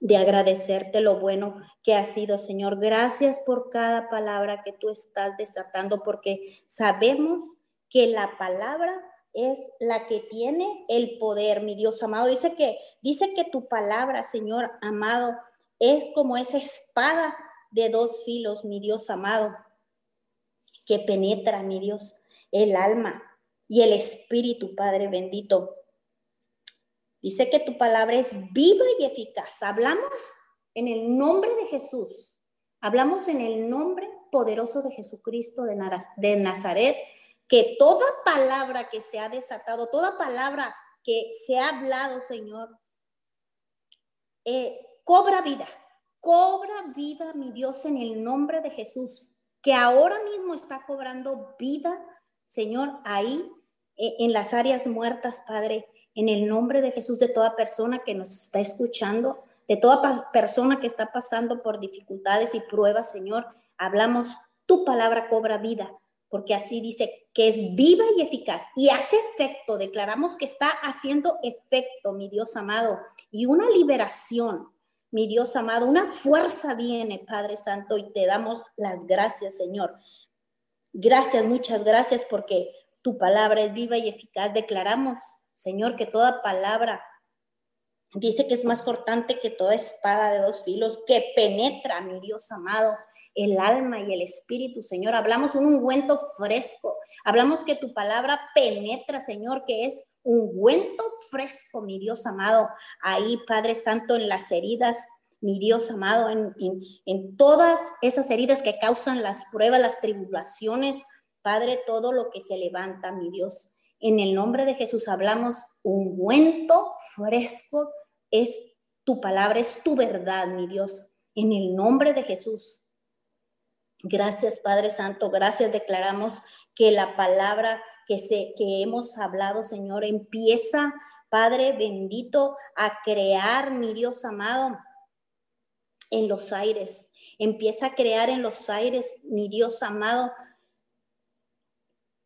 de 0.00 0.16
agradecerte 0.16 1.00
lo 1.00 1.18
bueno 1.18 1.56
que 1.82 1.94
ha 1.94 2.04
sido, 2.04 2.38
Señor. 2.38 2.78
Gracias 2.78 3.40
por 3.40 3.70
cada 3.70 4.10
palabra 4.10 4.62
que 4.62 4.72
tú 4.72 4.90
estás 4.90 5.36
desatando, 5.38 6.02
porque 6.02 6.62
sabemos 6.66 7.42
que 7.88 8.06
la 8.08 8.36
palabra 8.38 8.92
es 9.32 9.58
la 9.80 10.06
que 10.06 10.20
tiene 10.20 10.84
el 10.88 11.18
poder, 11.18 11.62
mi 11.62 11.74
Dios 11.74 12.02
amado. 12.02 12.26
Dice 12.26 12.54
que, 12.54 12.78
dice 13.02 13.34
que 13.34 13.44
tu 13.44 13.66
palabra, 13.66 14.24
Señor 14.24 14.70
amado, 14.80 15.36
es 15.78 16.04
como 16.14 16.36
esa 16.36 16.58
espada 16.58 17.36
de 17.70 17.88
dos 17.88 18.24
filos, 18.24 18.64
mi 18.64 18.80
Dios 18.80 19.10
amado, 19.10 19.54
que 20.86 20.98
penetra, 21.00 21.62
mi 21.62 21.80
Dios, 21.80 22.20
el 22.52 22.76
alma 22.76 23.22
y 23.68 23.82
el 23.82 23.92
espíritu, 23.92 24.74
Padre 24.74 25.08
bendito. 25.08 25.74
Dice 27.20 27.48
que 27.48 27.60
tu 27.60 27.78
palabra 27.78 28.16
es 28.16 28.28
viva 28.52 28.84
y 28.98 29.04
eficaz. 29.04 29.62
Hablamos 29.62 30.12
en 30.74 30.88
el 30.88 31.16
nombre 31.16 31.54
de 31.54 31.66
Jesús. 31.66 32.36
Hablamos 32.80 33.28
en 33.28 33.40
el 33.40 33.70
nombre 33.70 34.08
poderoso 34.30 34.82
de 34.82 34.90
Jesucristo 34.90 35.62
de 35.62 36.36
Nazaret, 36.36 36.96
que 37.48 37.76
toda 37.78 38.04
palabra 38.24 38.88
que 38.90 39.00
se 39.00 39.18
ha 39.18 39.28
desatado, 39.28 39.88
toda 39.90 40.18
palabra 40.18 40.74
que 41.02 41.32
se 41.46 41.58
ha 41.58 41.68
hablado, 41.68 42.20
Señor, 42.20 42.68
eh, 44.44 44.78
cobra 45.04 45.42
vida, 45.42 45.68
cobra 46.20 46.92
vida, 46.96 47.32
mi 47.34 47.52
Dios, 47.52 47.84
en 47.84 47.98
el 47.98 48.22
nombre 48.22 48.60
de 48.60 48.70
Jesús, 48.70 49.28
que 49.62 49.72
ahora 49.72 50.16
mismo 50.24 50.54
está 50.54 50.84
cobrando 50.86 51.54
vida, 51.58 51.98
Señor, 52.44 52.98
ahí 53.04 53.50
eh, 53.96 54.16
en 54.18 54.32
las 54.32 54.52
áreas 54.52 54.86
muertas, 54.86 55.44
Padre 55.46 55.86
en 56.14 56.28
el 56.28 56.46
nombre 56.46 56.80
de 56.80 56.92
Jesús 56.92 57.18
de 57.18 57.28
toda 57.28 57.56
persona 57.56 58.00
que 58.04 58.14
nos 58.14 58.30
está 58.30 58.60
escuchando, 58.60 59.42
de 59.68 59.76
toda 59.76 60.30
persona 60.32 60.80
que 60.80 60.86
está 60.86 61.12
pasando 61.12 61.62
por 61.62 61.80
dificultades 61.80 62.54
y 62.54 62.60
pruebas, 62.60 63.10
Señor, 63.10 63.46
hablamos, 63.76 64.36
tu 64.66 64.84
palabra 64.84 65.28
cobra 65.28 65.58
vida, 65.58 65.92
porque 66.28 66.54
así 66.54 66.80
dice 66.80 67.28
que 67.32 67.48
es 67.48 67.74
viva 67.74 68.04
y 68.16 68.22
eficaz 68.22 68.62
y 68.76 68.90
hace 68.90 69.16
efecto, 69.34 69.76
declaramos 69.76 70.36
que 70.36 70.44
está 70.44 70.68
haciendo 70.68 71.38
efecto, 71.42 72.12
mi 72.12 72.28
Dios 72.28 72.56
amado, 72.56 72.98
y 73.30 73.46
una 73.46 73.68
liberación, 73.70 74.68
mi 75.14 75.28
Dios 75.28 75.54
amado, 75.54 75.86
una 75.86 76.06
fuerza 76.06 76.74
viene, 76.74 77.24
Padre 77.26 77.56
Santo, 77.56 77.96
y 77.96 78.12
te 78.12 78.26
damos 78.26 78.60
las 78.76 79.06
gracias, 79.06 79.56
Señor. 79.56 79.96
Gracias, 80.92 81.44
muchas 81.44 81.84
gracias, 81.84 82.24
porque 82.28 82.70
tu 83.00 83.16
palabra 83.16 83.62
es 83.62 83.72
viva 83.72 83.96
y 83.96 84.08
eficaz. 84.08 84.52
Declaramos 84.52 85.18
Señor, 85.54 85.96
que 85.96 86.06
toda 86.06 86.42
palabra 86.42 87.02
dice 88.14 88.46
que 88.46 88.54
es 88.54 88.64
más 88.64 88.82
cortante 88.82 89.40
que 89.40 89.50
toda 89.50 89.74
espada 89.74 90.32
de 90.32 90.40
dos 90.40 90.62
filos, 90.64 91.00
que 91.06 91.32
penetra, 91.34 92.00
mi 92.00 92.20
Dios 92.20 92.50
amado, 92.50 92.96
el 93.34 93.58
alma 93.58 94.00
y 94.00 94.12
el 94.12 94.22
espíritu, 94.22 94.82
Señor. 94.82 95.14
Hablamos 95.14 95.54
un 95.54 95.66
ungüento 95.66 96.18
fresco. 96.36 96.96
Hablamos 97.24 97.64
que 97.64 97.74
tu 97.74 97.92
palabra 97.92 98.40
penetra, 98.54 99.20
Señor, 99.20 99.64
que 99.64 99.86
es 99.86 100.04
ungüento 100.24 101.04
fresco, 101.30 101.82
mi 101.82 102.00
Dios 102.00 102.26
amado. 102.26 102.68
Ahí, 103.00 103.38
Padre 103.46 103.76
Santo, 103.76 104.16
en 104.16 104.28
las 104.28 104.50
heridas, 104.50 104.96
mi 105.40 105.60
Dios 105.60 105.90
amado, 105.90 106.28
en, 106.30 106.54
en 107.06 107.36
todas 107.36 107.78
esas 108.02 108.30
heridas 108.30 108.62
que 108.62 108.78
causan 108.80 109.22
las 109.22 109.44
pruebas, 109.52 109.80
las 109.80 110.00
tribulaciones, 110.00 110.96
Padre, 111.42 111.80
todo 111.86 112.12
lo 112.12 112.30
que 112.30 112.40
se 112.40 112.56
levanta, 112.56 113.12
mi 113.12 113.30
Dios. 113.30 113.70
En 114.00 114.18
el 114.18 114.34
nombre 114.34 114.64
de 114.64 114.74
Jesús 114.74 115.08
hablamos 115.08 115.56
ungüento 115.82 116.94
fresco, 117.14 117.92
es 118.30 118.58
tu 119.04 119.20
palabra, 119.20 119.60
es 119.60 119.82
tu 119.84 119.94
verdad, 119.94 120.46
mi 120.48 120.66
Dios. 120.66 121.08
En 121.34 121.52
el 121.52 121.76
nombre 121.76 122.14
de 122.14 122.22
Jesús. 122.22 122.82
Gracias, 124.02 124.60
Padre 124.60 124.90
Santo. 124.90 125.30
Gracias. 125.30 125.72
Declaramos 125.72 126.40
que 126.74 126.90
la 126.90 127.16
palabra 127.16 127.82
que, 128.06 128.18
se, 128.18 128.54
que 128.56 128.82
hemos 128.82 129.18
hablado, 129.18 129.62
Señor, 129.62 130.04
empieza, 130.04 130.94
Padre 131.28 131.72
bendito, 131.72 132.56
a 132.76 132.98
crear, 133.04 133.72
mi 133.72 133.94
Dios 133.94 134.24
amado, 134.24 134.78
en 136.10 136.28
los 136.28 136.52
aires. 136.52 137.10
Empieza 137.38 137.86
a 137.86 137.94
crear 137.94 138.30
en 138.30 138.42
los 138.42 138.70
aires, 138.70 139.14
mi 139.24 139.48
Dios 139.48 139.82
amado. 139.82 140.32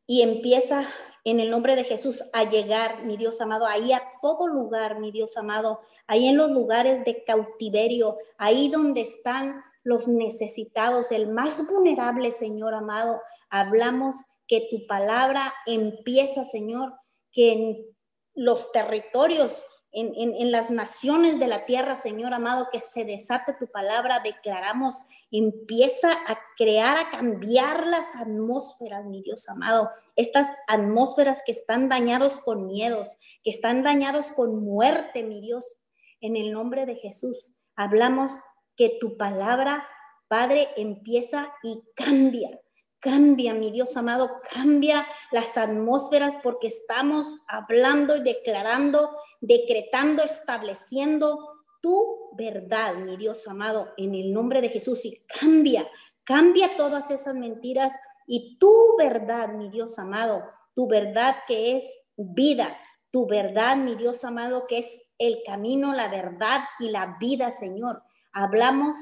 Y 0.07 0.23
empieza 0.23 0.89
en 1.25 1.41
el 1.41 1.51
nombre 1.51 1.77
de 1.77 1.85
Jesús 1.85 2.23
a 2.33 2.45
llegar, 2.45 3.05
mi 3.05 3.17
Dios 3.17 3.41
amado, 3.41 3.67
ahí 3.67 3.93
a 3.93 4.03
todo 4.23 4.49
lugar, 4.49 4.99
mi 4.99 5.11
Dios 5.11 5.37
amado, 5.37 5.81
ahí 6.07 6.27
en 6.27 6.37
los 6.37 6.51
lugares 6.51 7.05
de 7.05 7.25
cautiverio, 7.25 8.17
ahí 8.39 8.69
donde 8.71 9.03
están 9.03 9.63
los 9.83 10.09
necesitados, 10.09 11.13
el 11.13 11.29
más 11.29 11.67
vulnerable, 11.67 12.31
Señor 12.31 12.75
amado. 12.75 13.21
Hablamos 13.51 14.17
que 14.49 14.67
tu 14.71 14.87
palabra 14.87 15.55
empieza, 15.67 16.43
Señor, 16.43 16.95
que 17.31 17.53
en 17.53 17.87
los 18.35 18.73
territorios 18.73 19.65
en, 19.93 20.53
las 20.53 20.71
naciones 20.71 21.39
de 21.39 21.47
la 21.47 21.65
tierra, 21.65 21.97
Señor 21.97 22.35
amado, 22.35 22.69
que 22.71 22.79
se 22.79 23.05
desate 23.05 23.55
tu 23.59 23.69
palabra, 23.69 24.21
declaramos, 24.23 24.97
empieza 25.31 26.13
a 26.13 26.39
crear, 26.57 26.99
a 26.99 27.11
cambiar 27.11 27.87
las 27.87 28.15
atmósferas, 28.17 29.05
mi 29.07 29.23
Dios 29.23 29.49
amado, 29.49 29.91
estas 30.17 30.47
atmósferas 30.67 31.41
que 31.45 31.53
están 31.53 31.89
dañados 31.89 32.41
con 32.41 32.67
miedos, 32.67 33.17
que 33.43 33.51
están 33.51 33.83
dañados 33.83 34.27
con 34.33 34.63
muerte, 34.63 35.23
mi 35.23 35.41
Dios, 35.41 35.79
en 36.21 36.37
el 36.37 36.53
nombre 36.53 36.85
de 36.87 36.97
Jesús. 36.97 37.53
Hablamos 37.75 38.33
que 38.77 38.99
tu 39.01 39.17
palabra, 39.17 39.87
Padre, 40.29 40.69
empieza 40.77 41.53
y 41.63 41.83
cambia, 41.95 42.61
Cambia, 43.01 43.55
mi 43.55 43.71
Dios 43.71 43.97
amado, 43.97 44.41
cambia 44.53 45.07
las 45.31 45.57
atmósferas 45.57 46.37
porque 46.43 46.67
estamos 46.67 47.37
hablando 47.47 48.17
y 48.17 48.23
declarando, 48.23 49.17
decretando, 49.41 50.25
estableciendo 50.25 51.63
tu 51.81 52.31
verdad, 52.37 52.95
mi 52.95 53.17
Dios 53.17 53.47
amado, 53.47 53.93
en 53.97 54.15
el 54.15 54.33
nombre 54.33 54.61
de 54.61 54.71
Jesús. 54.71 55.05
Y 55.05 55.23
cambia, 55.27 55.87
cambia 56.25 56.77
todas 56.77 57.11
esas 57.13 57.35
mentiras 57.35 57.93
y 58.27 58.59
tu 58.59 58.97
verdad, 58.99 59.49
mi 59.49 59.71
Dios 59.71 59.99
amado, 59.99 60.45
tu 60.75 60.89
verdad 60.89 61.37
que 61.47 61.77
es 61.77 61.85
vida, 62.17 62.77
tu 63.11 63.27
verdad, 63.27 63.77
mi 63.77 63.95
Dios 63.95 64.25
amado, 64.25 64.67
que 64.67 64.79
es 64.79 65.13
el 65.19 65.43
camino, 65.47 65.95
la 65.95 66.09
verdad 66.09 66.61
y 66.81 66.91
la 66.91 67.17
vida, 67.19 67.51
Señor. 67.51 68.03
Hablamos 68.33 68.97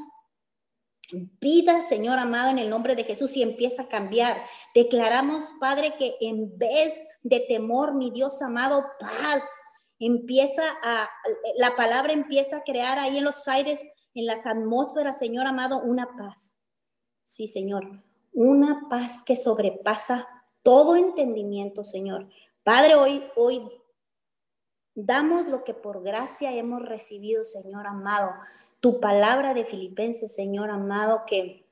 vida, 1.13 1.89
Señor 1.89 2.19
amado, 2.19 2.51
en 2.51 2.59
el 2.59 2.71
nombre 2.71 2.97
de 2.97 3.05
Jesús 3.05 3.37
y 3.37 3.43
empieza 3.43 3.83
a 3.83 3.89
cambiar. 3.89 4.37
Declaramos, 4.75 5.45
Padre, 5.61 5.95
que 5.99 6.17
en 6.21 6.57
vez 6.59 6.95
de 7.23 7.41
temor, 7.41 7.95
mi 7.95 8.11
Dios 8.11 8.43
amado, 8.43 8.85
paz, 8.99 9.43
empieza 9.99 10.63
a, 10.83 11.09
la 11.57 11.77
palabra 11.77 12.13
empieza 12.13 12.59
a 12.59 12.63
crear 12.65 12.99
ahí 12.99 13.19
en 13.19 13.25
los 13.25 13.49
aires, 13.49 13.81
en 14.15 14.27
las 14.27 14.47
atmósferas, 14.47 15.19
Señor 15.19 15.47
amado, 15.47 15.81
una 15.81 16.17
paz. 16.17 16.55
Sí, 17.25 17.49
Señor, 17.49 18.03
una 18.33 18.89
paz 18.89 19.23
que 19.25 19.37
sobrepasa 19.37 20.29
todo 20.63 20.97
entendimiento, 20.97 21.85
Señor. 21.85 22.29
Padre, 22.63 22.97
hoy, 22.97 23.23
hoy 23.37 23.63
damos 24.95 25.47
lo 25.47 25.65
que 25.65 25.75
por 25.75 26.03
gracia 26.03 26.53
hemos 26.53 26.83
recibido, 26.83 27.45
Señor 27.45 27.87
amado 27.87 28.33
tu 28.87 29.01
palabra 29.01 29.53
de 29.53 29.65
Filipenses, 29.65 30.33
Señor 30.33 30.71
amado, 30.71 31.23
que 31.27 31.67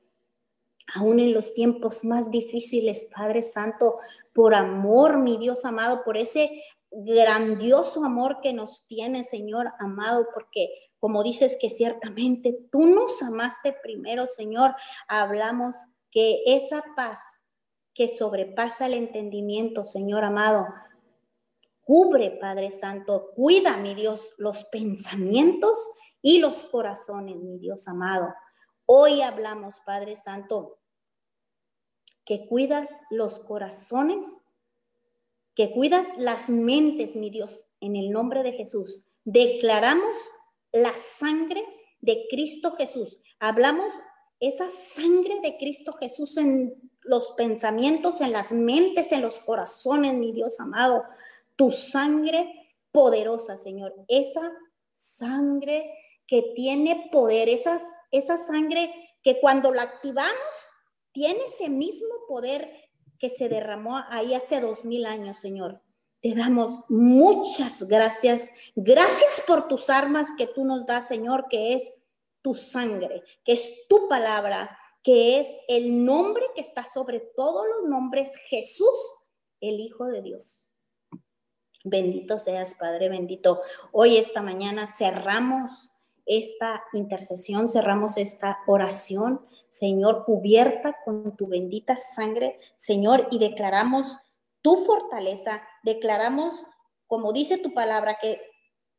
aún 0.93 1.21
en 1.21 1.33
los 1.33 1.53
tiempos 1.53 2.03
más 2.03 2.29
difíciles, 2.29 3.07
Padre 3.15 3.41
Santo, 3.41 3.99
por 4.33 4.53
amor, 4.53 5.19
mi 5.19 5.37
Dios 5.37 5.63
amado, 5.63 6.03
por 6.03 6.17
ese 6.17 6.61
grandioso 6.91 8.03
amor 8.03 8.41
que 8.43 8.51
nos 8.51 8.85
tiene, 8.87 9.23
Señor 9.23 9.67
amado, 9.79 10.27
porque 10.33 10.67
como 10.99 11.23
dices 11.23 11.57
que 11.57 11.69
ciertamente 11.69 12.53
tú 12.69 12.85
nos 12.85 13.23
amaste 13.23 13.73
primero, 13.81 14.25
Señor, 14.27 14.75
hablamos 15.07 15.77
que 16.11 16.41
esa 16.45 16.83
paz 16.97 17.19
que 17.93 18.09
sobrepasa 18.09 18.87
el 18.87 18.93
entendimiento, 18.93 19.85
Señor 19.85 20.25
amado, 20.25 20.67
cubre, 21.81 22.31
Padre 22.31 22.71
Santo, 22.71 23.31
cuida, 23.33 23.77
mi 23.77 23.95
Dios, 23.95 24.33
los 24.37 24.65
pensamientos 24.65 25.77
y 26.25 26.39
los 26.39 26.63
corazones, 26.63 27.35
mi 27.35 27.59
Dios 27.59 27.87
amado. 27.87 28.33
Hoy 28.87 29.21
hablamos, 29.21 29.79
Padre 29.85 30.15
Santo, 30.15 30.79
que 32.25 32.47
cuidas 32.47 32.89
los 33.11 33.39
corazones, 33.41 34.25
que 35.53 35.71
cuidas 35.71 36.07
las 36.17 36.49
mentes, 36.49 37.15
mi 37.15 37.29
Dios, 37.29 37.65
en 37.79 37.95
el 37.95 38.09
nombre 38.09 38.41
de 38.41 38.53
Jesús. 38.53 39.03
Declaramos 39.23 40.17
la 40.71 40.95
sangre 40.95 41.63
de 42.01 42.25
Cristo 42.27 42.71
Jesús. 42.71 43.19
Hablamos 43.39 43.93
esa 44.39 44.67
sangre 44.67 45.41
de 45.41 45.57
Cristo 45.59 45.93
Jesús 45.93 46.37
en 46.37 46.89
los 47.01 47.33
pensamientos, 47.37 48.19
en 48.21 48.31
las 48.31 48.51
mentes, 48.51 49.11
en 49.11 49.21
los 49.21 49.39
corazones, 49.41 50.15
mi 50.15 50.31
Dios 50.31 50.59
amado. 50.59 51.03
Tu 51.55 51.69
sangre 51.69 52.73
poderosa, 52.91 53.57
Señor. 53.57 53.93
Esa 54.07 54.51
sangre 54.95 55.91
que 56.27 56.53
tiene 56.55 57.09
poder, 57.11 57.49
esas, 57.49 57.81
esa 58.11 58.37
sangre 58.37 58.93
que 59.23 59.39
cuando 59.39 59.73
la 59.73 59.83
activamos 59.83 60.33
tiene 61.11 61.45
ese 61.45 61.69
mismo 61.69 62.13
poder 62.27 62.71
que 63.19 63.29
se 63.29 63.49
derramó 63.49 64.03
ahí 64.09 64.33
hace 64.33 64.59
dos 64.59 64.85
mil 64.85 65.05
años, 65.05 65.37
Señor. 65.37 65.81
Te 66.21 66.33
damos 66.33 66.79
muchas 66.89 67.83
gracias. 67.83 68.49
Gracias 68.75 69.43
por 69.45 69.67
tus 69.67 69.89
armas 69.89 70.27
que 70.37 70.47
tú 70.47 70.65
nos 70.65 70.85
das, 70.85 71.07
Señor, 71.07 71.47
que 71.49 71.73
es 71.73 71.93
tu 72.41 72.53
sangre, 72.53 73.23
que 73.43 73.53
es 73.53 73.87
tu 73.87 74.07
palabra, 74.09 74.77
que 75.03 75.39
es 75.39 75.47
el 75.67 76.03
nombre 76.03 76.43
que 76.55 76.61
está 76.61 76.83
sobre 76.83 77.19
todos 77.19 77.65
los 77.67 77.89
nombres, 77.89 78.29
Jesús, 78.47 78.89
el 79.61 79.79
Hijo 79.79 80.05
de 80.05 80.21
Dios. 80.21 80.65
Bendito 81.83 82.39
seas, 82.39 82.75
Padre 82.75 83.09
bendito. 83.09 83.61
Hoy, 83.91 84.17
esta 84.17 84.41
mañana, 84.41 84.91
cerramos 84.91 85.91
esta 86.25 86.83
intercesión, 86.93 87.69
cerramos 87.69 88.17
esta 88.17 88.59
oración, 88.67 89.45
Señor, 89.69 90.25
cubierta 90.25 90.97
con 91.03 91.35
tu 91.35 91.47
bendita 91.47 91.95
sangre, 91.95 92.59
Señor, 92.77 93.27
y 93.31 93.39
declaramos 93.39 94.17
tu 94.61 94.77
fortaleza, 94.85 95.61
declaramos, 95.83 96.63
como 97.07 97.33
dice 97.33 97.57
tu 97.57 97.73
palabra, 97.73 98.17
que 98.19 98.41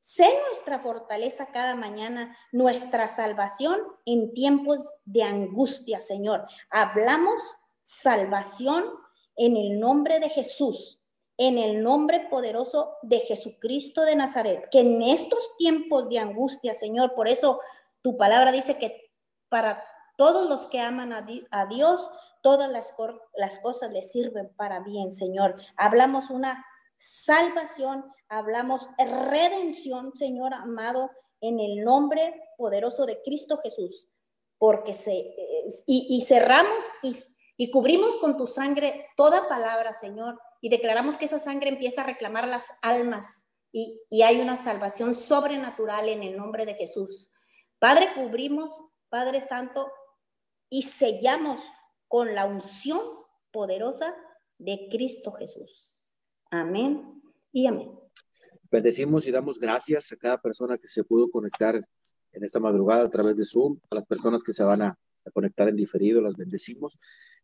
sé 0.01 0.29
nuestra 0.49 0.79
fortaleza 0.79 1.47
cada 1.47 1.75
mañana, 1.75 2.37
nuestra 2.53 3.09
salvación 3.09 3.81
en 4.05 4.33
tiempos 4.33 4.79
de 5.05 5.25
angustia, 5.25 5.99
Señor. 5.99 6.47
Hablamos 6.71 7.41
salvación 7.83 8.85
en 9.37 9.57
el 9.57 9.81
nombre 9.81 10.21
de 10.21 10.31
Jesús, 10.31 10.96
en 11.39 11.59
el 11.59 11.83
nombre 11.83 12.29
poderoso 12.31 12.97
de 13.03 13.21
Jesucristo 13.21 14.03
de 14.03 14.17
Nazaret, 14.17 14.69
que 14.71 14.81
en 14.81 15.03
estos 15.03 15.57
tiempos 15.59 16.09
de 16.09 16.19
angustia, 16.19 16.73
Señor, 16.73 17.15
por 17.15 17.29
eso 17.29 17.61
tu 18.03 18.17
palabra 18.17 18.53
dice 18.53 18.79
que 18.79 19.11
para 19.49 19.83
todos 20.17 20.49
los 20.49 20.67
que 20.69 20.81
aman 20.81 21.13
a, 21.13 21.67
Dios, 21.67 22.09
todas 22.43 22.71
las, 22.71 22.95
las 23.35 23.59
cosas 23.61 23.93
le 23.93 24.03
sirven 24.03 24.51
para 24.57 24.81
bien, 24.81 25.13
Señor. 25.13 25.57
Hablamos 25.77 26.31
una 26.31 26.65
salvación, 26.99 28.05
hablamos 28.29 28.89
redención, 28.99 30.15
Señor 30.15 30.55
amado, 30.55 31.11
en 31.43 31.61
el 31.61 31.85
nombre 31.85 32.43
poderoso 32.57 33.05
de 33.05 33.21
Cristo 33.23 33.59
Jesús, 33.63 34.09
porque 34.59 34.95
se, 34.95 35.13
eh, 35.13 35.69
y, 35.87 36.23
cerramos 36.23 36.83
y 37.59 37.71
cubrimos 37.71 38.17
con 38.17 38.39
tu 38.39 38.47
sangre 38.47 39.09
toda 39.19 39.49
palabra, 39.49 39.93
Señor, 39.93 40.41
y 40.61 40.69
declaramos 40.69 41.17
que 41.17 41.27
esa 41.27 41.39
sangre 41.39 41.69
empieza 41.69 42.03
a 42.03 42.07
reclamar 42.07 42.49
las 42.49 42.67
almas 42.83 43.45
y, 43.73 44.01
y 44.11 44.23
hay 44.23 44.41
una 44.41 44.57
salvación 44.57 45.15
sobrenatural 45.15 46.09
en 46.09 46.23
el 46.23 46.37
nombre 46.37 46.67
de 46.67 46.75
Jesús. 46.75 47.31
Padre, 47.79 48.09
cubrimos, 48.15 48.71
Padre 49.09 49.41
Santo, 49.41 49.91
y 50.71 50.83
sellamos 50.83 51.61
con 52.09 52.35
la 52.35 52.47
unción 52.47 53.01
poderosa 53.53 54.15
de 54.59 54.89
Cristo 54.91 55.33
Jesús. 55.33 55.97
Amén 56.51 57.23
y 57.53 57.67
amén. 57.67 57.91
Bendecimos 58.71 59.27
y 59.27 59.31
damos 59.31 59.59
gracias 59.59 60.13
a 60.13 60.17
cada 60.17 60.41
persona 60.41 60.79
que 60.79 60.89
se 60.89 61.05
pudo 61.05 61.31
conectar 61.31 61.77
en 62.33 62.45
esta 62.45 62.61
madrugada 62.61 63.05
a 63.05 63.11
través 63.11 63.37
de 63.37 63.45
Zoom, 63.45 63.79
a 63.91 63.97
las 63.97 64.07
personas 64.07 64.43
que 64.43 64.53
se 64.53 64.63
van 64.63 64.83
a, 64.83 64.99
conectar 65.33 65.69
en 65.69 65.75
diferido, 65.75 66.21
las 66.21 66.37
bendecimos 66.37 66.99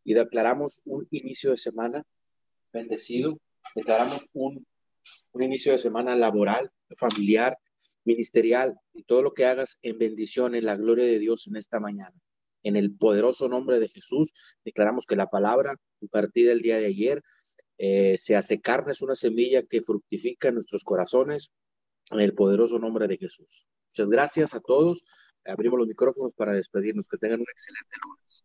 y 0.05 0.15
declaramos 0.15 0.83
un 0.85 1.09
inicio 1.11 1.51
de 1.51 1.57
semana 1.57 2.05
bendecido, 2.73 3.39
declaramos 3.75 4.29
un, 4.35 4.67
un 5.33 5.43
inicio 5.43 5.73
de 5.73 5.79
semana 5.79 6.17
laboral, 6.17 6.71
familiar, 6.97 7.59
ministerial 8.05 8.75
y 8.93 9.05
todo 9.05 9.23
lo 9.23 9.33
que 9.33 9.47
hagas 9.47 9.79
en 9.83 9.99
bendición, 9.99 10.55
en 10.55 10.65
la 10.65 10.77
gloria 10.77 11.05
de 11.05 11.19
Dios 11.19 11.47
en 11.47 11.57
esta 11.57 11.81
mañana. 11.81 12.15
En 12.65 12.77
el 12.77 12.95
poderoso 12.95 13.49
nombre 13.49 13.81
de 13.81 13.89
Jesús, 13.89 14.33
declaramos 14.65 15.07
que 15.07 15.17
la 15.17 15.27
palabra 15.27 15.77
impartida 16.01 16.53
el 16.53 16.63
día 16.63 16.79
de 16.79 16.87
ayer 16.87 17.23
eh, 17.79 18.17
se 18.19 18.37
hace 18.37 18.61
carne, 18.61 18.93
es 18.93 19.03
una 19.03 19.15
semilla 19.15 19.63
que 19.63 19.83
fructifica 19.83 20.49
en 20.49 20.55
nuestros 20.55 20.85
corazones 20.85 21.51
en 22.11 22.21
el 22.21 22.35
poderoso 22.35 22.79
nombre 22.79 23.09
de 23.09 23.17
Jesús. 23.17 23.69
Muchas 23.91 24.09
gracias 24.09 24.55
a 24.55 24.61
todos. 24.61 25.05
Abrimos 25.45 25.79
los 25.79 25.89
micrófonos 25.89 26.35
para 26.35 26.53
despedirnos. 26.53 27.09
Que 27.09 27.19
tengan 27.19 27.41
un 27.41 27.47
excelente 27.51 27.97
lunes. 28.05 28.41